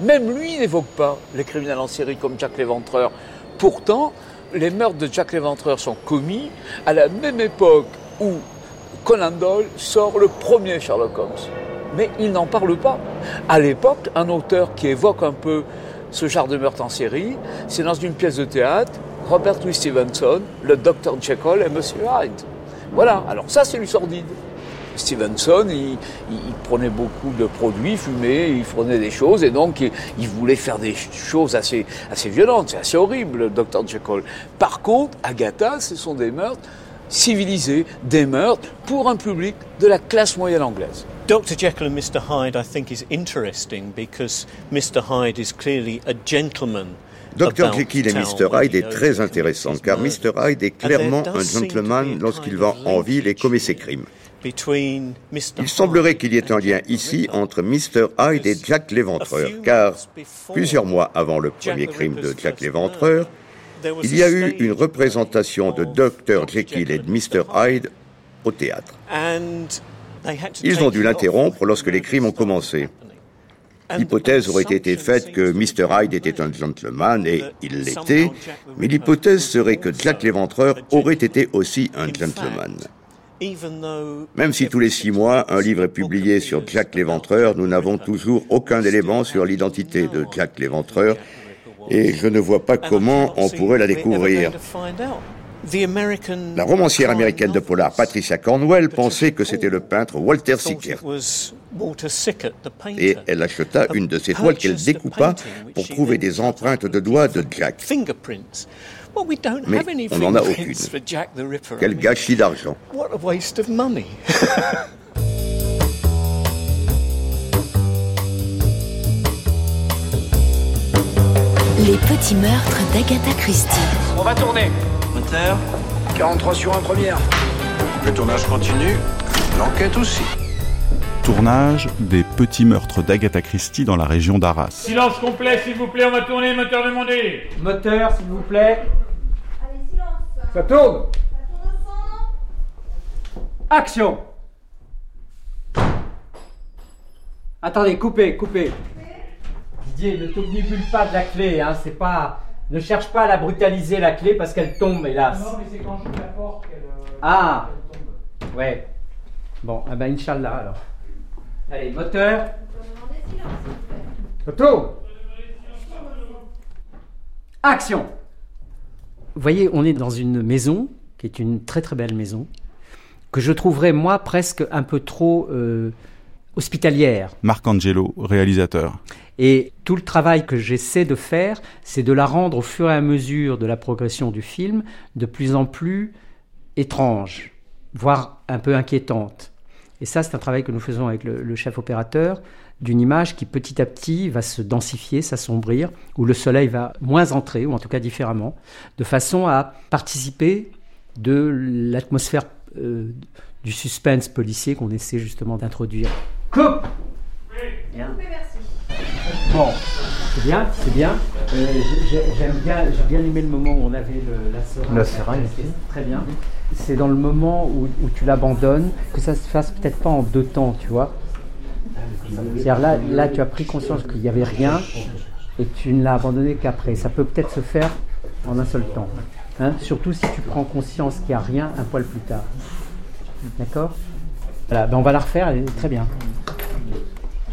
Même 0.00 0.30
lui 0.32 0.58
n'évoque 0.58 0.86
pas 0.96 1.18
les 1.34 1.42
criminels 1.42 1.78
en 1.78 1.88
série 1.88 2.16
comme 2.16 2.34
Jack 2.38 2.56
l'Éventreur. 2.56 3.10
Pourtant, 3.58 4.12
les 4.54 4.70
meurtres 4.70 4.96
de 4.96 5.08
Jack 5.10 5.32
l'Éventreur 5.32 5.80
sont 5.80 5.96
commis 6.06 6.52
à 6.86 6.92
la 6.92 7.08
même 7.08 7.40
époque 7.40 7.88
où 8.20 8.34
Conan 9.04 9.32
Doyle 9.32 9.66
sort 9.76 10.20
le 10.20 10.28
premier 10.28 10.78
Sherlock 10.78 11.18
Holmes 11.18 11.69
mais 11.96 12.10
il 12.18 12.32
n'en 12.32 12.46
parle 12.46 12.76
pas. 12.76 12.98
À 13.48 13.58
l'époque, 13.58 14.08
un 14.14 14.28
auteur 14.28 14.74
qui 14.74 14.88
évoque 14.88 15.22
un 15.22 15.32
peu 15.32 15.64
ce 16.10 16.26
genre 16.28 16.48
de 16.48 16.56
meurtre 16.56 16.82
en 16.82 16.88
série, 16.88 17.36
c'est 17.68 17.82
dans 17.82 17.94
une 17.94 18.14
pièce 18.14 18.36
de 18.36 18.44
théâtre, 18.44 18.92
Robert 19.28 19.56
Louis 19.64 19.74
Stevenson, 19.74 20.40
le 20.62 20.76
Dr 20.76 21.16
Jekyll 21.20 21.62
et 21.64 21.68
Monsieur 21.68 22.00
Hyde. 22.00 22.32
Voilà, 22.92 23.22
alors 23.28 23.44
ça 23.48 23.64
c'est 23.64 23.78
du 23.78 23.86
sordide. 23.86 24.24
Stevenson, 24.96 25.66
il, 25.70 25.96
prenait 26.64 26.90
beaucoup 26.90 27.30
de 27.38 27.46
produits 27.46 27.96
fumés, 27.96 28.48
il 28.48 28.64
prenait 28.64 28.98
des 28.98 29.10
choses, 29.10 29.44
et 29.44 29.50
donc 29.50 29.80
il, 29.80 30.28
voulait 30.28 30.56
faire 30.56 30.78
des 30.78 30.94
choses 30.94 31.56
assez, 31.56 31.86
assez 32.10 32.28
violentes, 32.28 32.70
c'est 32.70 32.78
assez 32.78 32.96
horrible, 32.96 33.38
le 33.38 33.50
Dr 33.50 33.86
Jekyll. 33.86 34.22
Par 34.58 34.82
contre, 34.82 35.16
Agatha, 35.22 35.80
ce 35.80 35.96
sont 35.96 36.14
des 36.14 36.30
meurtres 36.30 36.68
civilisés, 37.08 37.86
des 38.02 38.26
meurtres 38.26 38.68
pour 38.86 39.08
un 39.08 39.16
public 39.16 39.54
de 39.80 39.86
la 39.86 39.98
classe 39.98 40.36
moyenne 40.36 40.62
anglaise. 40.62 41.06
Dr. 41.30 41.54
Jekyll 41.54 41.86
and 41.86 41.96
Mr. 41.96 42.18
Hyde, 42.18 42.56
I 42.56 42.64
think, 42.64 42.90
is 42.90 43.06
interesting 43.08 43.92
because 43.94 44.48
Mr. 44.72 45.00
Hyde 45.00 45.38
is 45.38 45.52
clearly 45.52 46.00
a 46.04 46.12
gentleman. 46.12 46.96
Dr. 47.36 47.70
Jekyll 47.72 48.08
et 48.08 48.14
Mr. 48.14 48.50
Hyde 48.52 48.74
est 48.74 48.90
très 48.90 49.20
intéressant 49.20 49.76
car 49.76 50.00
Mr. 50.00 50.32
Hyde 50.36 50.64
est 50.64 50.72
clairement 50.72 51.22
un 51.24 51.44
gentleman 51.44 52.18
lorsqu'il 52.18 52.56
va 52.56 52.74
en 52.84 53.00
ville 53.00 53.28
et 53.28 53.36
commet 53.36 53.60
ses 53.60 53.76
crimes. 53.76 54.06
Il 54.44 55.68
semblerait 55.68 56.16
qu'il 56.16 56.34
y 56.34 56.38
ait 56.38 56.50
un 56.50 56.58
lien 56.58 56.80
ici 56.88 57.28
entre 57.32 57.62
Mr. 57.62 58.08
Hyde 58.18 58.46
et 58.46 58.56
Jack 58.64 58.90
l'Éventreur, 58.90 59.50
car 59.62 59.94
plusieurs 60.52 60.84
mois 60.84 61.12
avant 61.14 61.38
le 61.38 61.50
premier 61.50 61.86
crime 61.86 62.16
de 62.16 62.34
Jack 62.36 62.60
l'Éventreur, 62.60 63.28
il 64.02 64.16
y 64.16 64.24
a 64.24 64.28
eu 64.28 64.56
une 64.58 64.72
représentation 64.72 65.70
de 65.70 65.84
Dr. 65.84 66.48
Jekyll 66.48 66.90
et 66.90 66.98
de 66.98 67.08
Mr. 67.08 67.44
Hyde 67.54 67.88
au 68.42 68.50
théâtre. 68.50 68.94
Ils 70.62 70.82
ont 70.82 70.90
dû 70.90 71.02
l'interrompre 71.02 71.64
lorsque 71.64 71.88
les 71.88 72.00
crimes 72.00 72.26
ont 72.26 72.32
commencé. 72.32 72.88
L'hypothèse 73.98 74.48
aurait 74.48 74.62
été 74.70 74.96
faite 74.96 75.32
que 75.32 75.52
Mr. 75.52 75.86
Hyde 75.90 76.14
était 76.14 76.40
un 76.40 76.52
gentleman, 76.52 77.26
et 77.26 77.42
il 77.62 77.82
l'était, 77.82 78.30
mais 78.76 78.86
l'hypothèse 78.86 79.42
serait 79.42 79.78
que 79.78 79.90
Jack 79.92 80.22
l'Éventreur 80.22 80.76
aurait 80.92 81.14
été 81.14 81.48
aussi 81.52 81.90
un 81.96 82.06
gentleman. 82.06 82.76
Même 84.36 84.52
si 84.52 84.68
tous 84.68 84.78
les 84.78 84.90
six 84.90 85.10
mois, 85.10 85.52
un 85.52 85.60
livre 85.60 85.84
est 85.84 85.88
publié 85.88 86.40
sur 86.40 86.66
Jack 86.66 86.94
l'Éventreur, 86.94 87.56
nous 87.56 87.66
n'avons 87.66 87.98
toujours 87.98 88.44
aucun 88.50 88.82
élément 88.82 89.24
sur 89.24 89.44
l'identité 89.44 90.08
de 90.08 90.26
Jack 90.34 90.58
l'Éventreur, 90.58 91.16
et 91.88 92.12
je 92.12 92.26
ne 92.26 92.38
vois 92.38 92.64
pas 92.64 92.76
comment 92.76 93.32
on 93.36 93.48
pourrait 93.48 93.78
la 93.78 93.86
découvrir. 93.86 94.52
La 96.56 96.64
romancière 96.64 97.10
américaine 97.10 97.52
de 97.52 97.60
polar 97.60 97.92
Patricia 97.92 98.38
Cornwell 98.38 98.88
pensait 98.88 99.32
que 99.32 99.44
c'était 99.44 99.68
le 99.68 99.80
peintre 99.80 100.16
Walter 100.16 100.56
Sickert. 100.56 101.00
Et 102.98 103.16
elle 103.26 103.42
acheta 103.42 103.86
une 103.94 104.06
de 104.06 104.18
ces 104.18 104.32
toiles 104.34 104.56
qu'elle 104.56 104.76
découpa 104.76 105.34
pour 105.74 105.86
trouver 105.86 106.18
des 106.18 106.40
empreintes 106.40 106.86
de 106.86 107.00
doigts 107.00 107.28
de 107.28 107.44
Jack. 107.50 107.76
Mais 109.66 109.80
on 110.10 110.18
n'en 110.18 110.34
a 110.34 110.42
aucune. 110.42 110.74
Quel 111.78 111.96
gâchis 111.96 112.36
d'argent. 112.36 112.76
Les 121.78 121.96
petits 121.96 122.34
meurtres 122.34 122.80
d'Agatha 122.92 123.32
Christie. 123.38 123.80
On 124.18 124.22
va 124.22 124.34
tourner. 124.34 124.70
Moteur 125.30 125.58
43 126.16 126.54
sur 126.54 126.76
1 126.76 126.80
première. 126.80 127.16
Le 128.04 128.12
tournage 128.12 128.44
continue, 128.48 128.96
l'enquête 129.58 129.96
aussi. 129.96 130.24
Tournage 131.22 131.88
des 132.00 132.24
petits 132.24 132.64
meurtres 132.64 133.00
d'Agatha 133.02 133.40
Christie 133.40 133.84
dans 133.84 133.94
la 133.94 134.06
région 134.06 134.40
d'Arras. 134.40 134.70
Silence 134.70 135.18
complet, 135.18 135.58
s'il 135.58 135.76
vous 135.76 135.86
plaît, 135.86 136.04
on 136.04 136.10
va 136.10 136.22
tourner, 136.22 136.52
moteur 136.56 136.84
demandé. 136.84 137.48
Moteur, 137.60 138.10
s'il 138.16 138.26
vous 138.26 138.42
plaît. 138.42 138.82
Allez, 139.62 139.78
silence. 139.88 140.08
Ça 140.52 140.62
tourne. 140.64 141.04
Ça 141.12 141.38
tourne 141.46 141.74
au 141.74 143.38
fond. 143.38 143.46
Action. 143.70 144.18
Attendez, 147.62 147.96
coupez, 147.98 148.36
coupez. 148.36 148.72
Didier, 149.86 150.18
ne 150.18 150.26
t'obnibule 150.26 150.82
pas 150.90 151.06
de 151.06 151.12
la 151.12 151.22
clé, 151.22 151.60
hein, 151.60 151.76
c'est 151.80 151.96
pas... 151.96 152.40
Ne 152.70 152.78
cherche 152.80 153.08
pas 153.12 153.22
à 153.22 153.26
la 153.28 153.36
brutaliser, 153.36 153.98
la 153.98 154.12
clé, 154.12 154.34
parce 154.34 154.52
qu'elle 154.52 154.78
tombe, 154.78 155.04
hélas. 155.06 155.40
Non, 155.40 155.58
mais 155.58 155.64
c'est 155.70 155.78
quand 155.78 155.98
je 156.04 156.20
la 156.20 156.26
porte 156.28 156.66
qu'elle. 156.68 156.78
euh, 156.84 157.18
Ah 157.20 157.68
tombe. 157.92 158.56
Ouais. 158.56 158.86
Bon, 159.64 159.82
ah 159.90 159.96
ben, 159.96 160.12
Inch'Allah, 160.14 160.56
alors. 160.56 160.76
Allez, 161.70 161.90
moteur. 161.90 162.46
Photo. 164.44 164.96
Action 167.62 168.06
Vous 169.34 169.42
voyez, 169.42 169.68
on 169.72 169.84
est 169.84 169.92
dans 169.92 170.10
une 170.10 170.42
maison, 170.42 170.88
qui 171.18 171.26
est 171.26 171.38
une 171.38 171.64
très 171.64 171.82
très 171.82 171.96
belle 171.96 172.14
maison, 172.14 172.46
que 173.32 173.40
je 173.40 173.52
trouverais, 173.52 173.92
moi, 173.92 174.18
presque 174.20 174.64
un 174.70 174.82
peu 174.82 175.00
trop 175.00 175.48
euh, 175.50 175.90
hospitalière. 176.56 177.34
Marc 177.42 177.66
Angelo, 177.66 178.14
réalisateur. 178.18 178.98
Et 179.38 179.72
tout 179.84 179.96
le 179.96 180.02
travail 180.02 180.44
que 180.44 180.56
j'essaie 180.56 181.04
de 181.04 181.14
faire, 181.14 181.62
c'est 181.82 182.02
de 182.02 182.12
la 182.12 182.26
rendre 182.26 182.58
au 182.58 182.62
fur 182.62 182.90
et 182.90 182.94
à 182.94 183.00
mesure 183.00 183.56
de 183.56 183.66
la 183.66 183.76
progression 183.76 184.30
du 184.30 184.42
film 184.42 184.82
de 185.16 185.26
plus 185.26 185.54
en 185.54 185.64
plus 185.64 186.12
étrange, 186.76 187.52
voire 187.94 188.42
un 188.48 188.58
peu 188.58 188.74
inquiétante. 188.74 189.52
Et 190.02 190.06
ça, 190.06 190.22
c'est 190.22 190.34
un 190.34 190.38
travail 190.38 190.64
que 190.64 190.72
nous 190.72 190.80
faisons 190.80 191.08
avec 191.08 191.24
le, 191.24 191.42
le 191.42 191.56
chef 191.56 191.78
opérateur, 191.78 192.42
d'une 192.80 193.00
image 193.00 193.36
qui 193.36 193.44
petit 193.44 193.80
à 193.80 193.86
petit 193.86 194.30
va 194.30 194.42
se 194.42 194.62
densifier, 194.62 195.22
s'assombrir, 195.22 195.90
où 196.16 196.24
le 196.24 196.34
soleil 196.34 196.68
va 196.68 196.94
moins 197.00 197.32
entrer, 197.32 197.66
ou 197.66 197.72
en 197.72 197.78
tout 197.78 197.88
cas 197.88 198.00
différemment, 198.00 198.56
de 198.98 199.04
façon 199.04 199.46
à 199.46 199.74
participer 199.90 200.70
de 201.18 201.50
l'atmosphère 201.92 202.44
euh, 202.78 203.12
du 203.64 203.72
suspense 203.72 204.28
policier 204.28 204.74
qu'on 204.74 204.90
essaie 204.90 205.18
justement 205.18 205.56
d'introduire. 205.56 206.08
Coupe 206.50 206.86
Bien. 207.94 208.08
Bon, 209.52 209.66
c'est 210.34 210.44
bien, 210.44 210.66
c'est 210.72 210.94
bien. 210.94 211.10
Euh, 211.54 211.66
j'ai- 212.10 212.22
J'aime 212.38 212.52
bien, 212.64 212.84
j'ai 212.90 213.02
bien 213.08 213.18
aimé 213.20 213.42
le 213.42 213.48
moment 213.48 213.72
où 213.72 213.86
on 213.86 213.92
avait 213.94 214.14
le- 214.14 214.52
la 214.52 214.62
seringue. 214.64 214.96
La 214.96 215.04
seringue, 215.04 215.46
Très 215.88 216.02
bien. 216.02 216.22
C'est 216.74 216.94
dans 216.96 217.08
le 217.08 217.14
moment 217.14 217.66
où, 217.66 217.88
où 218.02 218.08
tu 218.14 218.24
l'abandonnes 218.24 218.90
que 219.12 219.20
ça 219.20 219.34
se 219.34 219.48
fasse 219.48 219.72
peut-être 219.72 219.98
pas 219.98 220.10
en 220.10 220.22
deux 220.22 220.44
temps, 220.44 220.76
tu 220.78 220.88
vois. 220.88 221.12
C'est-à-dire 222.28 222.78
là, 222.78 222.96
là, 223.10 223.28
tu 223.28 223.40
as 223.40 223.46
pris 223.46 223.64
conscience 223.66 224.02
qu'il 224.04 224.20
n'y 224.20 224.28
avait 224.28 224.44
rien 224.44 224.80
et 225.58 225.66
tu 225.66 225.92
ne 225.92 226.02
l'as 226.04 226.14
abandonné 226.14 226.54
qu'après. 226.54 226.94
Ça 226.94 227.08
peut 227.08 227.24
peut-être 227.24 227.50
se 227.50 227.60
faire 227.60 227.90
en 228.48 228.58
un 228.58 228.64
seul 228.64 228.84
temps. 228.94 229.08
hein. 229.60 229.72
Surtout 229.80 230.12
si 230.12 230.22
tu 230.34 230.40
prends 230.42 230.64
conscience 230.64 231.16
qu'il 231.16 231.28
n'y 231.30 231.34
a 231.34 231.40
rien 231.40 231.72
un 231.76 231.82
poil 231.82 232.04
plus 232.04 232.20
tard. 232.20 232.44
D'accord? 233.58 233.90
Voilà, 234.70 234.86
ben 234.86 234.98
on 234.98 235.02
va 235.02 235.10
la 235.10 235.18
refaire, 235.18 235.48
elle 235.48 235.58
est 235.58 235.76
très 235.78 235.88
bien. 235.88 236.06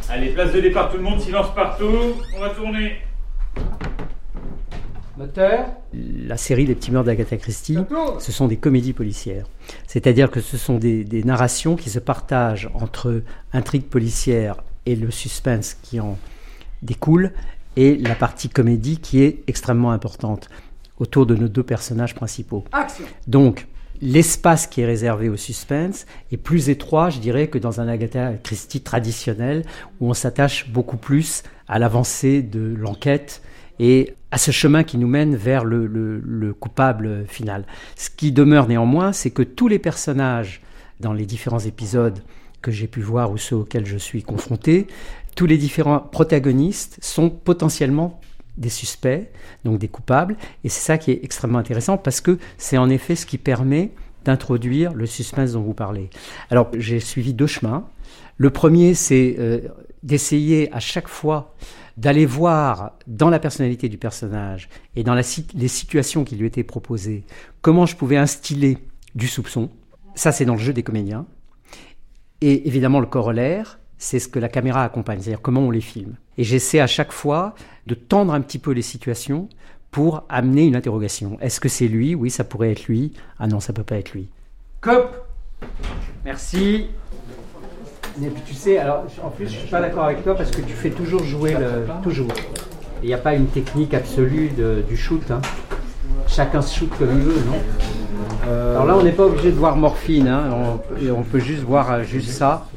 Allez, 0.07 0.29
place 0.29 0.53
de 0.53 0.61
départ, 0.61 0.91
tout 0.91 0.97
le 0.97 1.03
monde, 1.03 1.19
silence 1.19 1.51
partout. 1.55 2.13
On 2.35 2.39
va 2.39 2.51
tourner. 2.51 2.97
Moteur. 5.17 5.65
La 5.93 6.37
série 6.37 6.67
Les 6.67 6.75
petits 6.75 6.91
meurtres 6.91 7.07
d'Agatha 7.07 7.37
Christie, 7.37 7.79
ce 8.19 8.31
sont 8.31 8.47
des 8.47 8.57
comédies 8.57 8.93
policières. 8.93 9.47
C'est-à-dire 9.87 10.29
que 10.29 10.41
ce 10.41 10.57
sont 10.57 10.77
des, 10.77 11.03
des 11.03 11.23
narrations 11.23 11.75
qui 11.75 11.89
se 11.89 11.97
partagent 11.97 12.69
entre 12.75 13.23
intrigue 13.51 13.85
policière 13.85 14.57
et 14.85 14.95
le 14.95 15.09
suspense 15.09 15.73
qui 15.73 15.99
en 15.99 16.19
découle, 16.83 17.31
et 17.77 17.97
la 17.97 18.13
partie 18.13 18.49
comédie 18.49 18.99
qui 18.99 19.23
est 19.23 19.41
extrêmement 19.47 19.89
importante 19.89 20.49
autour 20.99 21.25
de 21.25 21.33
nos 21.33 21.47
deux 21.47 21.63
personnages 21.63 22.13
principaux. 22.13 22.63
Action 22.71 23.05
Donc, 23.25 23.65
l'espace 24.01 24.67
qui 24.67 24.81
est 24.81 24.85
réservé 24.85 25.29
au 25.29 25.37
suspense 25.37 26.05
est 26.31 26.37
plus 26.37 26.69
étroit, 26.69 27.09
je 27.09 27.19
dirais, 27.19 27.47
que 27.47 27.57
dans 27.57 27.81
un 27.81 27.87
Agatha 27.87 28.33
Christie 28.43 28.81
traditionnel, 28.81 29.63
où 29.99 30.09
on 30.09 30.13
s'attache 30.13 30.69
beaucoup 30.69 30.97
plus 30.97 31.43
à 31.67 31.79
l'avancée 31.79 32.41
de 32.41 32.75
l'enquête 32.77 33.41
et 33.79 34.13
à 34.31 34.37
ce 34.37 34.51
chemin 34.51 34.83
qui 34.83 34.97
nous 34.97 35.07
mène 35.07 35.35
vers 35.35 35.63
le, 35.63 35.85
le- 35.87 36.19
le 36.19 36.53
coupable 36.53 37.25
final. 37.27 37.65
Ce 37.95 38.09
qui 38.09 38.31
demeure 38.31 38.67
néanmoins, 38.67 39.13
c'est 39.13 39.31
que 39.31 39.43
tous 39.43 39.67
les 39.67 39.79
personnages 39.79 40.61
dans 40.99 41.13
les 41.13 41.25
différents 41.25 41.59
épisodes 41.59 42.19
que 42.61 42.71
j'ai 42.71 42.87
pu 42.87 43.01
voir 43.01 43.31
ou 43.31 43.37
ceux 43.37 43.55
auxquels 43.55 43.85
je 43.85 43.97
suis 43.97 44.23
confronté, 44.23 44.87
tous 45.35 45.45
les 45.45 45.57
différents 45.57 45.99
protagonistes 45.99 46.97
sont 47.01 47.29
potentiellement 47.29 48.19
des 48.57 48.69
suspects, 48.69 49.29
donc 49.63 49.79
des 49.79 49.87
coupables, 49.87 50.35
et 50.63 50.69
c'est 50.69 50.81
ça 50.81 50.97
qui 50.97 51.11
est 51.11 51.19
extrêmement 51.23 51.59
intéressant 51.59 51.97
parce 51.97 52.21
que 52.21 52.37
c'est 52.57 52.77
en 52.77 52.89
effet 52.89 53.15
ce 53.15 53.25
qui 53.25 53.37
permet 53.37 53.91
d'introduire 54.25 54.93
le 54.93 55.05
suspense 55.05 55.53
dont 55.53 55.61
vous 55.61 55.73
parlez. 55.73 56.09
Alors 56.49 56.69
j'ai 56.77 56.99
suivi 56.99 57.33
deux 57.33 57.47
chemins. 57.47 57.87
Le 58.37 58.49
premier, 58.49 58.93
c'est 58.93 59.35
euh, 59.39 59.61
d'essayer 60.03 60.71
à 60.73 60.79
chaque 60.79 61.07
fois 61.07 61.55
d'aller 61.95 62.25
voir 62.25 62.91
dans 63.07 63.29
la 63.29 63.39
personnalité 63.39 63.89
du 63.89 63.97
personnage 63.97 64.69
et 64.95 65.03
dans 65.03 65.15
les 65.15 65.67
situations 65.67 66.23
qui 66.23 66.35
lui 66.35 66.45
étaient 66.45 66.63
proposées 66.63 67.23
comment 67.61 67.87
je 67.87 67.95
pouvais 67.95 68.17
instiller 68.17 68.77
du 69.15 69.27
soupçon. 69.27 69.69
Ça, 70.13 70.31
c'est 70.31 70.45
dans 70.45 70.53
le 70.53 70.59
jeu 70.59 70.73
des 70.73 70.83
comédiens. 70.83 71.25
Et 72.41 72.67
évidemment, 72.67 72.99
le 72.99 73.07
corollaire, 73.07 73.79
c'est 73.97 74.19
ce 74.19 74.27
que 74.27 74.39
la 74.39 74.49
caméra 74.49 74.83
accompagne, 74.83 75.19
c'est-à-dire 75.21 75.41
comment 75.41 75.61
on 75.61 75.71
les 75.71 75.81
filme. 75.81 76.13
Et 76.37 76.43
j'essaie 76.43 76.79
à 76.79 76.87
chaque 76.87 77.11
fois 77.11 77.55
de 77.87 77.95
tendre 77.95 78.33
un 78.33 78.41
petit 78.41 78.59
peu 78.59 78.71
les 78.71 78.81
situations 78.81 79.49
pour 79.91 80.23
amener 80.29 80.65
une 80.65 80.75
interrogation. 80.75 81.37
Est-ce 81.41 81.59
que 81.59 81.69
c'est 81.69 81.87
lui? 81.87 82.13
Oui, 82.13 82.29
ça 82.29 82.43
pourrait 82.43 82.71
être 82.71 82.85
lui. 82.87 83.13
Ah 83.39 83.47
non, 83.47 83.59
ça 83.59 83.73
peut 83.73 83.83
pas 83.83 83.95
être 83.97 84.13
lui. 84.13 84.27
Cop 84.81 85.25
Merci. 86.25 86.87
Puis 88.19 88.29
tu 88.45 88.53
sais, 88.53 88.77
alors 88.79 89.05
en 89.23 89.29
plus, 89.29 89.45
je 89.47 89.57
suis 89.59 89.69
pas 89.69 89.79
d'accord 89.81 90.05
avec 90.05 90.23
toi 90.23 90.35
parce 90.35 90.51
que 90.51 90.61
tu 90.61 90.73
fais 90.73 90.89
toujours 90.89 91.23
jouer 91.23 91.53
le. 91.53 91.85
Toujours. 92.03 92.27
Il 93.03 93.07
n'y 93.07 93.13
a 93.13 93.17
pas 93.19 93.35
une 93.35 93.47
technique 93.47 93.93
absolue 93.93 94.49
du 94.87 94.97
shoot. 94.97 95.21
hein. 95.31 95.41
Chacun 96.27 96.61
se 96.61 96.75
shoot 96.79 96.89
comme 96.97 97.09
il 97.11 97.19
veut, 97.23 97.41
non? 97.45 98.51
Alors 98.51 98.85
là, 98.85 98.97
on 98.97 99.03
n'est 99.03 99.11
pas 99.11 99.25
obligé 99.25 99.51
de 99.51 99.55
voir 99.57 99.75
morphine. 99.75 100.27
hein. 100.27 100.49
On, 100.51 101.11
on 101.11 101.23
peut 101.23 101.39
juste 101.39 101.61
voir 101.63 101.91
euh, 101.91 102.03
juste 102.03 102.29
ça. 102.29 102.67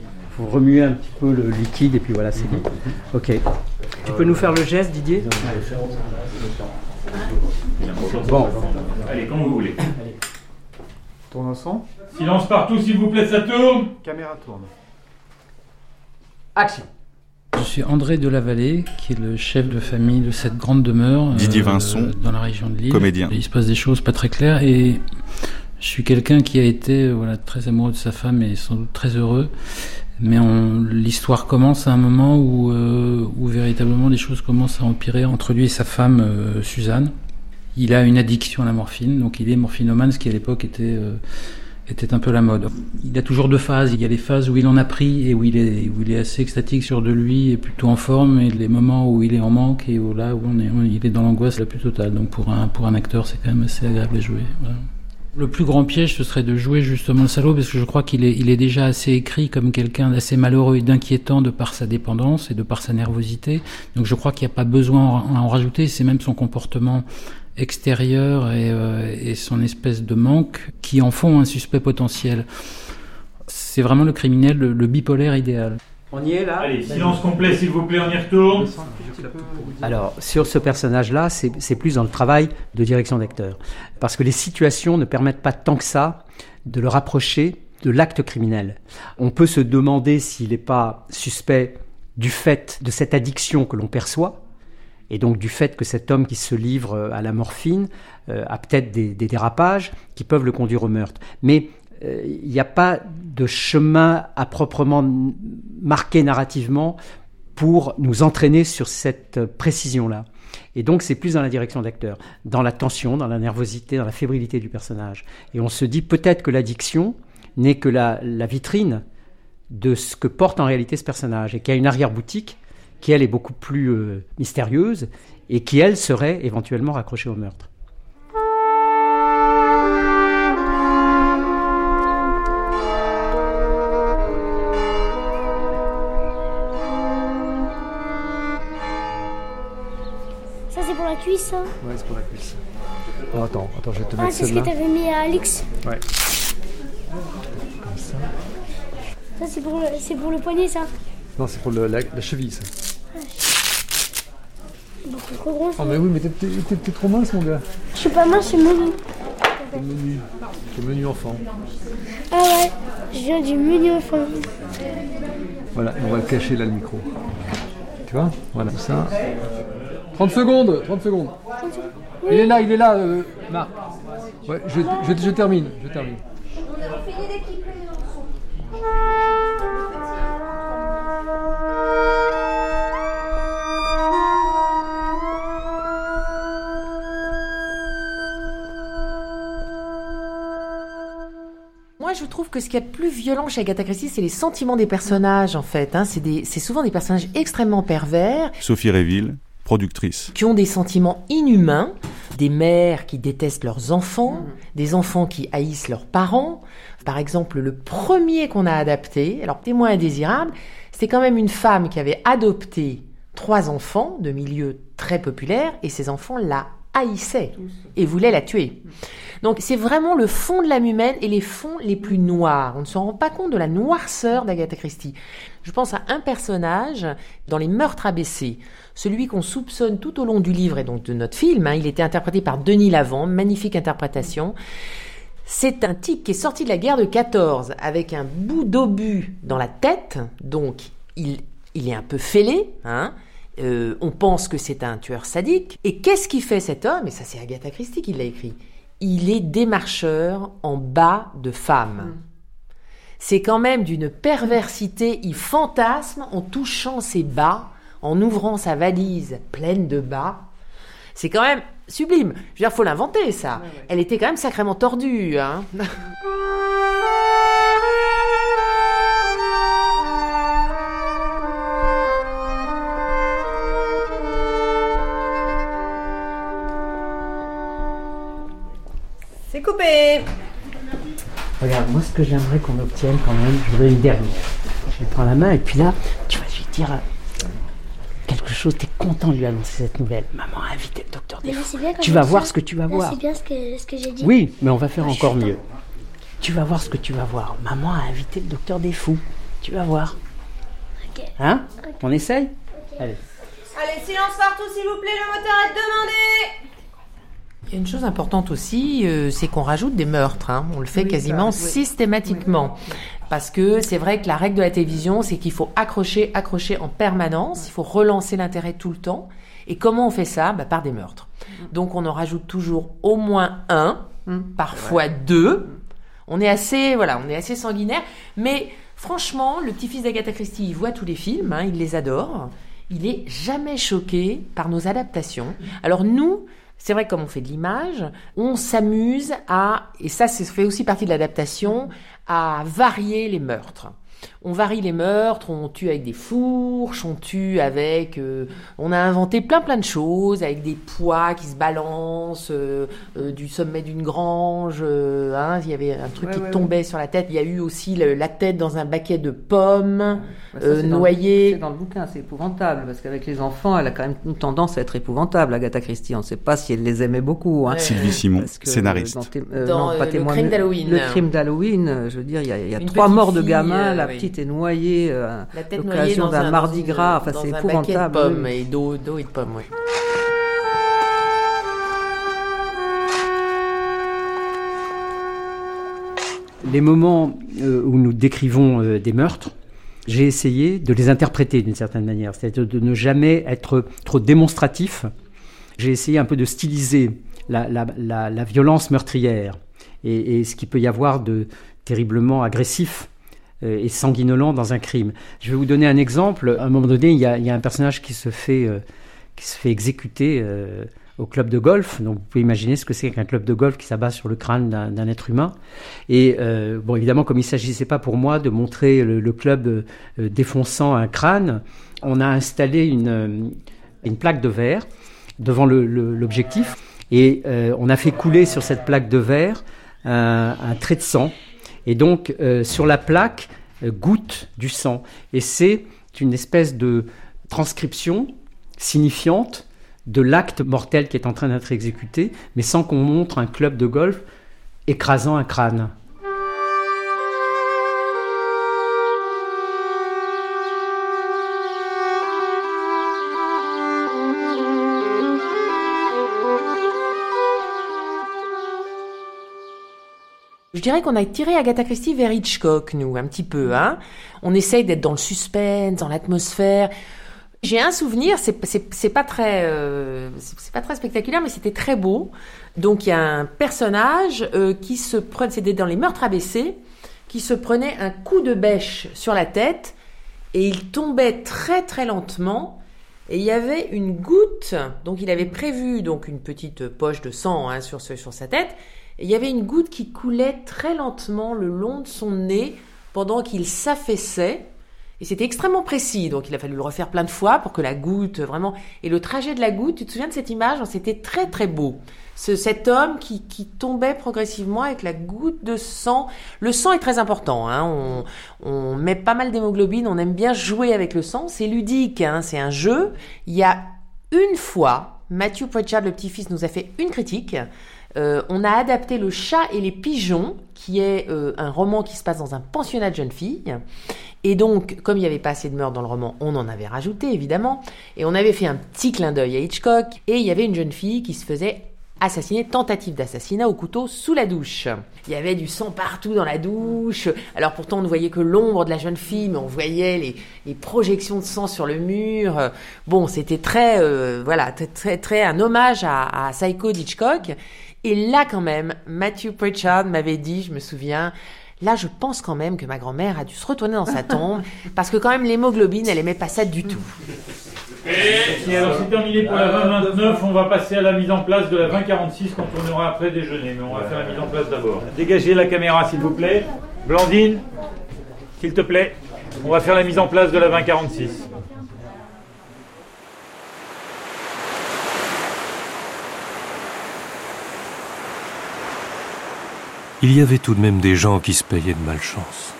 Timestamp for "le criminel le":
74.04-74.72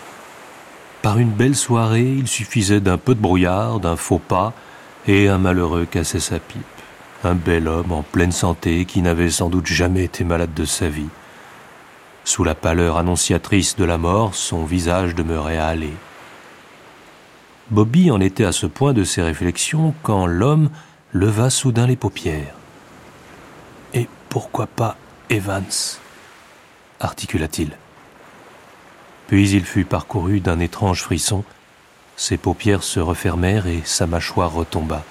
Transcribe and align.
Par 1.00 1.18
une 1.18 1.31
belle 1.31 1.57
soirée, 1.57 2.12
il 2.18 2.29
suffisait 2.29 2.81
d'un 2.81 2.98
peu 2.98 3.14
de 3.14 3.20
brouillard, 3.20 3.81
d'un 3.81 3.96
faux 3.96 4.18
pas, 4.18 4.53
et 5.07 5.29
un 5.29 5.38
malheureux 5.38 5.87
cassait 5.87 6.20
sa 6.20 6.38
pipe. 6.38 6.61
Un 7.24 7.35
bel 7.35 7.66
homme 7.66 7.92
en 7.92 8.03
pleine 8.03 8.33
santé 8.33 8.85
qui 8.85 9.00
n'avait 9.00 9.31
sans 9.31 9.48
doute 9.48 9.66
jamais 9.66 10.05
été 10.05 10.22
malade 10.22 10.53
de 10.53 10.66
sa 10.66 10.90
vie. 10.90 11.09
Sous 12.24 12.44
la 12.44 12.55
pâleur 12.55 12.98
annonciatrice 12.98 13.74
de 13.76 13.85
la 13.85 13.96
mort, 13.96 14.35
son 14.35 14.66
visage 14.66 15.14
demeurait 15.14 15.59
hâlé. 15.59 15.94
Bobby 17.70 18.11
en 18.11 18.20
était 18.20 18.44
à 18.44 18.53
ce 18.53 18.66
point 18.66 18.92
de 18.92 19.05
ses 19.05 19.22
réflexions 19.22 19.94
quand 20.03 20.26
l'homme 20.26 20.68
leva 21.14 21.49
soudain 21.49 21.86
les 21.86 21.97
paupières. 21.97 22.55
Et 23.95 24.09
Pourquoi 24.28 24.66
pas 24.66 24.99
Evans? 25.30 25.64
Articula-t-il. 27.01 27.70
Puis 29.28 29.51
il 29.51 29.64
fut 29.64 29.84
parcouru 29.84 30.40
d'un 30.40 30.61
étrange 30.61 31.03
frisson, 31.03 31.44
ses 32.16 32.36
paupières 32.36 32.82
se 32.82 33.01
refermèrent 33.01 33.66
et 33.66 33.82
sa 33.84 34.07
mâchoire 34.07 34.53
retomba. 34.53 35.03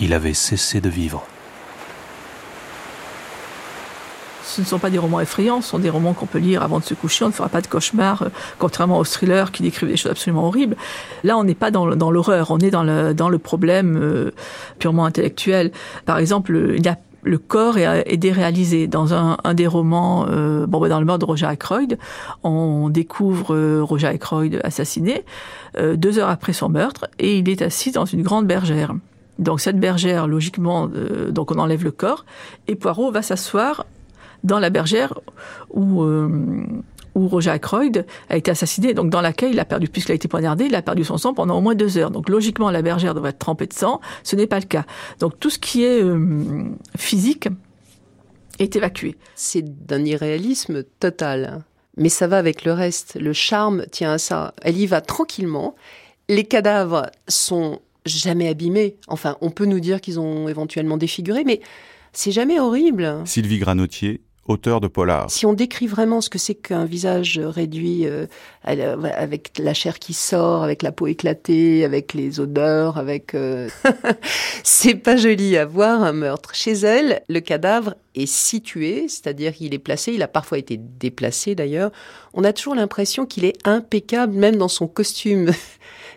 Il 0.00 0.12
avait 0.12 0.34
cessé 0.34 0.80
de 0.80 0.88
vivre. 0.88 1.26
ce 4.56 4.62
ne 4.62 4.66
sont 4.66 4.78
pas 4.78 4.88
des 4.88 4.98
romans 4.98 5.20
effrayants, 5.20 5.60
ce 5.60 5.70
sont 5.70 5.78
des 5.78 5.90
romans 5.90 6.14
qu'on 6.14 6.26
peut 6.26 6.38
lire 6.38 6.62
avant 6.62 6.78
de 6.78 6.84
se 6.84 6.94
coucher, 6.94 7.24
on 7.24 7.28
ne 7.28 7.32
fera 7.32 7.48
pas 7.48 7.60
de 7.60 7.66
cauchemar, 7.66 8.22
euh, 8.22 8.28
contrairement 8.58 8.98
aux 8.98 9.04
thrillers 9.04 9.52
qui 9.52 9.62
décrivent 9.62 9.88
des 9.88 9.98
choses 9.98 10.12
absolument 10.12 10.46
horribles. 10.46 10.76
Là, 11.24 11.36
on 11.36 11.44
n'est 11.44 11.54
pas 11.54 11.70
dans, 11.70 11.84
l'horreur, 11.86 12.50
on 12.50 12.58
est 12.58 12.70
dans 12.70 12.82
le, 12.82 13.38
problème 13.38 13.98
euh, 14.00 14.30
purement 14.78 15.04
intellectuel. 15.04 15.72
Par 16.06 16.16
exemple, 16.16 16.74
il 16.76 16.84
y 16.84 16.88
a 16.88 16.96
le 17.26 17.38
corps 17.38 17.76
est, 17.76 18.16
déréalisé. 18.16 18.86
Dans 18.86 19.12
un, 19.12 19.54
des 19.54 19.66
romans, 19.66 20.26
euh, 20.30 20.66
bon, 20.66 20.80
bah, 20.80 20.88
dans 20.88 21.00
le 21.00 21.06
mort 21.06 21.18
de 21.18 21.24
Roger 21.24 21.46
Ackroyd, 21.46 21.98
on 22.42 22.88
découvre 22.88 23.80
Roger 23.80 24.06
Ackroyd 24.06 24.60
assassiné 24.62 25.24
deux 25.94 26.18
heures 26.18 26.30
après 26.30 26.52
son 26.52 26.70
meurtre 26.70 27.06
et 27.18 27.38
il 27.38 27.48
est 27.50 27.60
assis 27.60 27.90
dans 27.90 28.06
une 28.06 28.22
grande 28.22 28.46
bergère. 28.46 28.94
Donc 29.38 29.60
cette 29.60 29.78
bergère, 29.78 30.26
logiquement, 30.26 30.88
donc 31.28 31.50
on 31.50 31.58
enlève 31.58 31.84
le 31.84 31.90
corps 31.90 32.24
et 32.68 32.76
Poirot 32.76 33.10
va 33.10 33.20
s'asseoir 33.20 33.84
dans 34.44 34.58
la 34.58 34.70
bergère 34.70 35.12
où, 35.70 36.02
euh, 36.02 36.28
où 37.16 37.28
Roger 37.28 37.50
Ackroyd 37.50 38.06
a 38.28 38.36
été 38.36 38.50
assassiné, 38.50 38.92
donc 38.92 39.10
dans 39.10 39.22
laquelle 39.22 39.50
il 39.50 39.58
a 39.58 39.64
perdu, 39.64 39.88
puisqu'il 39.88 40.12
a 40.12 40.14
été 40.14 40.28
poignardé, 40.28 40.66
il 40.66 40.74
a 40.74 40.82
perdu 40.82 41.02
son 41.02 41.16
sang 41.16 41.32
pendant 41.32 41.56
au 41.56 41.62
moins 41.62 41.74
deux 41.74 41.96
heures. 41.96 42.10
Donc 42.10 42.28
logiquement, 42.28 42.70
la 42.70 42.82
bergère 42.82 43.14
devrait 43.14 43.30
être 43.30 43.38
trempée 43.38 43.66
de 43.66 43.72
sang. 43.72 44.00
Ce 44.22 44.36
n'est 44.36 44.46
pas 44.46 44.60
le 44.60 44.66
cas. 44.66 44.84
Donc 45.18 45.40
tout 45.40 45.48
ce 45.48 45.58
qui 45.58 45.82
est 45.82 46.02
euh, 46.02 46.66
physique 46.96 47.48
est 48.58 48.76
évacué. 48.76 49.16
C'est 49.34 49.86
d'un 49.86 50.04
irréalisme 50.04 50.84
total. 51.00 51.64
Mais 51.96 52.10
ça 52.10 52.26
va 52.26 52.36
avec 52.36 52.64
le 52.64 52.72
reste. 52.72 53.16
Le 53.18 53.32
charme 53.32 53.86
tient 53.90 54.12
à 54.12 54.18
ça. 54.18 54.52
Elle 54.60 54.76
y 54.76 54.86
va 54.86 55.00
tranquillement. 55.00 55.74
Les 56.28 56.44
cadavres 56.44 57.10
sont 57.28 57.80
jamais 58.04 58.48
abîmés. 58.48 58.96
Enfin, 59.08 59.38
on 59.40 59.50
peut 59.50 59.64
nous 59.64 59.80
dire 59.80 60.02
qu'ils 60.02 60.20
ont 60.20 60.48
éventuellement 60.48 60.98
défiguré, 60.98 61.44
mais 61.44 61.60
c'est 62.12 62.32
jamais 62.32 62.60
horrible. 62.60 63.22
Sylvie 63.24 63.58
Granotier, 63.58 64.20
auteur 64.48 64.80
de 64.80 64.88
polar. 64.88 65.30
Si 65.30 65.46
on 65.46 65.52
décrit 65.52 65.86
vraiment 65.86 66.20
ce 66.20 66.30
que 66.30 66.38
c'est 66.38 66.54
qu'un 66.54 66.84
visage 66.84 67.38
réduit 67.38 68.06
euh, 68.06 68.26
avec 68.64 69.52
la 69.58 69.74
chair 69.74 69.98
qui 69.98 70.12
sort, 70.12 70.62
avec 70.62 70.82
la 70.82 70.92
peau 70.92 71.06
éclatée, 71.06 71.84
avec 71.84 72.14
les 72.14 72.40
odeurs, 72.40 72.98
avec 72.98 73.34
euh, 73.34 73.68
c'est 74.62 74.94
pas 74.94 75.16
joli 75.16 75.56
à 75.56 75.64
voir 75.64 76.02
un 76.02 76.12
meurtre. 76.12 76.54
Chez 76.54 76.72
elle, 76.72 77.22
le 77.28 77.40
cadavre 77.40 77.94
est 78.14 78.26
situé, 78.26 79.06
c'est-à-dire 79.08 79.54
qu'il 79.54 79.74
est 79.74 79.78
placé, 79.78 80.12
il 80.12 80.22
a 80.22 80.28
parfois 80.28 80.58
été 80.58 80.76
déplacé 80.76 81.54
d'ailleurs. 81.54 81.90
On 82.34 82.44
a 82.44 82.52
toujours 82.52 82.74
l'impression 82.74 83.26
qu'il 83.26 83.44
est 83.44 83.58
impeccable 83.66 84.34
même 84.34 84.56
dans 84.56 84.68
son 84.68 84.86
costume. 84.86 85.50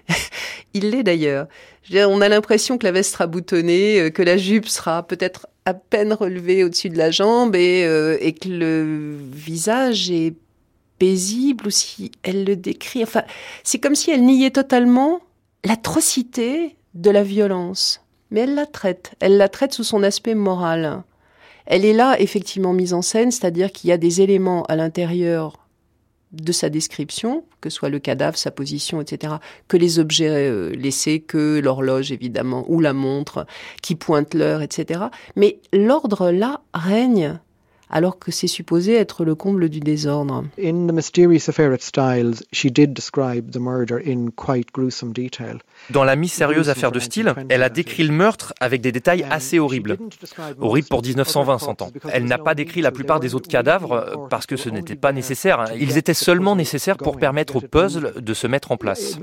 il 0.74 0.92
l'est 0.92 1.04
d'ailleurs. 1.04 1.48
On 1.92 2.22
a 2.22 2.30
l'impression 2.30 2.78
que 2.78 2.86
la 2.86 2.92
veste 2.92 3.14
sera 3.14 3.26
boutonnée, 3.26 4.00
euh, 4.00 4.10
que 4.10 4.22
la 4.22 4.38
jupe 4.38 4.68
sera 4.68 5.04
peut-être 5.04 5.48
à 5.66 5.74
peine 5.74 6.14
relevée 6.14 6.64
au-dessus 6.64 6.90
de 6.90 6.98
la 6.98 7.12
jambe 7.12 7.56
euh, 7.56 8.18
et, 8.20 8.34
que 8.34 8.50
le 8.50 9.18
visage 9.32 10.10
est 10.10 10.34
paisible 10.98 11.68
ou 11.68 11.70
si 11.70 12.12
elle 12.24 12.44
le 12.44 12.56
décrit. 12.56 13.04
Enfin, 13.04 13.24
c'est 13.64 13.80
comme 13.80 13.96
si 13.96 14.12
elle 14.12 14.24
niait 14.24 14.52
totalement 14.52 15.22
l'atrocité 15.64 16.76
de 16.94 17.12
la 17.12 17.24
violence. 17.24 18.02
Mais 18.32 18.42
elle 18.42 18.56
la 18.56 18.66
traite. 18.66 19.14
Elle 19.20 19.38
la 19.38 19.50
traite 19.50 19.74
sous 19.74 19.84
son 19.84 20.04
aspect 20.04 20.36
moral. 20.36 21.04
Elle 21.66 21.86
est 21.86 21.94
là, 21.94 22.20
effectivement, 22.20 22.74
mise 22.74 22.94
en 22.94 23.02
scène, 23.02 23.32
c'est-à-dire 23.32 23.72
qu'il 23.72 23.90
y 23.90 23.94
a 23.94 23.98
des 23.98 24.22
éléments 24.22 24.64
à 24.64 24.76
l'intérieur 24.76 25.59
de 26.32 26.52
sa 26.52 26.70
description, 26.70 27.44
que 27.62 27.70
soit 27.70 27.90
le 27.90 28.00
cadavre, 28.00 28.38
sa 28.38 28.52
position, 28.52 29.02
etc., 29.02 29.36
que 29.68 29.78
les 29.78 30.00
objets 30.00 30.30
euh, 30.30 30.70
laissés, 30.76 31.20
que 31.22 31.60
l'horloge 31.60 32.12
évidemment, 32.12 32.66
ou 32.68 32.82
la 32.82 32.94
montre 32.94 33.48
qui 33.82 33.96
pointe 33.96 34.34
l'heure, 34.34 34.62
etc. 34.62 35.06
Mais 35.36 35.60
l'ordre 35.74 36.32
là 36.32 36.62
règne 36.74 37.40
alors 37.90 38.20
que 38.20 38.32
c'est 38.32 38.48
supposé 38.48 38.96
être 38.96 39.26
le 39.26 39.36
comble 39.36 39.70
du 39.70 39.80
désordre. 39.80 40.46
Dans 45.90 46.04
La 46.04 46.16
mystérieuse 46.16 46.70
affaire 46.70 46.92
de 46.92 47.00
style, 47.00 47.34
elle 47.50 47.64
a 47.64 47.70
décrit 47.70 48.04
le 48.04 48.14
meurtre 48.14 48.54
avec 48.60 48.82
des 48.82 48.92
détails 48.92 49.26
assez 49.30 49.60
horribles. 49.60 49.98
Horrible 50.60 50.88
pour 50.88 51.02
1920, 51.02 51.58
s'entend. 51.60 51.92
Elle 52.12 52.26
n'a 52.26 52.38
pas 52.38 52.56
décrit 52.56 52.82
la 52.82 52.92
plupart 52.92 53.20
des 53.20 53.36
autres 53.36 53.50
cadavres 53.50 53.94
euh, 53.94 54.16
parce 54.30 54.46
que 54.46 54.56
ce 54.56 54.70
n'était 54.70 54.96
pas 54.96 55.12
nécessaire. 55.12 55.66
Ils 55.80 55.98
étaient 55.98 56.14
seulement 56.14 56.56
nécessaires 56.56 56.98
pour 56.98 57.18
permettre 57.18 57.58
au 57.58 57.62
puzzle 57.62 58.14
de 58.22 58.34
se 58.34 58.48
mettre 58.48 58.72
en 58.72 58.78
place. 58.78 59.20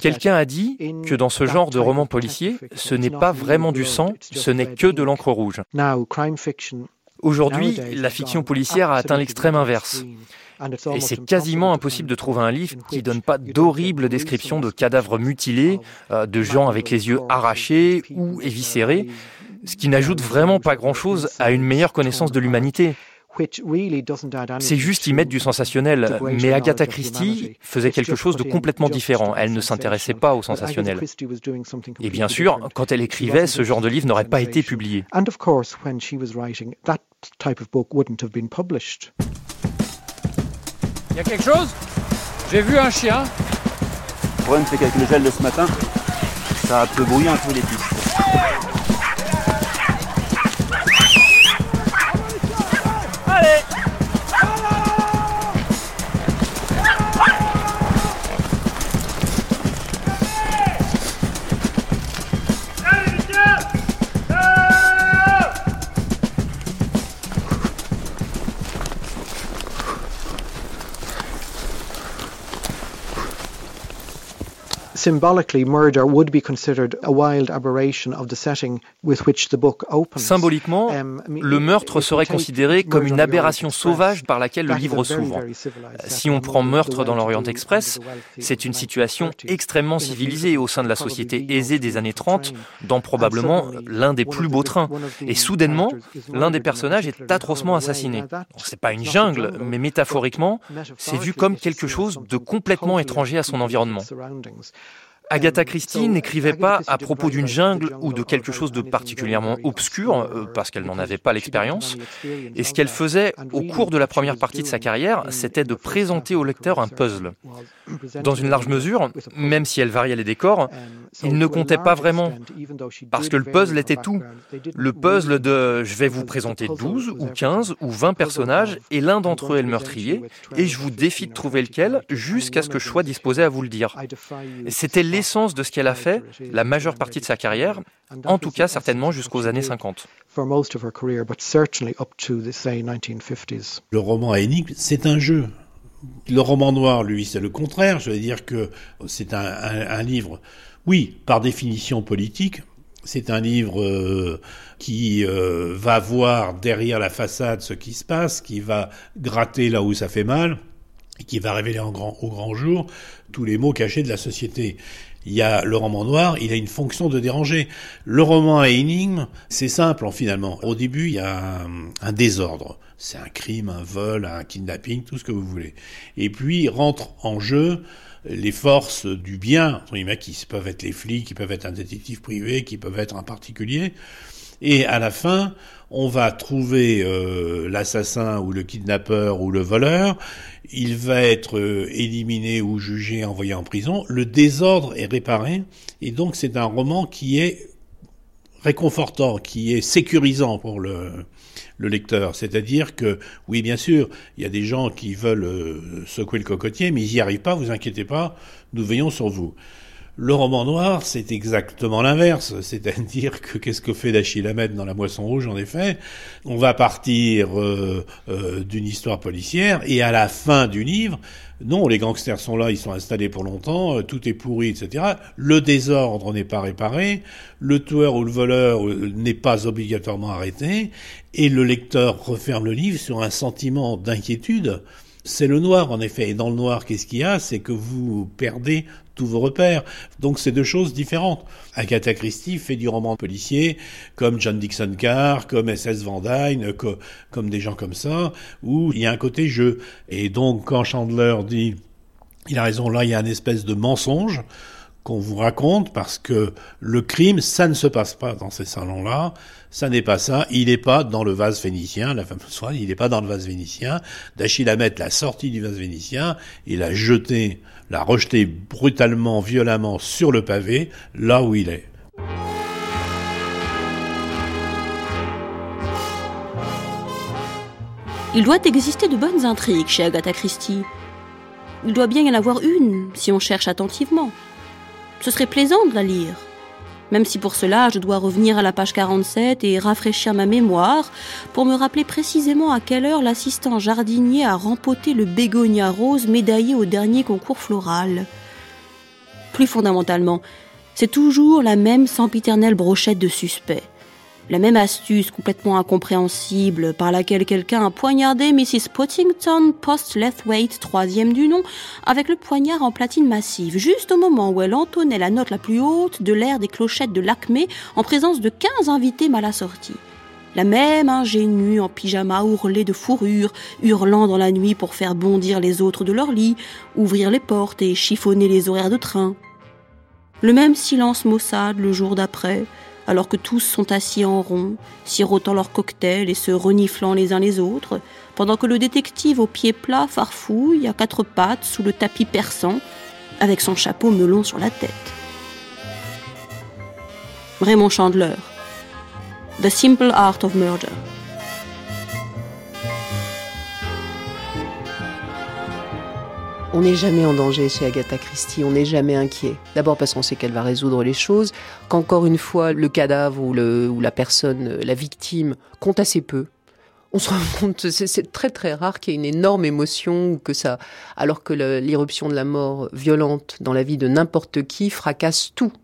Quelqu'un 0.00 0.34
a 0.34 0.44
dit 0.44 0.78
que 1.06 1.14
dans 1.14 1.28
ce 1.28 1.46
genre 1.46 1.70
de 1.70 1.78
roman 1.78 2.06
policier, 2.06 2.56
ce 2.74 2.94
n'est 2.94 3.10
pas 3.10 3.32
vraiment 3.32 3.72
du 3.72 3.84
sang, 3.84 4.14
ce 4.20 4.50
n'est 4.50 4.74
que 4.74 4.86
de 4.86 5.02
l'encre 5.02 5.30
rouge. 5.30 5.62
Aujourd'hui, 7.22 7.78
la 7.94 8.10
fiction 8.10 8.42
policière 8.42 8.90
a 8.90 8.96
atteint 8.96 9.16
l'extrême 9.16 9.54
inverse. 9.54 10.04
Et 10.94 11.00
c'est 11.00 11.24
quasiment 11.24 11.72
impossible 11.72 12.08
de 12.08 12.14
trouver 12.14 12.40
un 12.40 12.50
livre 12.50 12.76
qui 12.88 12.96
ne 12.96 13.00
donne 13.00 13.22
pas 13.22 13.38
d'horribles 13.38 14.08
descriptions 14.08 14.60
de 14.60 14.70
cadavres 14.70 15.18
mutilés, 15.18 15.80
euh, 16.10 16.26
de 16.26 16.42
gens 16.42 16.68
avec 16.68 16.90
les 16.90 17.08
yeux 17.08 17.20
arrachés 17.28 18.02
ou 18.14 18.40
éviscérés, 18.40 19.06
ce 19.64 19.76
qui 19.76 19.88
n'ajoute 19.88 20.20
vraiment 20.20 20.60
pas 20.60 20.76
grand-chose 20.76 21.30
à 21.38 21.50
une 21.50 21.62
meilleure 21.62 21.92
connaissance 21.92 22.32
de 22.32 22.40
l'humanité. 22.40 22.94
C'est 24.60 24.76
juste 24.76 25.06
y 25.06 25.12
mettre 25.12 25.30
du 25.30 25.40
sensationnel. 25.40 26.18
Mais 26.40 26.52
Agatha 26.52 26.86
Christie 26.86 27.56
faisait 27.60 27.90
quelque 27.90 28.16
chose 28.16 28.36
de 28.36 28.42
complètement 28.42 28.88
différent. 28.88 29.34
Elle 29.36 29.52
ne 29.52 29.60
s'intéressait 29.60 30.14
pas 30.14 30.34
au 30.34 30.42
sensationnel. 30.42 30.98
Et 32.00 32.10
bien 32.10 32.28
sûr, 32.28 32.68
quand 32.74 32.92
elle 32.92 33.00
écrivait, 33.00 33.46
ce 33.46 33.62
genre 33.62 33.80
de 33.80 33.88
livre 33.88 34.06
n'aurait 34.06 34.24
pas 34.24 34.40
été 34.40 34.62
publié. 34.62 35.04
Il 41.10 41.16
y 41.16 41.20
a 41.20 41.24
quelque 41.24 41.44
chose? 41.44 41.68
J'ai 42.50 42.62
vu 42.62 42.78
un 42.78 42.90
chien. 42.90 43.24
Le 44.38 44.44
problème, 44.44 44.66
c'est 44.68 44.78
qu'avec 44.78 44.94
le 44.96 45.06
gel 45.06 45.22
de 45.22 45.30
ce 45.30 45.42
matin, 45.42 45.66
ça 46.66 46.82
a 46.82 46.86
peu 46.86 47.04
brouillé 47.04 47.28
un 47.28 47.36
peu 47.36 47.52
les 47.52 47.60
pistes. 47.60 47.92
got 53.42 53.86
it. 53.88 53.91
Symboliquement, 80.16 80.90
le 81.28 81.60
meurtre 81.60 82.00
serait 82.00 82.26
considéré 82.26 82.84
comme 82.84 83.06
une 83.06 83.20
aberration 83.20 83.70
sauvage 83.70 84.24
par 84.24 84.38
laquelle 84.38 84.66
le 84.66 84.74
livre 84.74 85.02
s'ouvre. 85.04 85.40
Si 86.04 86.28
on 86.30 86.40
prend 86.40 86.62
meurtre 86.62 87.04
dans 87.04 87.14
l'Orient 87.14 87.42
Express, 87.44 88.00
c'est 88.38 88.64
une 88.64 88.72
situation 88.72 89.30
extrêmement 89.46 89.98
civilisée 89.98 90.56
au 90.56 90.68
sein 90.68 90.82
de 90.82 90.88
la 90.88 90.96
société 90.96 91.46
aisée 91.56 91.78
des 91.78 91.96
années 91.96 92.12
30, 92.12 92.52
dans 92.82 93.00
probablement 93.00 93.66
l'un 93.86 94.14
des 94.14 94.24
plus 94.24 94.48
beaux 94.48 94.62
trains. 94.62 94.88
Et 95.26 95.34
soudainement, 95.34 95.90
l'un 96.32 96.50
des 96.50 96.60
personnages 96.60 97.06
est 97.06 97.30
atrocement 97.30 97.76
assassiné. 97.76 98.24
C'est 98.58 98.80
pas 98.80 98.92
une 98.92 99.04
jungle, 99.04 99.52
mais 99.60 99.78
métaphoriquement, 99.78 100.60
c'est 100.98 101.16
vu 101.16 101.32
comme 101.32 101.56
quelque 101.56 101.86
chose 101.86 102.20
de 102.28 102.36
complètement 102.36 102.98
étranger 102.98 103.38
à 103.38 103.42
son 103.42 103.60
environnement. 103.60 104.02
Agatha 105.32 105.64
Christie 105.64 106.10
n'écrivait 106.10 106.52
pas 106.52 106.82
à 106.86 106.98
propos 106.98 107.30
d'une 107.30 107.46
jungle 107.46 107.96
ou 108.02 108.12
de 108.12 108.22
quelque 108.22 108.52
chose 108.52 108.70
de 108.70 108.82
particulièrement 108.82 109.56
obscur, 109.64 110.14
euh, 110.14 110.44
parce 110.44 110.70
qu'elle 110.70 110.84
n'en 110.84 110.98
avait 110.98 111.16
pas 111.16 111.32
l'expérience. 111.32 111.96
Et 112.54 112.62
ce 112.62 112.74
qu'elle 112.74 112.88
faisait 112.88 113.32
au 113.52 113.62
cours 113.62 113.88
de 113.88 113.96
la 113.96 114.06
première 114.06 114.36
partie 114.36 114.62
de 114.62 114.66
sa 114.66 114.78
carrière, 114.78 115.24
c'était 115.30 115.64
de 115.64 115.74
présenter 115.74 116.34
au 116.34 116.44
lecteur 116.44 116.80
un 116.80 116.88
puzzle. 116.88 117.32
Dans 118.22 118.34
une 118.34 118.50
large 118.50 118.68
mesure, 118.68 119.10
même 119.34 119.64
si 119.64 119.80
elle 119.80 119.88
variait 119.88 120.16
les 120.16 120.24
décors, 120.24 120.68
il 121.22 121.38
ne 121.38 121.46
comptait 121.46 121.78
pas 121.78 121.94
vraiment, 121.94 122.32
parce 123.10 123.30
que 123.30 123.36
le 123.38 123.44
puzzle 123.44 123.78
était 123.78 123.96
tout. 123.96 124.20
Le 124.74 124.92
puzzle 124.92 125.38
de 125.38 125.82
je 125.82 125.94
vais 125.94 126.08
vous 126.08 126.26
présenter 126.26 126.68
12 126.68 127.14
ou 127.18 127.26
15 127.26 127.76
ou 127.80 127.90
20 127.90 128.12
personnages, 128.12 128.78
et 128.90 129.00
l'un 129.00 129.22
d'entre 129.22 129.54
eux 129.54 129.58
est 129.58 129.62
le 129.62 129.68
meurtrier, 129.68 130.20
et 130.56 130.66
je 130.66 130.76
vous 130.76 130.90
défie 130.90 131.26
de 131.26 131.32
trouver 131.32 131.62
lequel, 131.62 132.02
jusqu'à 132.10 132.60
ce 132.60 132.68
que 132.68 132.78
je 132.78 132.86
sois 132.86 133.02
disposé 133.02 133.42
à 133.42 133.48
vous 133.48 133.62
le 133.62 133.68
dire. 133.70 133.96
C'était 134.68 135.02
l'essence 135.22 135.54
de 135.54 135.62
ce 135.62 135.70
qu'elle 135.70 135.86
a 135.86 135.94
fait 135.94 136.20
la 136.40 136.64
majeure 136.64 136.96
partie 136.96 137.20
de 137.20 137.24
sa 137.24 137.36
carrière, 137.36 137.80
en 138.24 138.38
tout 138.38 138.50
cas 138.50 138.66
certainement 138.66 139.12
jusqu'aux 139.12 139.46
années 139.46 139.62
50. 139.62 140.08
Le 143.92 144.00
roman 144.00 144.32
à 144.32 144.40
énigme, 144.40 144.74
c'est 144.76 145.06
un 145.06 145.20
jeu. 145.20 145.46
Le 146.28 146.40
roman 146.40 146.72
noir, 146.72 147.04
lui, 147.04 147.24
c'est 147.24 147.38
le 147.38 147.50
contraire. 147.50 148.00
Je 148.00 148.10
veux 148.10 148.18
dire 148.18 148.44
que 148.44 148.70
c'est 149.06 149.32
un, 149.32 150.02
livre, 150.02 150.40
oui, 150.86 151.18
par 151.24 151.40
définition 151.40 152.02
politique. 152.02 152.62
C'est 153.04 153.30
un 153.30 153.40
livre 153.40 153.80
euh, 153.80 154.40
qui 154.80 155.24
euh, 155.24 155.76
va 155.76 156.00
voir 156.00 156.54
derrière 156.54 156.98
la 156.98 157.10
façade 157.10 157.60
ce 157.60 157.74
qui 157.74 157.92
se 157.92 158.04
passe, 158.04 158.40
qui 158.40 158.58
va 158.58 158.90
gratter 159.16 159.70
là 159.70 159.82
où 159.82 159.94
ça 159.94 160.08
fait 160.08 160.24
mal, 160.24 160.58
et 161.20 161.24
qui 161.24 161.38
va 161.38 161.52
révéler 161.52 161.78
en 161.78 161.92
grand, 161.92 162.16
au 162.22 162.28
grand 162.28 162.54
jour 162.54 162.86
tous 163.32 163.44
les 163.44 163.58
mots 163.58 163.72
cachés 163.72 164.02
de 164.02 164.08
la 164.08 164.16
société. 164.16 164.76
Il 165.26 165.32
y 165.32 165.42
a 165.42 165.64
le 165.64 165.76
roman 165.76 166.04
noir, 166.04 166.36
il 166.40 166.52
a 166.52 166.56
une 166.56 166.66
fonction 166.66 167.08
de 167.08 167.20
déranger. 167.20 167.68
Le 168.04 168.22
roman 168.22 168.60
à 168.60 168.68
énigme, 168.68 169.26
c'est 169.48 169.68
simple 169.68 170.10
finalement. 170.12 170.58
Au 170.64 170.74
début, 170.74 171.08
il 171.08 171.14
y 171.14 171.18
a 171.18 171.66
un, 172.00 172.12
désordre. 172.12 172.78
C'est 172.98 173.18
un 173.18 173.28
crime, 173.28 173.68
un 173.68 173.82
vol, 173.82 174.24
un 174.24 174.44
kidnapping, 174.44 175.04
tout 175.04 175.18
ce 175.18 175.24
que 175.24 175.32
vous 175.32 175.44
voulez. 175.44 175.74
Et 176.16 176.30
puis 176.30 176.68
rentrent 176.68 177.14
en 177.22 177.40
jeu 177.40 177.82
les 178.24 178.52
forces 178.52 179.06
du 179.06 179.38
bien, 179.38 179.82
qui 180.20 180.46
peuvent 180.48 180.68
être 180.68 180.82
les 180.82 180.92
flics, 180.92 181.26
qui 181.26 181.34
peuvent 181.34 181.50
être 181.50 181.66
un 181.66 181.72
détective 181.72 182.20
privé, 182.20 182.64
qui 182.64 182.78
peuvent 182.78 182.98
être 182.98 183.16
un 183.16 183.24
particulier. 183.24 183.94
Et 184.62 184.86
à 184.86 184.98
la 185.00 185.10
fin, 185.10 185.54
on 185.90 186.08
va 186.08 186.30
trouver 186.30 187.02
euh, 187.02 187.68
l'assassin 187.68 188.38
ou 188.38 188.52
le 188.52 188.62
kidnappeur 188.62 189.42
ou 189.42 189.50
le 189.50 189.60
voleur, 189.60 190.16
il 190.72 190.96
va 190.96 191.20
être 191.20 191.58
euh, 191.58 191.86
éliminé 191.92 192.62
ou 192.62 192.78
jugé, 192.78 193.24
envoyé 193.24 193.54
en 193.54 193.64
prison, 193.64 194.04
le 194.08 194.24
désordre 194.24 194.96
est 194.96 195.10
réparé, 195.10 195.64
et 196.00 196.12
donc 196.12 196.36
c'est 196.36 196.56
un 196.56 196.64
roman 196.64 197.06
qui 197.06 197.40
est 197.40 197.68
réconfortant, 198.62 199.38
qui 199.38 199.74
est 199.74 199.80
sécurisant 199.80 200.58
pour 200.58 200.78
le, 200.78 201.26
le 201.76 201.88
lecteur. 201.88 202.36
C'est-à-dire 202.36 202.94
que, 202.94 203.18
oui, 203.48 203.60
bien 203.60 203.76
sûr, 203.76 204.08
il 204.38 204.44
y 204.44 204.46
a 204.46 204.48
des 204.48 204.62
gens 204.62 204.88
qui 204.90 205.14
veulent 205.14 205.44
euh, 205.44 206.06
secouer 206.06 206.38
le 206.38 206.44
cocotier, 206.44 206.92
mais 206.92 207.02
ils 207.02 207.14
n'y 207.14 207.20
arrivent 207.20 207.40
pas, 207.40 207.56
vous 207.56 207.72
inquiétez 207.72 208.04
pas, 208.04 208.36
nous 208.72 208.84
veillons 208.84 209.10
sur 209.10 209.28
vous. 209.28 209.54
Le 210.24 210.34
roman 210.34 210.64
noir, 210.64 211.02
c'est 211.02 211.32
exactement 211.32 212.00
l'inverse. 212.00 212.54
C'est-à-dire 212.60 213.40
que 213.40 213.58
qu'est-ce 213.58 213.80
que 213.80 213.92
fait 213.92 214.16
Achille 214.16 214.46
Ahmed 214.46 214.72
dans 214.72 214.84
La 214.84 214.94
Moisson 214.94 215.24
Rouge, 215.24 215.48
en 215.48 215.56
effet? 215.56 215.98
On 216.44 216.54
va 216.54 216.74
partir 216.74 217.58
euh, 217.58 218.06
euh, 218.28 218.62
d'une 218.62 218.86
histoire 218.86 219.18
policière 219.18 219.80
et 219.84 220.00
à 220.00 220.12
la 220.12 220.28
fin 220.28 220.68
du 220.68 220.84
livre, 220.84 221.18
non, 221.64 221.88
les 221.88 221.98
gangsters 221.98 222.38
sont 222.38 222.56
là, 222.56 222.70
ils 222.70 222.78
sont 222.78 222.92
installés 222.92 223.28
pour 223.28 223.42
longtemps, 223.42 223.98
euh, 223.98 224.02
tout 224.02 224.28
est 224.28 224.32
pourri, 224.32 224.68
etc. 224.68 225.14
Le 225.34 225.60
désordre 225.60 226.32
n'est 226.32 226.44
pas 226.44 226.60
réparé, 226.60 227.24
le 227.58 227.82
tueur 227.82 228.14
ou 228.14 228.22
le 228.22 228.30
voleur 228.30 228.84
n'est 228.84 229.34
pas 229.34 229.66
obligatoirement 229.66 230.30
arrêté, 230.30 230.92
et 231.34 231.48
le 231.48 231.64
lecteur 231.64 232.24
referme 232.24 232.66
le 232.66 232.74
livre 232.74 233.00
sur 233.00 233.24
un 233.24 233.30
sentiment 233.30 233.96
d'inquiétude. 233.96 234.82
C'est 235.24 235.46
le 235.46 235.60
noir, 235.60 235.92
en 235.92 236.00
effet. 236.00 236.30
Et 236.30 236.34
dans 236.34 236.50
le 236.50 236.56
noir, 236.56 236.84
qu'est-ce 236.84 237.06
qu'il 237.06 237.20
y 237.20 237.24
a? 237.24 237.38
C'est 237.38 237.60
que 237.60 237.70
vous 237.70 238.28
perdez 238.36 238.86
tous 239.14 239.26
vos 239.26 239.40
repères. 239.40 239.84
Donc 240.20 240.38
c'est 240.38 240.52
deux 240.52 240.64
choses 240.64 240.94
différentes. 240.94 241.44
Agatha 241.74 242.14
Christie 242.14 242.58
fait 242.58 242.76
du 242.76 242.88
roman 242.88 243.16
policier 243.16 243.78
comme 244.16 244.40
John 244.40 244.58
Dixon 244.58 244.94
Carr, 244.96 245.46
comme 245.46 245.68
S.S. 245.68 246.02
Van 246.02 246.20
Dyne, 246.20 246.72
comme 247.30 247.50
des 247.50 247.60
gens 247.60 247.74
comme 247.74 247.94
ça, 247.94 248.32
où 248.62 248.92
il 248.92 249.00
y 249.00 249.06
a 249.06 249.10
un 249.10 249.16
côté 249.16 249.48
jeu. 249.48 249.78
Et 250.08 250.28
donc 250.28 250.64
quand 250.66 250.84
Chandler 250.84 251.36
dit, 251.46 251.76
il 252.48 252.58
a 252.58 252.64
raison, 252.64 252.88
là 252.88 253.04
il 253.04 253.10
y 253.10 253.14
a 253.14 253.20
une 253.20 253.26
espèce 253.26 253.64
de 253.64 253.74
mensonge 253.74 254.42
qu'on 255.02 255.18
vous 255.18 255.36
raconte 255.36 255.92
parce 255.92 256.18
que 256.18 256.52
le 256.80 257.02
crime, 257.02 257.40
ça 257.40 257.66
ne 257.66 257.74
se 257.74 257.86
passe 257.86 258.14
pas 258.14 258.34
dans 258.34 258.50
ces 258.50 258.64
salons-là, 258.64 259.34
ça 259.70 259.88
n'est 259.88 260.02
pas 260.02 260.18
ça, 260.18 260.46
il 260.50 260.66
n'est 260.66 260.76
pas 260.76 261.02
dans 261.02 261.24
le 261.24 261.32
vase 261.32 261.62
vénitien, 261.62 262.14
la 262.14 262.24
fameuse 262.24 262.54
phrase, 262.54 262.76
il 262.78 262.88
n'est 262.88 262.94
pas 262.94 263.08
dans 263.08 263.20
le 263.20 263.26
vase 263.26 263.46
vénitien, 263.46 264.00
d'Achille 264.36 264.68
Ahmed 264.68 264.98
l'a 264.98 265.10
sorti 265.10 265.50
du 265.50 265.60
vase 265.60 265.78
vénitien, 265.78 266.36
il 266.66 266.82
a 266.82 266.94
jeté 266.94 267.60
l'a 267.90 268.02
rejeté 268.02 268.46
brutalement, 268.46 269.40
violemment 269.40 269.98
sur 269.98 270.32
le 270.32 270.44
pavé, 270.44 270.90
là 271.14 271.42
où 271.42 271.54
il 271.54 271.68
est. 271.68 271.86
Il 278.34 278.44
doit 278.44 278.64
exister 278.64 279.08
de 279.08 279.16
bonnes 279.16 279.44
intrigues 279.44 279.88
chez 279.88 280.04
Agatha 280.04 280.32
Christie. 280.32 280.82
Il 281.84 281.92
doit 281.92 282.06
bien 282.06 282.22
y 282.22 282.30
en 282.30 282.34
avoir 282.34 282.60
une, 282.62 283.10
si 283.14 283.30
on 283.30 283.38
cherche 283.38 283.68
attentivement. 283.68 284.30
Ce 285.20 285.30
serait 285.30 285.46
plaisant 285.46 285.86
de 285.86 285.94
la 285.94 286.02
lire 286.02 286.34
même 287.12 287.24
si 287.26 287.38
pour 287.38 287.54
cela 287.54 287.90
je 287.90 288.00
dois 288.00 288.16
revenir 288.16 288.58
à 288.58 288.62
la 288.62 288.72
page 288.72 288.92
47 288.92 289.62
et 289.62 289.78
rafraîchir 289.78 290.34
ma 290.34 290.46
mémoire 290.46 291.12
pour 291.52 291.66
me 291.66 291.74
rappeler 291.74 292.04
précisément 292.04 292.72
à 292.72 292.80
quelle 292.80 293.04
heure 293.04 293.22
l'assistant 293.22 293.78
jardinier 293.78 294.44
a 294.44 294.56
rempoté 294.56 295.14
le 295.14 295.26
bégonia 295.26 295.90
rose 295.90 296.26
médaillé 296.26 296.74
au 296.74 296.86
dernier 296.86 297.22
concours 297.22 297.58
floral. 297.58 298.26
Plus 299.52 299.66
fondamentalement, 299.66 300.40
c'est 300.94 301.10
toujours 301.10 301.62
la 301.62 301.76
même 301.76 302.06
sempiternelle 302.06 302.74
brochette 302.74 303.18
de 303.18 303.28
suspects. 303.28 303.82
La 304.52 304.58
même 304.58 304.76
astuce 304.76 305.30
complètement 305.30 305.78
incompréhensible 305.78 306.92
par 306.92 307.10
laquelle 307.10 307.46
quelqu'un 307.46 307.86
a 307.86 307.90
poignardé 307.90 308.52
Mrs. 308.52 308.90
Pottington 308.92 309.72
Post-Lethwaite, 309.72 310.78
troisième 310.78 311.32
du 311.32 311.48
nom, 311.48 311.62
avec 312.04 312.28
le 312.28 312.36
poignard 312.36 312.82
en 312.82 312.90
platine 312.92 313.26
massive, 313.26 313.78
juste 313.78 314.12
au 314.12 314.18
moment 314.18 314.50
où 314.50 314.60
elle 314.60 314.74
entonnait 314.74 315.16
la 315.16 315.30
note 315.30 315.48
la 315.48 315.56
plus 315.56 315.80
haute 315.80 316.20
de 316.20 316.34
l'air 316.34 316.58
des 316.58 316.68
clochettes 316.68 317.14
de 317.14 317.22
l'acmé 317.22 317.66
en 317.96 318.02
présence 318.02 318.42
de 318.42 318.50
quinze 318.50 318.90
invités 318.90 319.30
mal 319.30 319.46
assortis. 319.46 319.96
La 320.54 320.64
même 320.64 321.08
ingénue 321.08 321.80
en 321.80 321.88
pyjama 321.88 322.44
ourlé 322.44 322.84
de 322.84 322.92
fourrure, 322.92 323.54
hurlant 323.82 324.26
dans 324.26 324.36
la 324.36 324.52
nuit 324.52 324.74
pour 324.74 324.94
faire 324.94 325.14
bondir 325.14 325.60
les 325.60 325.80
autres 325.80 326.04
de 326.04 326.12
leur 326.12 326.30
lit, 326.30 326.56
ouvrir 326.94 327.30
les 327.30 327.40
portes 327.40 327.80
et 327.80 327.94
chiffonner 327.94 328.48
les 328.48 328.68
horaires 328.68 328.90
de 328.90 328.98
train. 328.98 329.34
Le 330.42 330.52
même 330.52 330.74
silence 330.74 331.24
maussade 331.24 331.78
le 331.78 331.94
jour 331.94 332.16
d'après, 332.16 332.66
alors 333.06 333.28
que 333.28 333.36
tous 333.36 333.60
sont 333.60 333.92
assis 333.92 334.24
en 334.24 334.42
rond, 334.42 334.76
sirotant 335.04 335.54
leur 335.54 335.72
cocktail 335.72 336.30
et 336.30 336.34
se 336.34 336.50
reniflant 336.50 337.14
les 337.14 337.32
uns 337.32 337.40
les 337.40 337.58
autres, 337.58 338.00
pendant 338.34 338.56
que 338.56 338.66
le 338.66 338.78
détective 338.78 339.40
au 339.40 339.46
pied 339.46 339.72
plat 339.72 340.06
farfouille 340.08 340.86
à 340.86 340.92
quatre 340.92 341.22
pattes 341.22 341.64
sous 341.64 341.82
le 341.82 341.92
tapis 341.92 342.24
perçant, 342.24 342.78
avec 343.40 343.60
son 343.60 343.74
chapeau 343.74 344.10
melon 344.10 344.44
sur 344.44 344.58
la 344.58 344.70
tête. 344.70 344.90
Raymond 347.60 347.90
Chandler, 347.90 348.34
The 349.62 349.68
Simple 349.68 350.10
Art 350.12 350.38
of 350.42 350.54
Murder. 350.54 350.88
On 356.74 356.80
n'est 356.80 356.94
jamais 356.94 357.26
en 357.26 357.34
danger 357.34 357.68
chez 357.68 357.84
Agatha 357.84 358.16
Christie, 358.16 358.64
on 358.64 358.70
n'est 358.70 358.86
jamais 358.86 359.14
inquiet. 359.14 359.56
D'abord 359.74 359.98
parce 359.98 360.14
qu'on 360.14 360.22
sait 360.22 360.36
qu'elle 360.36 360.52
va 360.52 360.62
résoudre 360.62 361.04
les 361.04 361.12
choses, 361.12 361.52
qu'encore 361.90 362.24
une 362.24 362.38
fois, 362.38 362.72
le 362.72 362.88
cadavre 362.88 363.42
ou, 363.42 363.52
la 363.52 364.10
personne, 364.10 364.80
la 364.80 364.94
victime, 364.94 365.56
compte 365.80 366.00
assez 366.00 366.22
peu. 366.22 366.46
On 367.12 367.18
se 367.18 367.28
rend 367.28 367.36
compte, 367.60 367.90
c'est 367.90 368.32
très 368.32 368.48
très 368.48 368.72
rare 368.72 369.00
qu'il 369.00 369.12
y 369.12 369.16
ait 369.16 369.18
une 369.18 369.36
énorme 369.36 369.66
émotion, 369.66 370.40
que 370.42 370.54
ça, 370.54 370.78
alors 371.14 371.42
que 371.42 371.52
l'irruption 371.52 372.30
de 372.30 372.34
la 372.34 372.44
mort 372.44 372.88
violente 372.94 373.58
dans 373.60 373.74
la 373.74 373.82
vie 373.82 373.98
de 373.98 374.08
n'importe 374.08 374.62
qui 374.62 374.88
fracasse 374.88 375.52
tout. 375.54 375.74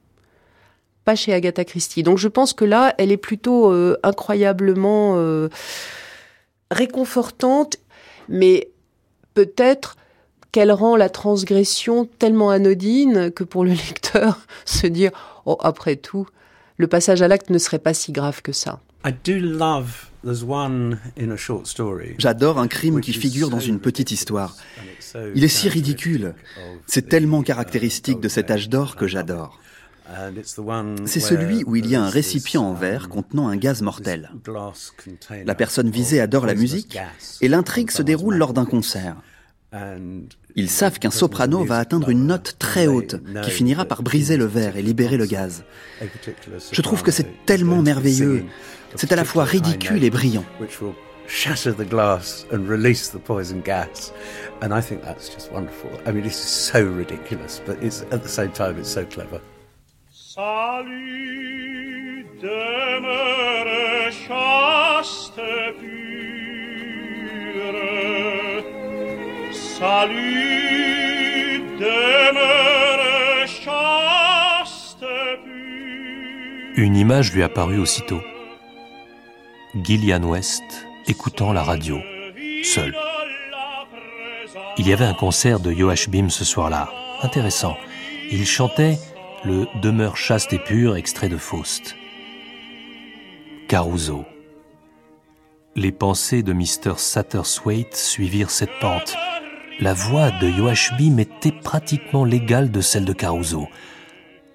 Pas 1.05 1.16
chez 1.16 1.34
Agatha 1.34 1.66
Christie. 1.66 2.03
Donc 2.03 2.16
je 2.16 2.28
pense 2.28 2.55
que 2.55 2.64
là, 2.64 2.95
elle 2.97 3.12
est 3.12 3.18
plutôt 3.18 3.70
euh, 3.70 3.99
incroyablement 4.03 5.16
euh, 5.16 5.51
réconfortante, 6.70 7.76
mais 8.30 8.70
peut-être 9.34 9.97
qu'elle 10.53 10.73
rend 10.73 10.97
la 10.97 11.09
transgression 11.09 12.09
tellement 12.19 12.51
anodine 12.51 13.31
que 13.31 13.45
pour 13.45 13.65
le 13.65 13.71
lecteur, 13.89 14.41
se 14.65 14.87
dire 14.87 15.11
oh 15.47 15.57
après 15.61 15.97
tout, 15.97 16.27
le 16.77 16.87
passage 16.87 17.23
à 17.23 17.29
l'acte 17.29 17.51
ne 17.51 17.59
serait 17.59 17.79
pas 17.79 17.95
si 17.95 18.13
grave 18.13 18.43
que 18.43 18.53
ça. 18.53 18.81
J'adore 22.19 22.59
un 22.59 22.69
crime 22.69 23.01
qui 23.01 23.13
figure 23.13 23.51
dans 23.51 23.61
une 23.61 23.81
petite 23.81 24.11
histoire. 24.11 24.57
Il 25.35 25.45
est 25.45 25.49
si 25.49 25.69
ridicule. 25.69 26.35
C'est 26.87 27.09
tellement 27.09 27.43
caractéristique 27.43 28.21
de 28.21 28.29
cet 28.29 28.51
âge 28.51 28.69
d'or 28.69 28.97
que 28.97 29.07
j'adore. 29.07 29.61
C'est 31.05 31.21
celui 31.21 31.65
où 31.65 31.77
il 31.77 31.87
y 31.87 31.95
a 31.95 32.03
un 32.03 32.09
récipient 32.09 32.63
en 32.63 32.75
verre 32.75 33.09
contenant 33.09 33.49
un 33.49 33.57
gaz 33.57 33.83
mortel. 33.83 34.31
La 35.45 35.55
personne 35.55 35.91
visée 35.91 36.21
adore 36.21 36.47
la 36.47 36.55
musique 36.55 36.99
et 37.41 37.49
l'intrigue 37.49 37.91
se 37.91 38.03
déroule 38.03 38.37
lors 38.37 38.53
d'un 38.53 38.65
concert. 38.65 39.17
Ils 40.55 40.71
savent 40.71 40.99
qu'un 40.99 41.11
soprano 41.11 41.64
va 41.64 41.79
atteindre 41.79 42.09
une 42.09 42.27
note 42.27 42.57
très 42.59 42.87
haute 42.87 43.16
qui 43.43 43.51
finira 43.51 43.85
par 43.85 44.03
briser 44.03 44.37
le 44.37 44.47
verre 44.47 44.77
et 44.77 44.83
libérer 44.83 45.16
le 45.16 45.27
gaz. 45.27 45.64
Je 46.73 46.83
trouve 46.83 47.03
que 47.03 47.11
c'est 47.11 47.45
tellement 47.45 47.83
merveilleux. 47.83 48.45
C'est 48.95 49.12
à 49.12 49.16
la 49.16 49.25
fois 49.25 49.45
ridicule 49.45 50.05
et 50.05 50.11
brillant. 50.11 50.45
shatter 51.29 51.73
the 51.73 51.85
glass 51.85 52.47
and 52.51 52.66
release 52.66 53.11
the 53.11 53.19
poison 53.19 53.61
gas. 53.61 54.12
And 54.61 54.73
I 54.73 54.81
think 54.81 55.03
that's 55.03 55.29
just 55.29 55.53
wonderful. 55.53 55.91
I 56.07 56.12
mean, 56.12 56.25
it's 56.25 56.37
so 56.37 56.83
ridiculous, 56.85 57.61
but 57.64 57.83
it's 57.83 58.03
at 58.11 58.23
the 58.23 58.29
same 58.29 58.51
time, 58.53 58.79
it's 58.79 58.89
so 58.89 59.05
clever. 59.05 59.41
Salut, 60.11 60.87
demeure 62.41 64.11
chaste 64.11 65.41
pure. 65.79 66.19
Salut, 69.79 71.62
demeure 71.79 73.47
chaste. 73.47 75.05
Une 76.74 76.97
image 76.97 77.33
lui 77.33 77.45
apparut 77.45 77.79
aussitôt. 77.79 78.20
Gillian 79.85 80.24
West 80.24 80.64
écoutant 81.07 81.53
la 81.53 81.62
radio, 81.62 82.01
seul. 82.64 82.93
Il 84.79 84.89
y 84.89 84.93
avait 84.93 85.05
un 85.05 85.14
concert 85.14 85.61
de 85.61 85.72
Bim 86.11 86.29
ce 86.29 86.45
soir-là. 86.45 86.91
Intéressant. 87.22 87.76
Il 88.33 88.47
chantait 88.47 88.99
le 89.45 89.66
Demeure 89.81 90.16
chaste 90.16 90.53
et 90.53 90.59
pure, 90.59 90.97
extrait 90.97 91.29
de 91.29 91.37
Faust. 91.37 91.95
Caruso. 93.68 94.24
Les 95.76 95.93
pensées 95.93 96.43
de 96.43 96.53
Mr. 96.53 96.95
Satterswaite 96.97 97.95
suivirent 97.95 98.51
cette 98.51 98.76
pente. 98.81 99.16
La 99.81 99.95
voix 99.95 100.33
de 100.33 100.51
Bim 100.99 101.18
était 101.18 101.53
pratiquement 101.53 102.24
l'égale 102.24 102.72
de 102.72 102.81
celle 102.81 103.05
de 103.05 103.12
Caruso. 103.12 103.68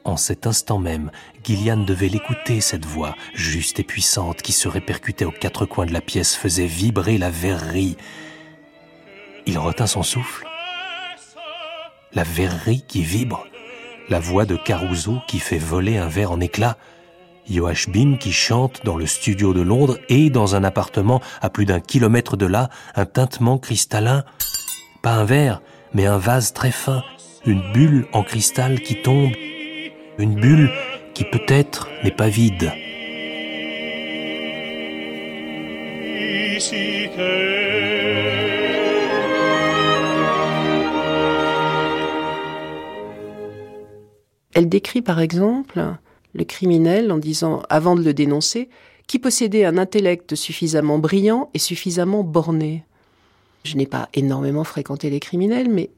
En 0.03 0.17
cet 0.17 0.45
instant 0.47 0.79
même, 0.79 1.11
Gillian 1.45 1.77
devait 1.77 2.09
l'écouter, 2.09 2.59
cette 2.59 2.83
voix, 2.85 3.15
juste 3.33 3.79
et 3.79 3.83
puissante, 3.83 4.41
qui 4.41 4.51
se 4.51 4.67
répercutait 4.67 5.23
aux 5.23 5.31
quatre 5.31 5.65
coins 5.65 5.85
de 5.85 5.93
la 5.93 6.01
pièce, 6.01 6.35
faisait 6.35 6.67
vibrer 6.67 7.17
la 7.17 7.29
verrerie. 7.29 7.95
Il 9.45 9.57
retint 9.57 9.87
son 9.87 10.03
souffle. 10.03 10.45
La 12.11 12.23
verrerie 12.23 12.83
qui 12.85 13.01
vibre. 13.01 13.45
La 14.09 14.19
voix 14.19 14.43
de 14.43 14.57
Caruso 14.57 15.19
qui 15.29 15.39
fait 15.39 15.57
voler 15.57 15.95
un 15.95 16.09
verre 16.09 16.33
en 16.33 16.41
éclats. 16.41 16.77
Bim 17.47 18.17
qui 18.17 18.33
chante 18.33 18.81
dans 18.83 18.97
le 18.97 19.05
studio 19.05 19.53
de 19.53 19.61
Londres 19.61 19.99
et 20.09 20.29
dans 20.29 20.55
un 20.55 20.65
appartement 20.65 21.21
à 21.41 21.49
plus 21.49 21.65
d'un 21.65 21.79
kilomètre 21.79 22.35
de 22.35 22.45
là, 22.45 22.69
un 22.95 23.05
tintement 23.05 23.57
cristallin. 23.57 24.25
Pas 25.03 25.15
un 25.15 25.25
verre, 25.25 25.61
mais 25.93 26.05
un 26.05 26.17
vase 26.17 26.53
très 26.53 26.71
fin, 26.71 27.03
une 27.45 27.73
bulle 27.73 28.07
en 28.13 28.23
cristal 28.23 28.79
qui 28.79 29.01
tombe 29.01 29.33
une 30.17 30.35
bulle 30.35 30.71
qui 31.13 31.25
peut-être 31.25 31.89
n'est 32.05 32.11
pas 32.11 32.29
vide. 32.29 32.71
Elle 44.53 44.69
décrit 44.69 45.01
par 45.01 45.19
exemple 45.19 45.83
le 46.33 46.43
criminel 46.45 47.11
en 47.11 47.17
disant, 47.17 47.61
avant 47.69 47.97
de 47.97 48.03
le 48.03 48.13
dénoncer, 48.13 48.69
qui 49.07 49.19
possédait 49.19 49.65
un 49.65 49.77
intellect 49.77 50.35
suffisamment 50.35 50.97
brillant 50.97 51.49
et 51.53 51.59
suffisamment 51.59 52.23
borné. 52.23 52.85
Je 53.63 53.77
n'ai 53.77 53.85
pas 53.85 54.09
énormément 54.13 54.63
fréquenté 54.63 55.09
les 55.09 55.19
criminels, 55.19 55.69
mais 55.69 55.89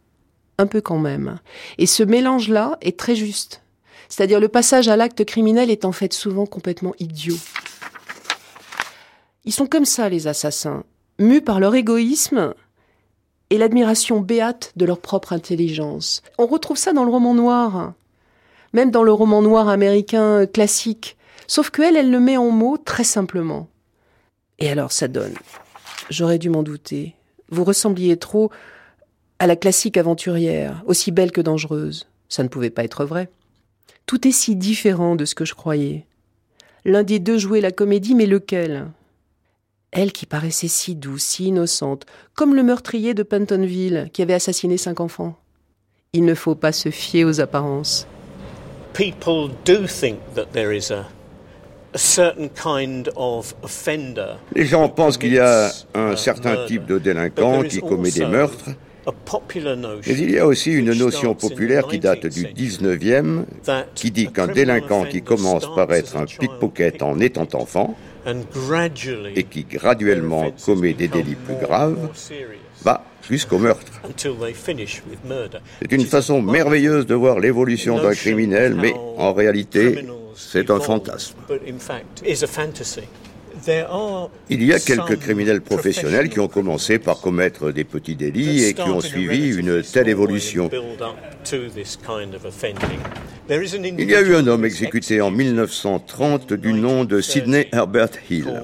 un 0.57 0.67
peu 0.67 0.81
quand 0.81 0.99
même. 0.99 1.39
Et 1.77 1.85
ce 1.85 2.03
mélange-là 2.03 2.77
est 2.81 2.97
très 2.97 3.15
juste. 3.15 3.61
C'est-à-dire 4.07 4.39
le 4.39 4.47
passage 4.47 4.87
à 4.87 4.95
l'acte 4.95 5.25
criminel 5.25 5.69
est 5.69 5.85
en 5.85 5.91
fait 5.91 6.13
souvent 6.13 6.45
complètement 6.45 6.93
idiot. 6.99 7.37
Ils 9.45 9.53
sont 9.53 9.67
comme 9.67 9.85
ça, 9.85 10.09
les 10.09 10.27
assassins, 10.27 10.83
mus 11.19 11.41
par 11.41 11.59
leur 11.59 11.75
égoïsme 11.75 12.53
et 13.49 13.57
l'admiration 13.57 14.19
béate 14.19 14.73
de 14.75 14.85
leur 14.85 14.99
propre 14.99 15.33
intelligence. 15.33 16.23
On 16.37 16.47
retrouve 16.47 16.77
ça 16.77 16.93
dans 16.93 17.03
le 17.03 17.11
roman 17.11 17.33
noir, 17.33 17.93
même 18.73 18.91
dans 18.91 19.03
le 19.03 19.13
roman 19.13 19.41
noir 19.41 19.69
américain 19.69 20.45
classique, 20.45 21.17
sauf 21.47 21.69
qu'elle, 21.69 21.95
elle 21.95 22.11
le 22.11 22.19
met 22.19 22.37
en 22.37 22.49
mots 22.49 22.77
très 22.77 23.03
simplement. 23.03 23.67
Et 24.59 24.69
alors 24.69 24.91
ça 24.91 25.07
donne. 25.07 25.35
J'aurais 26.09 26.39
dû 26.39 26.49
m'en 26.49 26.63
douter. 26.63 27.15
Vous 27.49 27.63
ressembliez 27.63 28.17
trop 28.17 28.51
à 29.39 29.47
la 29.47 29.55
classique 29.55 29.97
aventurière, 29.97 30.83
aussi 30.85 31.11
belle 31.11 31.31
que 31.31 31.41
dangereuse. 31.41 32.07
Ça 32.29 32.43
ne 32.43 32.47
pouvait 32.47 32.69
pas 32.69 32.83
être 32.83 33.05
vrai. 33.05 33.29
Tout 34.05 34.27
est 34.27 34.31
si 34.31 34.55
différent 34.55 35.15
de 35.15 35.25
ce 35.25 35.35
que 35.35 35.45
je 35.45 35.55
croyais. 35.55 36.05
L'un 36.85 37.03
des 37.03 37.19
deux 37.19 37.37
jouait 37.37 37.61
la 37.61 37.71
comédie, 37.71 38.15
mais 38.15 38.27
lequel? 38.27 38.87
Elle 39.91 40.11
qui 40.11 40.25
paraissait 40.25 40.67
si 40.67 40.95
douce, 40.95 41.23
si 41.23 41.45
innocente, 41.45 42.05
comme 42.33 42.53
le 42.53 42.63
meurtrier 42.63 43.13
de 43.13 43.23
Pentonville 43.23 44.09
qui 44.13 44.21
avait 44.21 44.33
assassiné 44.33 44.77
cinq 44.77 44.99
enfants. 44.99 45.37
Il 46.13 46.25
ne 46.25 46.35
faut 46.35 46.55
pas 46.55 46.71
se 46.71 46.91
fier 46.91 47.25
aux 47.25 47.39
apparences. 47.39 48.07
People 48.93 49.49
do 49.65 49.87
think 49.87 50.19
that 50.35 50.47
there 50.53 50.75
is 50.75 50.91
a 50.91 51.07
les 54.55 54.65
gens 54.65 54.89
pensent 54.89 55.17
qu'il 55.17 55.33
y 55.33 55.39
a 55.39 55.71
un 55.93 56.15
certain 56.15 56.65
type 56.65 56.85
de 56.85 56.99
délinquant 56.99 57.63
qui 57.63 57.79
commet 57.79 58.11
des 58.11 58.25
meurtres, 58.25 58.69
mais 59.07 60.13
il 60.13 60.31
y 60.31 60.39
a 60.39 60.47
aussi 60.47 60.73
une 60.73 60.93
notion 60.93 61.35
populaire 61.35 61.87
qui 61.87 61.99
date 61.99 62.25
du 62.25 62.45
19e, 62.45 63.45
qui 63.93 64.11
dit 64.11 64.31
qu'un 64.31 64.47
délinquant 64.47 65.05
qui 65.05 65.21
commence 65.21 65.65
par 65.75 65.91
être 65.93 66.17
un 66.17 66.25
pickpocket 66.25 67.01
en 67.01 67.19
étant 67.19 67.47
enfant, 67.53 67.95
et 69.35 69.43
qui 69.43 69.63
graduellement 69.63 70.51
commet 70.65 70.93
des 70.93 71.07
délits 71.07 71.35
plus 71.35 71.55
graves, 71.55 72.09
va 72.83 73.03
jusqu'au 73.29 73.59
meurtre. 73.59 73.91
C'est 75.81 75.91
une 75.91 76.05
façon 76.05 76.41
merveilleuse 76.41 77.05
de 77.05 77.15
voir 77.15 77.39
l'évolution 77.39 78.01
d'un 78.01 78.13
criminel, 78.13 78.75
mais 78.75 78.93
en 79.17 79.33
réalité, 79.33 80.05
c'est 80.35 80.69
un 80.69 80.79
fantasme. 80.79 81.35
Il 84.49 84.63
y 84.63 84.73
a 84.73 84.79
quelques 84.79 85.19
criminels 85.19 85.61
professionnels 85.61 86.29
qui 86.29 86.39
ont 86.39 86.47
commencé 86.47 86.99
par 86.99 87.21
commettre 87.21 87.71
des 87.71 87.83
petits 87.83 88.15
délits 88.15 88.63
et 88.65 88.73
qui 88.73 88.81
ont 88.81 89.01
suivi 89.01 89.55
une 89.55 89.81
telle 89.81 90.09
évolution. 90.09 90.69
Il 93.47 94.09
y 94.09 94.15
a 94.15 94.21
eu 94.21 94.35
un 94.35 94.47
homme 94.47 94.65
exécuté 94.65 95.21
en 95.21 95.31
1930 95.31 96.53
du 96.53 96.73
nom 96.73 97.05
de 97.05 97.21
Sidney 97.21 97.69
Herbert 97.71 98.09
Hill. 98.29 98.61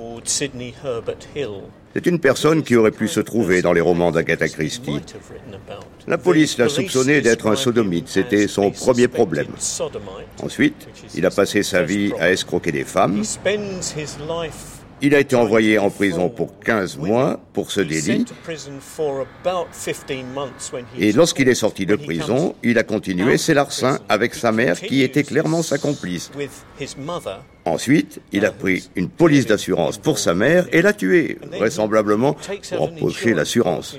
C'est 1.94 2.06
une 2.06 2.20
personne 2.20 2.64
qui 2.64 2.76
aurait 2.76 2.92
pu 2.92 3.08
se 3.08 3.20
trouver 3.20 3.62
dans 3.62 3.74
les 3.74 3.82
romans 3.82 4.12
d'Agatha 4.12 4.48
Christie. 4.48 5.02
La 6.08 6.18
police 6.18 6.58
l'a 6.58 6.70
soupçonné 6.70 7.22
d'être 7.22 7.48
un 7.48 7.56
sodomite, 7.56 8.08
c'était 8.08 8.48
son 8.48 8.72
premier 8.72 9.08
problème. 9.08 9.48
Ensuite, 10.42 10.88
il 11.16 11.26
a 11.26 11.32
passé 11.32 11.64
sa 11.64 11.84
vie 11.84 12.14
à 12.20 12.32
escroquer 12.32 12.72
des 12.72 12.86
femmes. 12.86 13.22
Il 15.04 15.16
a 15.16 15.20
été 15.20 15.36
envoyé 15.36 15.80
en 15.80 15.90
prison 15.90 16.30
pour 16.30 16.60
15 16.60 16.98
mois 16.98 17.40
pour 17.54 17.72
ce 17.72 17.82
délit. 17.82 18.26
Et 21.00 21.12
lorsqu'il 21.12 21.50
est 21.50 21.56
sorti 21.56 21.86
de 21.86 21.96
prison, 21.96 22.56
il 22.64 22.78
a 22.78 22.84
continué 22.84 23.38
ses 23.38 23.54
larcins 23.54 24.00
avec 24.10 24.36
sa 24.36 24.52
mère 24.52 24.80
qui 24.80 25.02
était 25.02 25.24
clairement 25.24 25.64
sa 25.64 25.78
complice. 25.78 26.32
Ensuite, 27.66 28.22
il 28.32 28.46
a 28.46 28.52
pris 28.52 28.90
une 28.96 29.10
police 29.10 29.48
d'assurance 29.48 29.98
pour 29.98 30.20
sa 30.20 30.34
mère 30.34 30.68
et 30.72 30.82
l'a 30.82 30.94
tuée, 30.94 31.40
vraisemblablement 31.52 32.36
pour 32.70 32.82
empocher 32.82 33.34
l'assurance. 33.34 33.98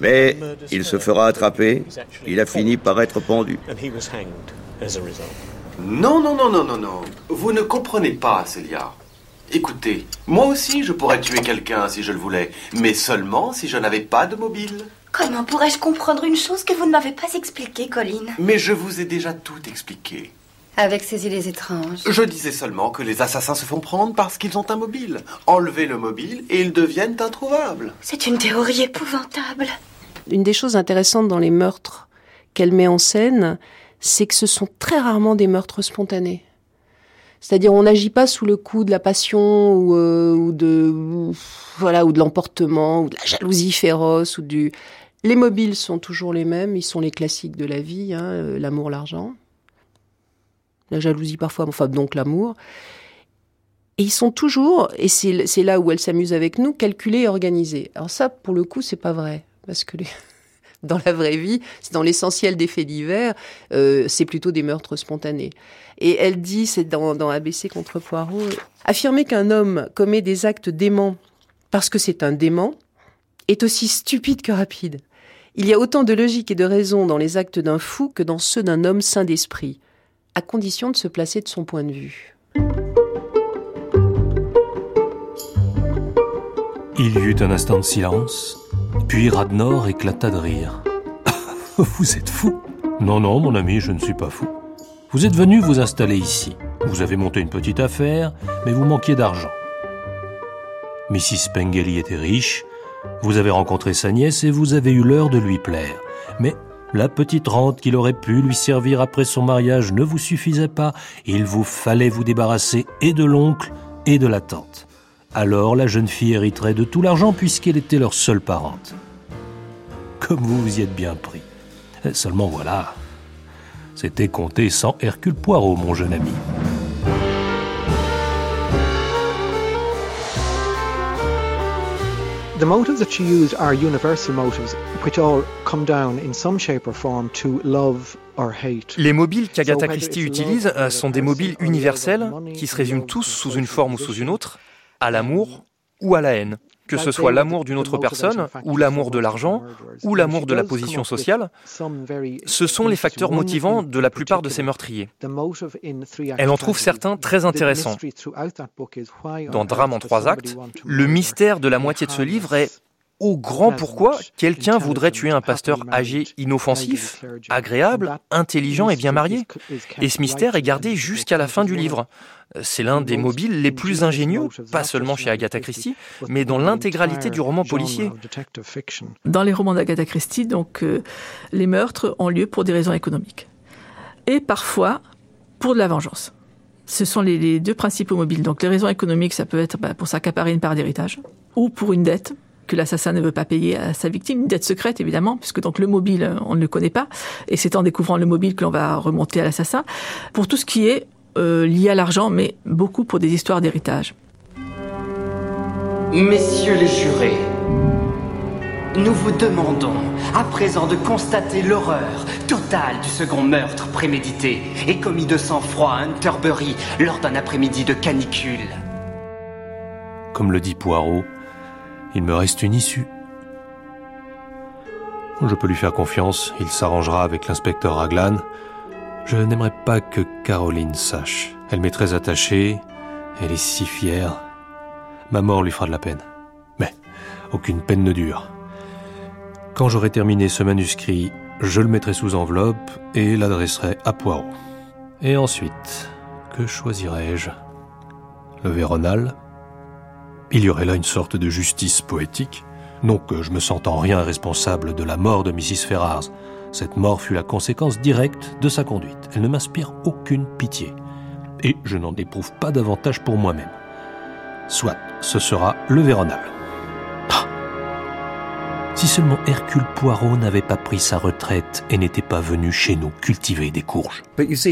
Mais 0.00 0.36
il 0.72 0.84
se 0.84 0.98
fera 0.98 1.28
attraper, 1.28 1.84
il 2.26 2.40
a 2.40 2.46
fini 2.46 2.76
par 2.76 3.00
être 3.00 3.20
pendu. 3.20 3.58
Non, 5.78 6.20
non, 6.20 6.36
non, 6.36 6.50
non, 6.50 6.64
non, 6.64 6.78
non. 6.78 7.00
Vous 7.28 7.52
ne 7.52 7.62
comprenez 7.62 8.12
pas, 8.12 8.44
Célia. 8.46 8.92
Écoutez, 9.54 10.04
moi 10.26 10.46
aussi 10.46 10.82
je 10.82 10.92
pourrais 10.92 11.20
tuer 11.20 11.40
quelqu'un 11.40 11.88
si 11.88 12.02
je 12.02 12.10
le 12.10 12.18
voulais, 12.18 12.50
mais 12.72 12.92
seulement 12.92 13.52
si 13.52 13.68
je 13.68 13.76
n'avais 13.76 14.00
pas 14.00 14.26
de 14.26 14.34
mobile. 14.34 14.84
Comment 15.12 15.44
pourrais-je 15.44 15.78
comprendre 15.78 16.24
une 16.24 16.34
chose 16.34 16.64
que 16.64 16.72
vous 16.72 16.86
ne 16.86 16.90
m'avez 16.90 17.12
pas 17.12 17.32
expliquée, 17.36 17.88
Colline 17.88 18.34
Mais 18.40 18.58
je 18.58 18.72
vous 18.72 19.00
ai 19.00 19.04
déjà 19.04 19.32
tout 19.32 19.60
expliqué. 19.68 20.32
Avec 20.76 21.04
ces 21.04 21.28
idées 21.28 21.48
étranges. 21.48 22.00
Je 22.04 22.22
disais 22.22 22.50
seulement 22.50 22.90
que 22.90 23.04
les 23.04 23.22
assassins 23.22 23.54
se 23.54 23.64
font 23.64 23.78
prendre 23.78 24.12
parce 24.12 24.38
qu'ils 24.38 24.58
ont 24.58 24.68
un 24.70 24.76
mobile. 24.76 25.20
Enlevez 25.46 25.86
le 25.86 25.98
mobile 25.98 26.44
et 26.50 26.60
ils 26.60 26.72
deviennent 26.72 27.16
introuvables. 27.20 27.92
C'est 28.00 28.26
une 28.26 28.38
théorie 28.38 28.82
épouvantable. 28.82 29.68
Une 30.32 30.42
des 30.42 30.52
choses 30.52 30.74
intéressantes 30.74 31.28
dans 31.28 31.38
les 31.38 31.52
meurtres 31.52 32.08
qu'elle 32.54 32.72
met 32.72 32.88
en 32.88 32.98
scène, 32.98 33.58
c'est 34.00 34.26
que 34.26 34.34
ce 34.34 34.46
sont 34.46 34.68
très 34.80 34.98
rarement 34.98 35.36
des 35.36 35.46
meurtres 35.46 35.80
spontanés. 35.82 36.44
C'est-à-dire 37.44 37.74
on 37.74 37.82
n'agit 37.82 38.08
pas 38.08 38.26
sous 38.26 38.46
le 38.46 38.56
coup 38.56 38.84
de 38.84 38.90
la 38.90 38.98
passion 38.98 39.74
ou, 39.74 39.94
euh, 39.94 40.50
de 40.50 41.30
voilà 41.76 42.06
ou 42.06 42.12
de 42.12 42.18
l'emportement 42.18 43.02
ou 43.02 43.10
de 43.10 43.16
la 43.16 43.24
jalousie 43.26 43.70
féroce 43.70 44.38
ou 44.38 44.42
du 44.42 44.72
les 45.24 45.36
mobiles 45.36 45.76
sont 45.76 45.98
toujours 45.98 46.32
les 46.32 46.46
mêmes, 46.46 46.74
ils 46.74 46.82
sont 46.82 47.00
les 47.00 47.10
classiques 47.10 47.58
de 47.58 47.66
la 47.66 47.80
vie, 47.80 48.14
hein, 48.14 48.24
euh, 48.24 48.58
l'amour, 48.58 48.88
l'argent, 48.88 49.34
la 50.90 51.00
jalousie 51.00 51.36
parfois, 51.36 51.68
enfin 51.68 51.86
donc 51.86 52.14
l'amour. 52.14 52.54
Et 53.98 54.04
ils 54.04 54.10
sont 54.10 54.30
toujours, 54.30 54.88
et 54.96 55.08
c'est 55.08 55.62
là 55.62 55.80
où 55.80 55.90
elle 55.92 56.00
s'amuse 56.00 56.32
avec 56.32 56.58
nous, 56.58 56.72
calculés 56.72 57.20
et 57.20 57.28
organisés. 57.28 57.90
Alors 57.94 58.08
ça, 58.08 58.30
pour 58.30 58.54
le 58.54 58.64
coup, 58.64 58.80
c'est 58.80 58.96
pas 58.96 59.12
vrai. 59.12 59.44
Parce 59.66 59.84
que 59.84 59.98
dans 60.84 61.00
la 61.04 61.12
vraie 61.12 61.36
vie, 61.36 61.60
c'est 61.80 61.92
dans 61.92 62.02
l'essentiel 62.02 62.56
des 62.56 62.66
faits 62.66 62.86
divers, 62.86 63.34
euh, 63.72 64.06
c'est 64.08 64.24
plutôt 64.24 64.52
des 64.52 64.62
meurtres 64.62 64.96
spontanés. 64.96 65.50
Et 65.98 66.16
elle 66.16 66.40
dit, 66.40 66.66
c'est 66.66 66.84
dans, 66.84 67.30
ABC 67.30 67.68
contre 67.68 67.98
Poirot, 67.98 68.48
affirmer 68.84 69.24
qu'un 69.24 69.50
homme 69.50 69.88
commet 69.94 70.22
des 70.22 70.46
actes 70.46 70.68
déments 70.68 71.16
parce 71.70 71.88
que 71.88 71.98
c'est 71.98 72.22
un 72.22 72.32
dément 72.32 72.74
est 73.48 73.62
aussi 73.62 73.88
stupide 73.88 74.42
que 74.42 74.52
rapide. 74.52 75.00
Il 75.56 75.66
y 75.66 75.72
a 75.72 75.78
autant 75.78 76.02
de 76.02 76.12
logique 76.12 76.50
et 76.50 76.56
de 76.56 76.64
raison 76.64 77.06
dans 77.06 77.18
les 77.18 77.36
actes 77.36 77.58
d'un 77.58 77.78
fou 77.78 78.10
que 78.12 78.22
dans 78.22 78.38
ceux 78.38 78.62
d'un 78.62 78.84
homme 78.84 79.02
sain 79.02 79.24
d'esprit, 79.24 79.78
à 80.34 80.42
condition 80.42 80.90
de 80.90 80.96
se 80.96 81.08
placer 81.08 81.40
de 81.40 81.48
son 81.48 81.64
point 81.64 81.84
de 81.84 81.92
vue. 81.92 82.34
Il 86.98 87.16
y 87.16 87.20
eut 87.20 87.36
un 87.40 87.50
instant 87.50 87.78
de 87.78 87.82
silence, 87.82 88.56
puis 89.08 89.28
Radnor 89.28 89.88
éclata 89.88 90.30
de 90.30 90.36
rire. 90.36 90.82
vous 91.78 92.16
êtes 92.16 92.30
fou 92.30 92.60
Non, 93.00 93.20
non, 93.20 93.40
mon 93.40 93.54
ami, 93.54 93.80
je 93.80 93.92
ne 93.92 93.98
suis 93.98 94.14
pas 94.14 94.30
fou. 94.30 94.46
Vous 95.10 95.26
êtes 95.26 95.34
venu 95.34 95.60
vous 95.60 95.80
installer 95.80 96.16
ici. 96.16 96.56
Vous 96.86 97.02
avez 97.02 97.16
monté 97.16 97.40
une 97.40 97.48
petite 97.48 97.80
affaire, 97.80 98.32
mais 98.66 98.72
vous 98.72 98.84
manquiez 98.84 99.14
d'argent. 99.14 99.50
Mrs. 101.10 101.52
Pengelly 101.52 101.98
était 101.98 102.16
riche, 102.16 102.64
vous 103.22 103.36
avez 103.36 103.50
rencontré 103.50 103.94
sa 103.94 104.10
nièce 104.10 104.44
et 104.44 104.50
vous 104.50 104.74
avez 104.74 104.90
eu 104.90 105.02
l'heure 105.02 105.30
de 105.30 105.38
lui 105.38 105.58
plaire. 105.58 105.96
Mais 106.40 106.54
la 106.92 107.08
petite 107.08 107.48
rente 107.48 107.80
qu'il 107.80 107.96
aurait 107.96 108.12
pu 108.12 108.40
lui 108.40 108.54
servir 108.54 109.00
après 109.00 109.24
son 109.24 109.42
mariage 109.42 109.92
ne 109.92 110.02
vous 110.02 110.18
suffisait 110.18 110.68
pas. 110.68 110.92
Il 111.26 111.44
vous 111.44 111.64
fallait 111.64 112.08
vous 112.08 112.24
débarrasser 112.24 112.86
et 113.00 113.12
de 113.12 113.24
l'oncle 113.24 113.72
et 114.06 114.18
de 114.18 114.26
la 114.26 114.40
tante. 114.40 114.86
Alors 115.36 115.74
la 115.74 115.88
jeune 115.88 116.06
fille 116.06 116.34
hériterait 116.34 116.74
de 116.74 116.84
tout 116.84 117.02
l'argent 117.02 117.32
puisqu'elle 117.32 117.76
était 117.76 117.98
leur 117.98 118.14
seule 118.14 118.40
parente. 118.40 118.94
Comme 120.20 120.38
vous 120.38 120.62
vous 120.62 120.78
y 120.78 120.82
êtes 120.82 120.94
bien 120.94 121.16
pris. 121.16 121.40
Seulement 122.12 122.46
voilà, 122.46 122.94
c'était 123.96 124.28
compté 124.28 124.70
sans 124.70 124.96
Hercule 125.00 125.34
Poirot, 125.34 125.74
mon 125.74 125.92
jeune 125.92 126.12
ami. 126.12 126.30
The 132.60 132.64
motives 132.64 133.00
that 133.00 133.10
she 133.10 133.22
used 133.22 133.56
are 133.58 133.74
universal 133.74 134.36
motives, 134.36 134.76
which 135.04 135.18
all 135.18 135.42
come 135.64 135.84
down 135.84 136.20
in 136.24 136.32
some 136.32 136.60
shape 136.60 136.86
or 136.86 136.94
form 136.94 137.28
to 137.30 137.60
love 137.64 138.16
or 138.36 138.52
hate. 138.52 138.94
Les 138.98 139.12
mobiles 139.12 139.48
qu'Agatha 139.48 139.88
Christie 139.88 140.22
utilise 140.22 140.72
euh, 140.76 140.90
sont 140.90 141.10
des 141.10 141.22
mobiles 141.22 141.56
universels 141.58 142.30
qui 142.54 142.68
se 142.68 142.76
résument 142.76 143.04
tous 143.04 143.24
sous 143.24 143.50
une 143.54 143.66
forme 143.66 143.94
ou 143.94 143.98
sous 143.98 144.14
une 144.14 144.28
autre, 144.28 144.60
à 145.00 145.10
l'amour 145.10 145.64
ou 146.00 146.14
à 146.14 146.20
la 146.20 146.34
haine 146.34 146.58
que 146.86 146.96
ce 146.96 147.12
soit 147.12 147.32
l'amour 147.32 147.64
d'une 147.64 147.78
autre 147.78 147.98
personne, 147.98 148.46
ou 148.64 148.76
l'amour 148.76 149.10
de 149.10 149.18
l'argent, 149.18 149.62
ou 150.02 150.14
l'amour 150.14 150.46
de 150.46 150.54
la 150.54 150.64
position 150.64 151.04
sociale, 151.04 151.50
ce 151.64 152.66
sont 152.66 152.88
les 152.88 152.96
facteurs 152.96 153.32
motivants 153.32 153.82
de 153.82 153.98
la 153.98 154.10
plupart 154.10 154.42
de 154.42 154.48
ces 154.48 154.62
meurtriers. 154.62 155.08
Elle 156.38 156.50
en 156.50 156.56
trouve 156.56 156.78
certains 156.78 157.16
très 157.16 157.44
intéressants. 157.44 157.96
Dans 159.50 159.64
Drame 159.64 159.92
en 159.92 159.98
trois 159.98 160.28
actes, 160.28 160.56
le 160.84 161.06
mystère 161.06 161.60
de 161.60 161.68
la 161.68 161.78
moitié 161.78 162.06
de 162.06 162.12
ce 162.12 162.22
livre 162.22 162.54
est 162.54 162.80
au 163.24 163.38
grand 163.38 163.72
pourquoi 163.72 164.18
quelqu'un 164.36 164.76
voudrait 164.76 165.10
tuer 165.10 165.30
un 165.30 165.40
pasteur 165.40 165.78
âgé, 165.90 166.28
inoffensif, 166.36 167.24
agréable, 167.48 168.18
intelligent 168.30 168.90
et 168.90 168.96
bien 168.96 169.12
marié. 169.12 169.46
Et 170.00 170.10
ce 170.10 170.20
mystère 170.20 170.56
est 170.56 170.62
gardé 170.62 170.94
jusqu'à 170.94 171.38
la 171.38 171.48
fin 171.48 171.64
du 171.64 171.74
livre. 171.74 172.06
C'est 172.60 172.82
l'un 172.82 173.00
des 173.00 173.16
mobiles 173.16 173.62
les 173.62 173.72
plus 173.72 174.04
ingénieux, 174.04 174.48
pas 174.70 174.84
seulement 174.84 175.16
chez 175.16 175.30
Agatha 175.30 175.58
Christie, 175.60 175.96
mais 176.28 176.44
dans 176.44 176.58
l'intégralité 176.58 177.30
du 177.30 177.40
roman 177.40 177.64
policier. 177.64 178.12
Dans 179.24 179.42
les 179.42 179.54
romans 179.54 179.74
d'Agatha 179.74 180.04
Christie, 180.04 180.46
donc, 180.46 180.82
euh, 180.82 181.02
les 181.52 181.66
meurtres 181.66 182.14
ont 182.18 182.28
lieu 182.28 182.46
pour 182.46 182.64
des 182.64 182.72
raisons 182.72 182.92
économiques. 182.92 183.48
Et 184.26 184.40
parfois 184.40 185.00
pour 185.58 185.72
de 185.72 185.78
la 185.78 185.88
vengeance. 185.88 186.34
Ce 186.84 187.06
sont 187.06 187.22
les, 187.22 187.58
deux 187.60 187.74
principaux 187.74 188.16
mobiles. 188.16 188.42
Donc 188.42 188.62
les 188.62 188.68
raisons 188.68 188.88
économiques, 188.88 189.32
ça 189.32 189.46
peut 189.46 189.58
être 189.58 189.78
bah, 189.78 189.94
pour 189.94 190.08
s'accaparer 190.08 190.52
une 190.52 190.60
part 190.60 190.74
d'héritage 190.74 191.20
ou 191.56 191.70
pour 191.70 191.94
une 191.94 192.02
dette 192.02 192.34
que 192.66 192.76
l'assassin 192.76 193.12
ne 193.12 193.20
veut 193.20 193.32
pas 193.32 193.44
payer 193.44 193.76
à 193.76 193.94
sa 193.94 194.08
victime, 194.08 194.42
une 194.42 194.46
dette 194.46 194.64
secrète 194.64 195.00
évidemment, 195.00 195.36
puisque 195.36 195.60
donc 195.60 195.78
le 195.78 195.86
mobile, 195.86 196.36
on 196.46 196.54
ne 196.54 196.60
le 196.60 196.68
connaît 196.68 196.90
pas, 196.90 197.08
et 197.48 197.56
c'est 197.56 197.76
en 197.76 197.82
découvrant 197.82 198.16
le 198.16 198.26
mobile 198.26 198.54
que 198.54 198.64
l'on 198.64 198.70
va 198.70 198.96
remonter 198.96 199.40
à 199.40 199.44
l'assassin, 199.44 199.84
pour 200.32 200.46
tout 200.46 200.56
ce 200.56 200.64
qui 200.64 200.88
est 200.88 201.06
euh, 201.36 201.66
lié 201.66 201.90
à 201.90 201.94
l'argent, 201.94 202.30
mais 202.30 202.54
beaucoup 202.64 203.04
pour 203.04 203.18
des 203.18 203.32
histoires 203.32 203.60
d'héritage. 203.60 204.14
Messieurs 206.12 206.74
les 206.74 206.86
jurés, 206.86 207.38
nous 208.96 209.12
vous 209.12 209.32
demandons 209.32 209.96
à 210.34 210.44
présent 210.44 210.86
de 210.86 210.94
constater 210.94 211.62
l'horreur 211.62 212.24
totale 212.46 213.00
du 213.02 213.08
second 213.08 213.42
meurtre 213.42 213.88
prémédité 213.88 214.62
et 214.86 215.00
commis 215.00 215.26
de 215.26 215.36
sang-froid 215.36 215.90
à 215.90 216.04
Hunterbury 216.04 216.76
lors 217.00 217.18
d'un 217.18 217.34
après-midi 217.34 217.84
de 217.84 217.94
canicule. 217.94 218.68
Comme 220.32 220.52
le 220.52 220.60
dit 220.60 220.76
Poirot, 220.76 221.24
il 222.14 222.22
me 222.22 222.34
reste 222.34 222.62
une 222.62 222.74
issue. 222.74 223.06
Je 225.42 225.54
peux 225.54 225.66
lui 225.66 225.74
faire 225.74 225.92
confiance, 225.92 226.54
il 226.60 226.68
s'arrangera 226.68 227.24
avec 227.24 227.48
l'inspecteur 227.48 227.96
Raglan. 227.96 228.36
Je 229.26 229.36
n'aimerais 229.36 229.74
pas 229.84 230.00
que 230.00 230.20
Caroline 230.44 230.94
sache. 230.94 231.54
Elle 231.70 231.80
m'est 231.80 231.90
très 231.90 232.14
attachée, 232.14 232.80
elle 233.42 233.52
est 233.52 233.56
si 233.56 233.84
fière. 233.84 234.40
Ma 235.30 235.42
mort 235.42 235.62
lui 235.62 235.70
fera 235.70 235.86
de 235.86 235.90
la 235.90 235.98
peine. 235.98 236.22
Mais 236.78 236.94
aucune 237.52 237.80
peine 237.80 238.04
ne 238.04 238.12
dure. 238.12 238.48
Quand 239.74 239.88
j'aurai 239.88 240.10
terminé 240.10 240.48
ce 240.48 240.62
manuscrit, 240.62 241.32
je 241.60 241.80
le 241.80 241.88
mettrai 241.88 242.12
sous 242.12 242.34
enveloppe 242.34 242.90
et 243.14 243.36
l'adresserai 243.36 243.98
à 244.04 244.12
Poirot. 244.12 244.44
Et 245.20 245.36
ensuite, 245.36 246.10
que 246.56 246.66
choisirai-je? 246.66 247.50
Le 248.62 248.70
Véronal 248.70 249.34
il 250.54 250.62
y 250.62 250.70
aurait 250.70 250.84
là 250.84 250.94
une 250.94 251.02
sorte 251.02 251.36
de 251.36 251.50
justice 251.50 252.00
poétique. 252.00 252.64
Non 253.02 253.18
que 253.18 253.42
je 253.42 253.50
me 253.50 253.58
sente 253.58 253.88
en 253.88 253.98
rien 253.98 254.22
responsable 254.22 254.94
de 254.94 255.02
la 255.02 255.16
mort 255.16 255.42
de 255.42 255.50
Mrs. 255.50 255.84
Ferrars. 255.86 256.30
Cette 256.70 256.96
mort 256.96 257.20
fut 257.20 257.34
la 257.34 257.42
conséquence 257.42 258.00
directe 258.00 258.56
de 258.60 258.68
sa 258.68 258.84
conduite. 258.84 259.28
Elle 259.34 259.42
ne 259.42 259.48
m'inspire 259.48 259.92
aucune 260.04 260.46
pitié. 260.56 260.94
Et 261.64 261.76
je 261.84 261.98
n'en 261.98 262.14
éprouve 262.14 262.52
pas 262.60 262.70
davantage 262.70 263.20
pour 263.20 263.36
moi-même. 263.36 263.68
Soit, 264.68 264.96
ce 265.20 265.40
sera 265.40 265.74
le 265.88 266.02
Véronal. 266.02 266.40
Si 268.96 269.08
seulement 269.08 269.38
Hercule 269.46 269.84
Poirot 269.96 270.36
n'avait 270.36 270.62
pas 270.62 270.76
pris 270.76 271.00
sa 271.00 271.18
retraite 271.18 271.84
et 271.90 271.98
n'était 271.98 272.22
pas 272.22 272.40
venu 272.40 272.70
chez 272.70 272.94
nous 272.94 273.10
cultiver 273.20 273.72
des 273.72 273.82
courges. 273.82 274.22
Ce 274.38 274.68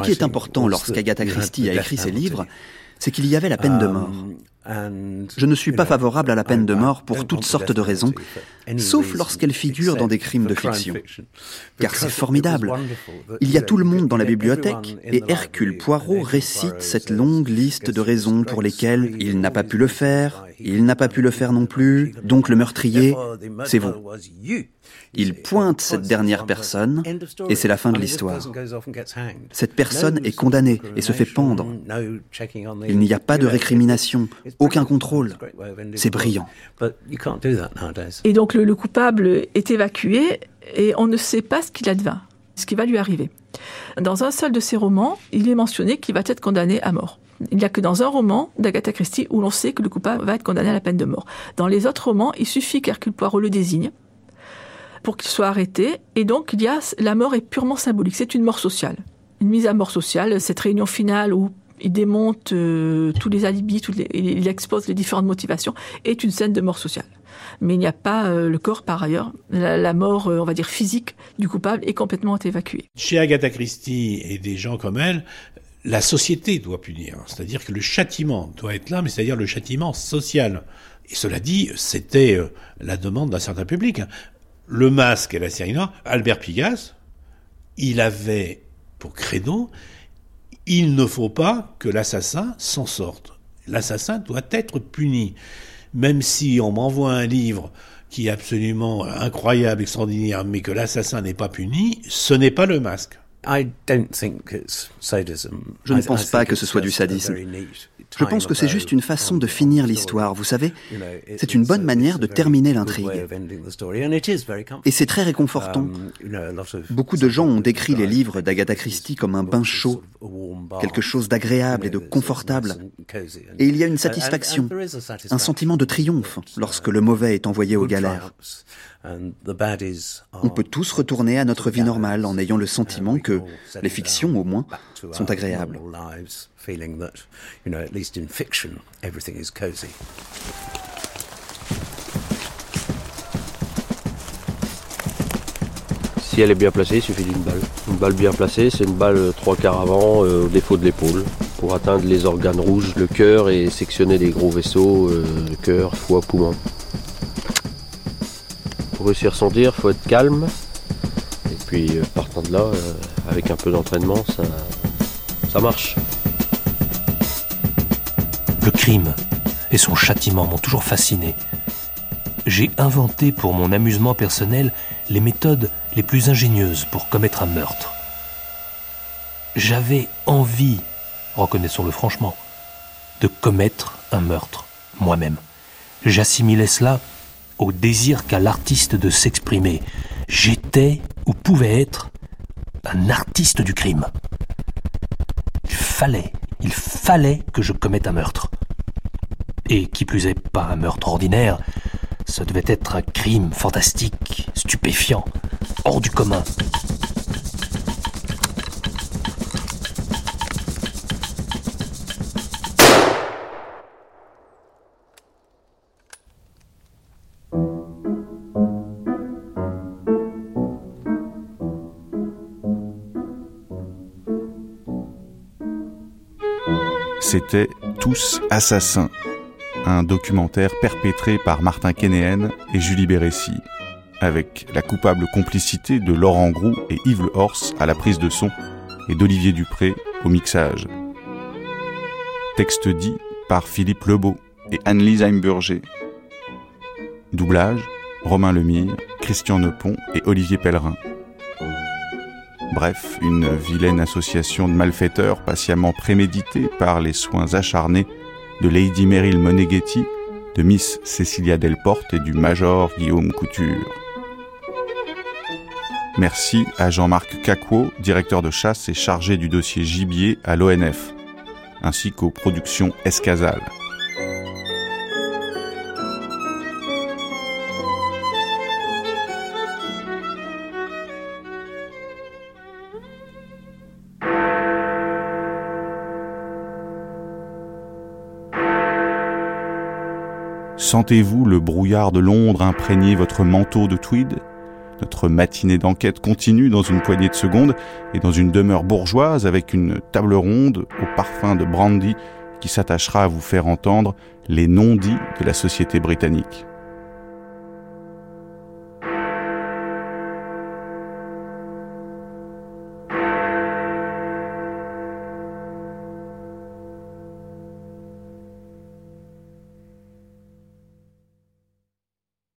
qui 0.00 0.10
est 0.12 0.22
important 0.22 0.68
lorsqu'Agatha 0.68 1.26
Christie 1.26 1.68
a 1.68 1.74
écrit 1.74 1.96
ses 1.96 2.12
livres, 2.12 2.46
c'est 3.00 3.10
qu'il 3.10 3.26
y 3.26 3.34
avait 3.34 3.48
la 3.48 3.56
peine 3.56 3.78
de 3.78 3.86
mort. 3.86 4.12
Je 4.66 5.46
ne 5.46 5.54
suis 5.54 5.72
pas 5.72 5.84
favorable 5.84 6.30
à 6.30 6.34
la 6.34 6.44
peine 6.44 6.64
de 6.64 6.74
mort 6.74 7.02
pour 7.02 7.26
toutes 7.26 7.44
sortes 7.44 7.72
de 7.72 7.80
raisons, 7.80 8.14
sauf 8.78 9.14
lorsqu'elle 9.14 9.52
figure 9.52 9.96
dans 9.96 10.06
des 10.06 10.18
crimes 10.18 10.46
de 10.46 10.54
fiction. 10.54 10.94
Car 11.78 11.94
c'est 11.94 12.08
formidable. 12.08 12.72
Il 13.40 13.50
y 13.50 13.58
a 13.58 13.62
tout 13.62 13.76
le 13.76 13.84
monde 13.84 14.06
dans 14.06 14.16
la 14.16 14.24
bibliothèque 14.24 14.96
et 15.02 15.22
Hercule 15.28 15.76
Poirot 15.76 16.22
récite 16.22 16.80
cette 16.80 17.10
longue 17.10 17.48
liste 17.48 17.90
de 17.90 18.00
raisons 18.00 18.44
pour 18.44 18.62
lesquelles 18.62 19.16
il 19.18 19.40
n'a 19.40 19.50
pas 19.50 19.64
pu 19.64 19.76
le 19.76 19.88
faire, 19.88 20.43
il 20.58 20.84
n'a 20.84 20.96
pas 20.96 21.08
pu 21.08 21.22
le 21.22 21.30
faire 21.30 21.52
non 21.52 21.66
plus, 21.66 22.14
donc 22.22 22.48
le 22.48 22.56
meurtrier, 22.56 23.14
c'est 23.64 23.78
vous. 23.78 23.92
Il 25.14 25.34
pointe 25.34 25.80
cette 25.80 26.02
dernière 26.02 26.46
personne 26.46 27.02
et 27.48 27.54
c'est 27.54 27.68
la 27.68 27.76
fin 27.76 27.92
de 27.92 27.98
l'histoire. 27.98 28.40
Cette 29.50 29.74
personne 29.74 30.20
est 30.24 30.36
condamnée 30.36 30.80
et 30.96 31.00
se 31.00 31.12
fait 31.12 31.24
pendre. 31.24 31.66
Il 32.88 32.98
n'y 32.98 33.14
a 33.14 33.18
pas 33.18 33.38
de 33.38 33.46
récrimination, 33.46 34.28
aucun 34.58 34.84
contrôle. 34.84 35.34
C'est 35.94 36.10
brillant. 36.10 36.48
Et 38.24 38.32
donc 38.32 38.54
le, 38.54 38.74
coupable 38.74 39.46
est 39.54 39.70
évacué 39.70 40.40
et 40.74 40.94
on 40.96 41.06
ne 41.06 41.16
sait 41.16 41.42
pas 41.42 41.62
ce 41.62 41.70
qu'il 41.70 41.88
advint, 41.88 42.20
ce 42.56 42.66
qui 42.66 42.74
va 42.74 42.86
lui 42.86 42.98
arriver. 42.98 43.30
Dans 44.00 44.24
un 44.24 44.30
seul 44.30 44.50
de 44.50 44.60
ses 44.60 44.76
romans, 44.76 45.18
il 45.32 45.48
est 45.48 45.54
mentionné 45.54 45.98
qu'il 45.98 46.14
va 46.14 46.22
être 46.26 46.40
condamné 46.40 46.82
à 46.82 46.92
mort. 46.92 47.20
Il 47.50 47.58
n'y 47.58 47.64
a 47.64 47.68
que 47.68 47.80
dans 47.80 48.02
un 48.02 48.08
roman 48.08 48.50
d'Agatha 48.58 48.92
Christie 48.92 49.26
où 49.30 49.40
l'on 49.40 49.50
sait 49.50 49.72
que 49.72 49.82
le 49.82 49.88
coupable 49.88 50.24
va 50.24 50.34
être 50.34 50.42
condamné 50.42 50.70
à 50.70 50.72
la 50.72 50.80
peine 50.80 50.96
de 50.96 51.04
mort. 51.04 51.26
Dans 51.56 51.66
les 51.66 51.86
autres 51.86 52.08
romans, 52.08 52.32
il 52.38 52.46
suffit 52.46 52.82
qu'Hercule 52.82 53.12
Poirot 53.12 53.40
le 53.40 53.50
désigne 53.50 53.90
pour 55.02 55.16
qu'il 55.16 55.30
soit 55.30 55.46
arrêté. 55.46 55.98
Et 56.16 56.24
donc, 56.24 56.56
la 56.98 57.14
mort 57.14 57.34
est 57.34 57.40
purement 57.40 57.76
symbolique. 57.76 58.16
C'est 58.16 58.34
une 58.34 58.42
mort 58.42 58.58
sociale. 58.58 58.96
Une 59.40 59.48
mise 59.48 59.66
à 59.66 59.74
mort 59.74 59.90
sociale. 59.90 60.40
Cette 60.40 60.58
réunion 60.60 60.86
finale 60.86 61.32
où 61.32 61.50
il 61.80 61.92
démonte 61.92 62.52
euh, 62.52 63.12
tous 63.20 63.28
les 63.28 63.44
alibis, 63.44 63.82
il 64.12 64.48
expose 64.48 64.88
les 64.88 64.94
différentes 64.94 65.26
motivations, 65.26 65.74
est 66.04 66.24
une 66.24 66.30
scène 66.30 66.52
de 66.52 66.60
mort 66.60 66.78
sociale. 66.78 67.06
Mais 67.60 67.74
il 67.74 67.78
n'y 67.78 67.86
a 67.86 67.92
pas 67.92 68.26
euh, 68.26 68.48
le 68.48 68.58
corps 68.58 68.82
par 68.82 69.02
ailleurs. 69.02 69.32
La, 69.50 69.92
mort, 69.92 70.28
euh, 70.28 70.38
on 70.38 70.44
va 70.44 70.54
dire, 70.54 70.66
physique 70.66 71.14
du 71.38 71.48
coupable 71.48 71.82
est 71.86 71.94
complètement 71.94 72.38
évacuée. 72.38 72.84
Chez 72.96 73.18
Agatha 73.18 73.50
Christie 73.50 74.22
et 74.24 74.38
des 74.38 74.56
gens 74.56 74.78
comme 74.78 74.98
elle, 74.98 75.24
la 75.84 76.00
société 76.00 76.58
doit 76.58 76.80
punir. 76.80 77.22
C'est-à-dire 77.26 77.64
que 77.64 77.72
le 77.72 77.80
châtiment 77.80 78.52
doit 78.56 78.74
être 78.74 78.90
là, 78.90 79.02
mais 79.02 79.10
c'est-à-dire 79.10 79.36
le 79.36 79.46
châtiment 79.46 79.92
social. 79.92 80.62
Et 81.08 81.14
cela 81.14 81.40
dit, 81.40 81.70
c'était 81.76 82.36
euh, 82.36 82.48
la 82.80 82.96
demande 82.96 83.30
d'un 83.30 83.38
certain 83.38 83.66
public. 83.66 84.00
Hein. 84.00 84.08
Le 84.66 84.90
masque 84.90 85.34
et 85.34 85.38
la 85.38 85.50
série 85.50 85.74
noire, 85.74 85.92
Albert 86.06 86.40
Pigas, 86.40 86.94
il 87.76 88.00
avait 88.00 88.62
pour 88.98 89.12
credo, 89.12 89.70
il 90.66 90.94
ne 90.94 91.04
faut 91.04 91.28
pas 91.28 91.76
que 91.78 91.90
l'assassin 91.90 92.54
s'en 92.56 92.86
sorte. 92.86 93.34
L'assassin 93.66 94.18
doit 94.18 94.42
être 94.50 94.78
puni. 94.78 95.34
Même 95.92 96.22
si 96.22 96.58
on 96.62 96.72
m'envoie 96.72 97.12
un 97.12 97.26
livre 97.26 97.70
qui 98.08 98.28
est 98.28 98.30
absolument 98.30 99.04
incroyable, 99.04 99.82
extraordinaire, 99.82 100.44
mais 100.44 100.62
que 100.62 100.72
l'assassin 100.72 101.20
n'est 101.20 101.34
pas 101.34 101.50
puni, 101.50 102.00
ce 102.08 102.32
n'est 102.32 102.50
pas 102.50 102.64
le 102.64 102.80
masque. 102.80 103.18
Je 105.84 105.94
ne 105.94 106.02
pense 106.02 106.30
pas 106.30 106.44
que 106.44 106.54
ce 106.54 106.66
soit 106.66 106.80
du 106.80 106.90
sadisme. 106.90 107.34
Je 108.18 108.24
pense 108.24 108.46
que 108.46 108.54
c'est 108.54 108.68
juste 108.68 108.92
une 108.92 109.00
façon 109.00 109.36
de 109.36 109.46
finir 109.46 109.86
l'histoire, 109.86 110.34
vous 110.34 110.44
savez. 110.44 110.72
C'est 111.36 111.54
une 111.54 111.64
bonne 111.64 111.82
manière 111.82 112.18
de 112.18 112.26
terminer 112.26 112.72
l'intrigue. 112.72 113.26
Et 114.84 114.90
c'est 114.90 115.06
très 115.06 115.22
réconfortant. 115.22 115.88
Beaucoup 116.90 117.16
de 117.16 117.28
gens 117.28 117.46
ont 117.46 117.60
décrit 117.60 117.94
les 117.94 118.06
livres 118.06 118.40
d'Agatha 118.40 118.74
Christie 118.74 119.14
comme 119.14 119.34
un 119.34 119.44
bain 119.44 119.64
chaud, 119.64 120.02
quelque 120.80 121.00
chose 121.00 121.28
d'agréable 121.28 121.86
et 121.86 121.90
de 121.90 121.98
confortable. 121.98 122.76
Et 123.58 123.66
il 123.66 123.76
y 123.76 123.84
a 123.84 123.86
une 123.86 123.98
satisfaction, 123.98 124.68
un 125.30 125.38
sentiment 125.38 125.76
de 125.76 125.84
triomphe 125.84 126.38
lorsque 126.56 126.88
le 126.88 127.00
mauvais 127.00 127.34
est 127.34 127.46
envoyé 127.46 127.76
aux 127.76 127.86
galères. 127.86 128.32
On 130.32 130.48
peut 130.48 130.64
tous 130.64 130.92
retourner 130.92 131.38
à 131.38 131.44
notre 131.44 131.70
vie 131.70 131.82
normale 131.82 132.24
en 132.24 132.38
ayant 132.38 132.56
le 132.56 132.66
sentiment 132.66 133.18
que 133.18 133.40
les 133.82 133.88
fictions, 133.88 134.38
au 134.38 134.44
moins, 134.44 134.66
sont 135.12 135.30
agréables. 135.30 135.78
Si 146.18 146.40
elle 146.40 146.50
est 146.50 146.56
bien 146.56 146.72
placée, 146.72 146.96
il 146.96 147.02
suffit 147.02 147.22
d'une 147.22 147.42
balle. 147.42 147.60
Une 147.88 147.96
balle 147.96 148.14
bien 148.14 148.32
placée, 148.32 148.70
c'est 148.70 148.84
une 148.84 148.96
balle 148.96 149.32
trois 149.36 149.54
quarts 149.54 149.80
avant, 149.80 150.24
euh, 150.24 150.46
au 150.46 150.48
défaut 150.48 150.76
de 150.76 150.84
l'épaule, 150.84 151.22
pour 151.58 151.74
atteindre 151.74 152.04
les 152.06 152.24
organes 152.24 152.58
rouges, 152.58 152.94
le 152.96 153.06
cœur 153.06 153.50
et 153.50 153.70
sectionner 153.70 154.18
les 154.18 154.30
gros 154.30 154.50
vaisseaux, 154.50 155.08
euh, 155.10 155.24
cœur, 155.62 155.94
foie, 155.94 156.22
poumon 156.22 156.54
pour 158.94 159.06
réussir 159.06 159.34
son 159.34 159.50
tir, 159.50 159.74
faut 159.74 159.90
être 159.90 160.06
calme. 160.06 160.46
Et 161.50 161.56
puis 161.66 161.98
euh, 161.98 162.02
partant 162.14 162.42
de 162.42 162.52
là, 162.52 162.60
euh, 162.60 162.94
avec 163.28 163.50
un 163.50 163.56
peu 163.56 163.70
d'entraînement, 163.70 164.24
ça, 164.36 164.42
ça 165.52 165.60
marche. 165.60 165.96
Le 168.62 168.70
crime 168.70 169.14
et 169.70 169.78
son 169.78 169.94
châtiment 169.94 170.46
m'ont 170.46 170.58
toujours 170.58 170.84
fasciné. 170.84 171.34
J'ai 172.46 172.70
inventé 172.78 173.32
pour 173.32 173.54
mon 173.54 173.72
amusement 173.72 174.14
personnel 174.14 174.72
les 175.10 175.20
méthodes 175.20 175.70
les 175.96 176.02
plus 176.02 176.28
ingénieuses 176.28 176.84
pour 176.84 177.08
commettre 177.08 177.42
un 177.42 177.46
meurtre. 177.46 177.92
J'avais 179.56 180.08
envie, 180.26 180.80
reconnaissons-le 181.36 181.90
franchement, 181.90 182.36
de 183.20 183.28
commettre 183.28 183.98
un 184.12 184.20
meurtre 184.20 184.66
moi-même. 185.00 185.36
J'assimilais 186.04 186.66
cela 186.66 187.00
au 187.58 187.72
désir 187.72 188.26
qu'a 188.26 188.40
l'artiste 188.40 188.94
de 188.94 189.10
s'exprimer. 189.10 189.82
J'étais, 190.28 191.00
ou 191.26 191.34
pouvais 191.34 191.80
être, 191.80 192.10
un 192.84 193.10
artiste 193.10 193.62
du 193.62 193.74
crime. 193.74 194.06
Il 195.64 195.74
fallait, 195.74 196.32
il 196.60 196.72
fallait 196.72 197.42
que 197.52 197.62
je 197.62 197.72
commette 197.72 198.06
un 198.06 198.12
meurtre. 198.12 198.50
Et 199.68 199.86
qui 199.86 200.04
plus 200.04 200.26
est, 200.26 200.38
pas 200.38 200.64
un 200.64 200.76
meurtre 200.76 201.08
ordinaire, 201.08 201.58
ce 202.26 202.42
devait 202.42 202.64
être 202.66 202.96
un 202.96 203.02
crime 203.02 203.50
fantastique, 203.52 204.48
stupéfiant, 204.54 205.24
hors 205.84 206.00
du 206.00 206.10
commun. 206.10 206.42
C'était 227.34 227.68
Tous 227.98 228.40
assassins, 228.48 229.10
un 229.86 230.04
documentaire 230.04 230.70
perpétré 230.80 231.36
par 231.36 231.62
Martin 231.62 231.92
Kénéen 231.92 232.52
et 232.72 232.78
Julie 232.78 233.08
Bérécy, 233.08 233.50
avec 234.20 234.68
la 234.72 234.82
coupable 234.82 235.26
complicité 235.34 235.98
de 235.98 236.12
Laurent 236.12 236.50
Groux 236.50 236.76
et 236.90 236.98
Yves 237.04 237.22
Le 237.22 237.30
Horse 237.34 237.74
à 237.80 237.86
la 237.86 237.96
prise 237.96 238.20
de 238.20 238.28
son 238.28 238.50
et 239.08 239.16
d'Olivier 239.16 239.50
Dupré 239.50 239.96
au 240.24 240.28
mixage. 240.28 240.86
Texte 242.56 242.86
dit 242.88 243.16
par 243.48 243.66
Philippe 243.66 244.04
Lebeau 244.04 244.36
et 244.70 244.78
Anne-Lise 244.84 245.24
Heimburger. 245.24 245.82
Doublage 247.32 247.82
Romain 248.22 248.52
Lemire, 248.52 248.94
Christian 249.20 249.58
Nepon 249.58 249.96
et 250.14 250.22
Olivier 250.24 250.56
Pellerin. 250.56 250.94
Bref, 252.74 253.18
une 253.22 253.54
vilaine 253.54 254.00
association 254.00 254.66
de 254.66 254.72
malfaiteurs 254.72 255.44
patiemment 255.44 255.92
préméditée 255.92 256.68
par 256.80 257.00
les 257.00 257.12
soins 257.12 257.54
acharnés 257.54 258.04
de 258.62 258.68
Lady 258.68 259.06
Meryl 259.06 259.38
Moneghetti, 259.38 260.04
de 260.56 260.62
Miss 260.64 260.98
Cecilia 261.04 261.56
Delporte 261.56 262.12
et 262.14 262.18
du 262.18 262.32
Major 262.32 262.90
Guillaume 262.98 263.30
Couture. 263.30 263.88
Merci 266.18 266.64
à 266.76 266.90
Jean-Marc 266.90 267.42
Cacquot, 267.42 267.92
directeur 268.00 268.42
de 268.42 268.50
chasse 268.50 268.88
et 268.88 268.94
chargé 268.94 269.36
du 269.36 269.48
dossier 269.48 269.84
gibier 269.84 270.40
à 270.42 270.56
l'ONF, 270.56 271.14
ainsi 271.80 272.10
qu'aux 272.10 272.30
productions 272.30 272.92
Escazal. 273.04 273.62
Sentez-vous 290.84 291.46
le 291.46 291.60
brouillard 291.60 292.12
de 292.12 292.20
Londres 292.20 292.60
imprégner 292.60 293.14
votre 293.14 293.42
manteau 293.42 293.88
de 293.88 293.96
tweed? 293.96 294.34
Notre 295.00 295.30
matinée 295.30 295.78
d'enquête 295.78 296.20
continue 296.20 296.68
dans 296.68 296.82
une 296.82 297.00
poignée 297.00 297.30
de 297.30 297.34
secondes 297.34 297.74
et 298.12 298.18
dans 298.18 298.32
une 298.32 298.50
demeure 298.50 298.84
bourgeoise 298.84 299.46
avec 299.46 299.72
une 299.72 299.98
table 300.12 300.34
ronde 300.34 300.84
au 301.00 301.16
parfum 301.16 301.56
de 301.56 301.64
brandy 301.64 302.14
qui 302.60 302.68
s'attachera 302.68 303.24
à 303.24 303.28
vous 303.28 303.40
faire 303.40 303.66
entendre 303.66 304.14
les 304.46 304.66
non-dits 304.66 305.16
de 305.40 305.46
la 305.46 305.54
société 305.54 306.00
britannique. 306.00 306.66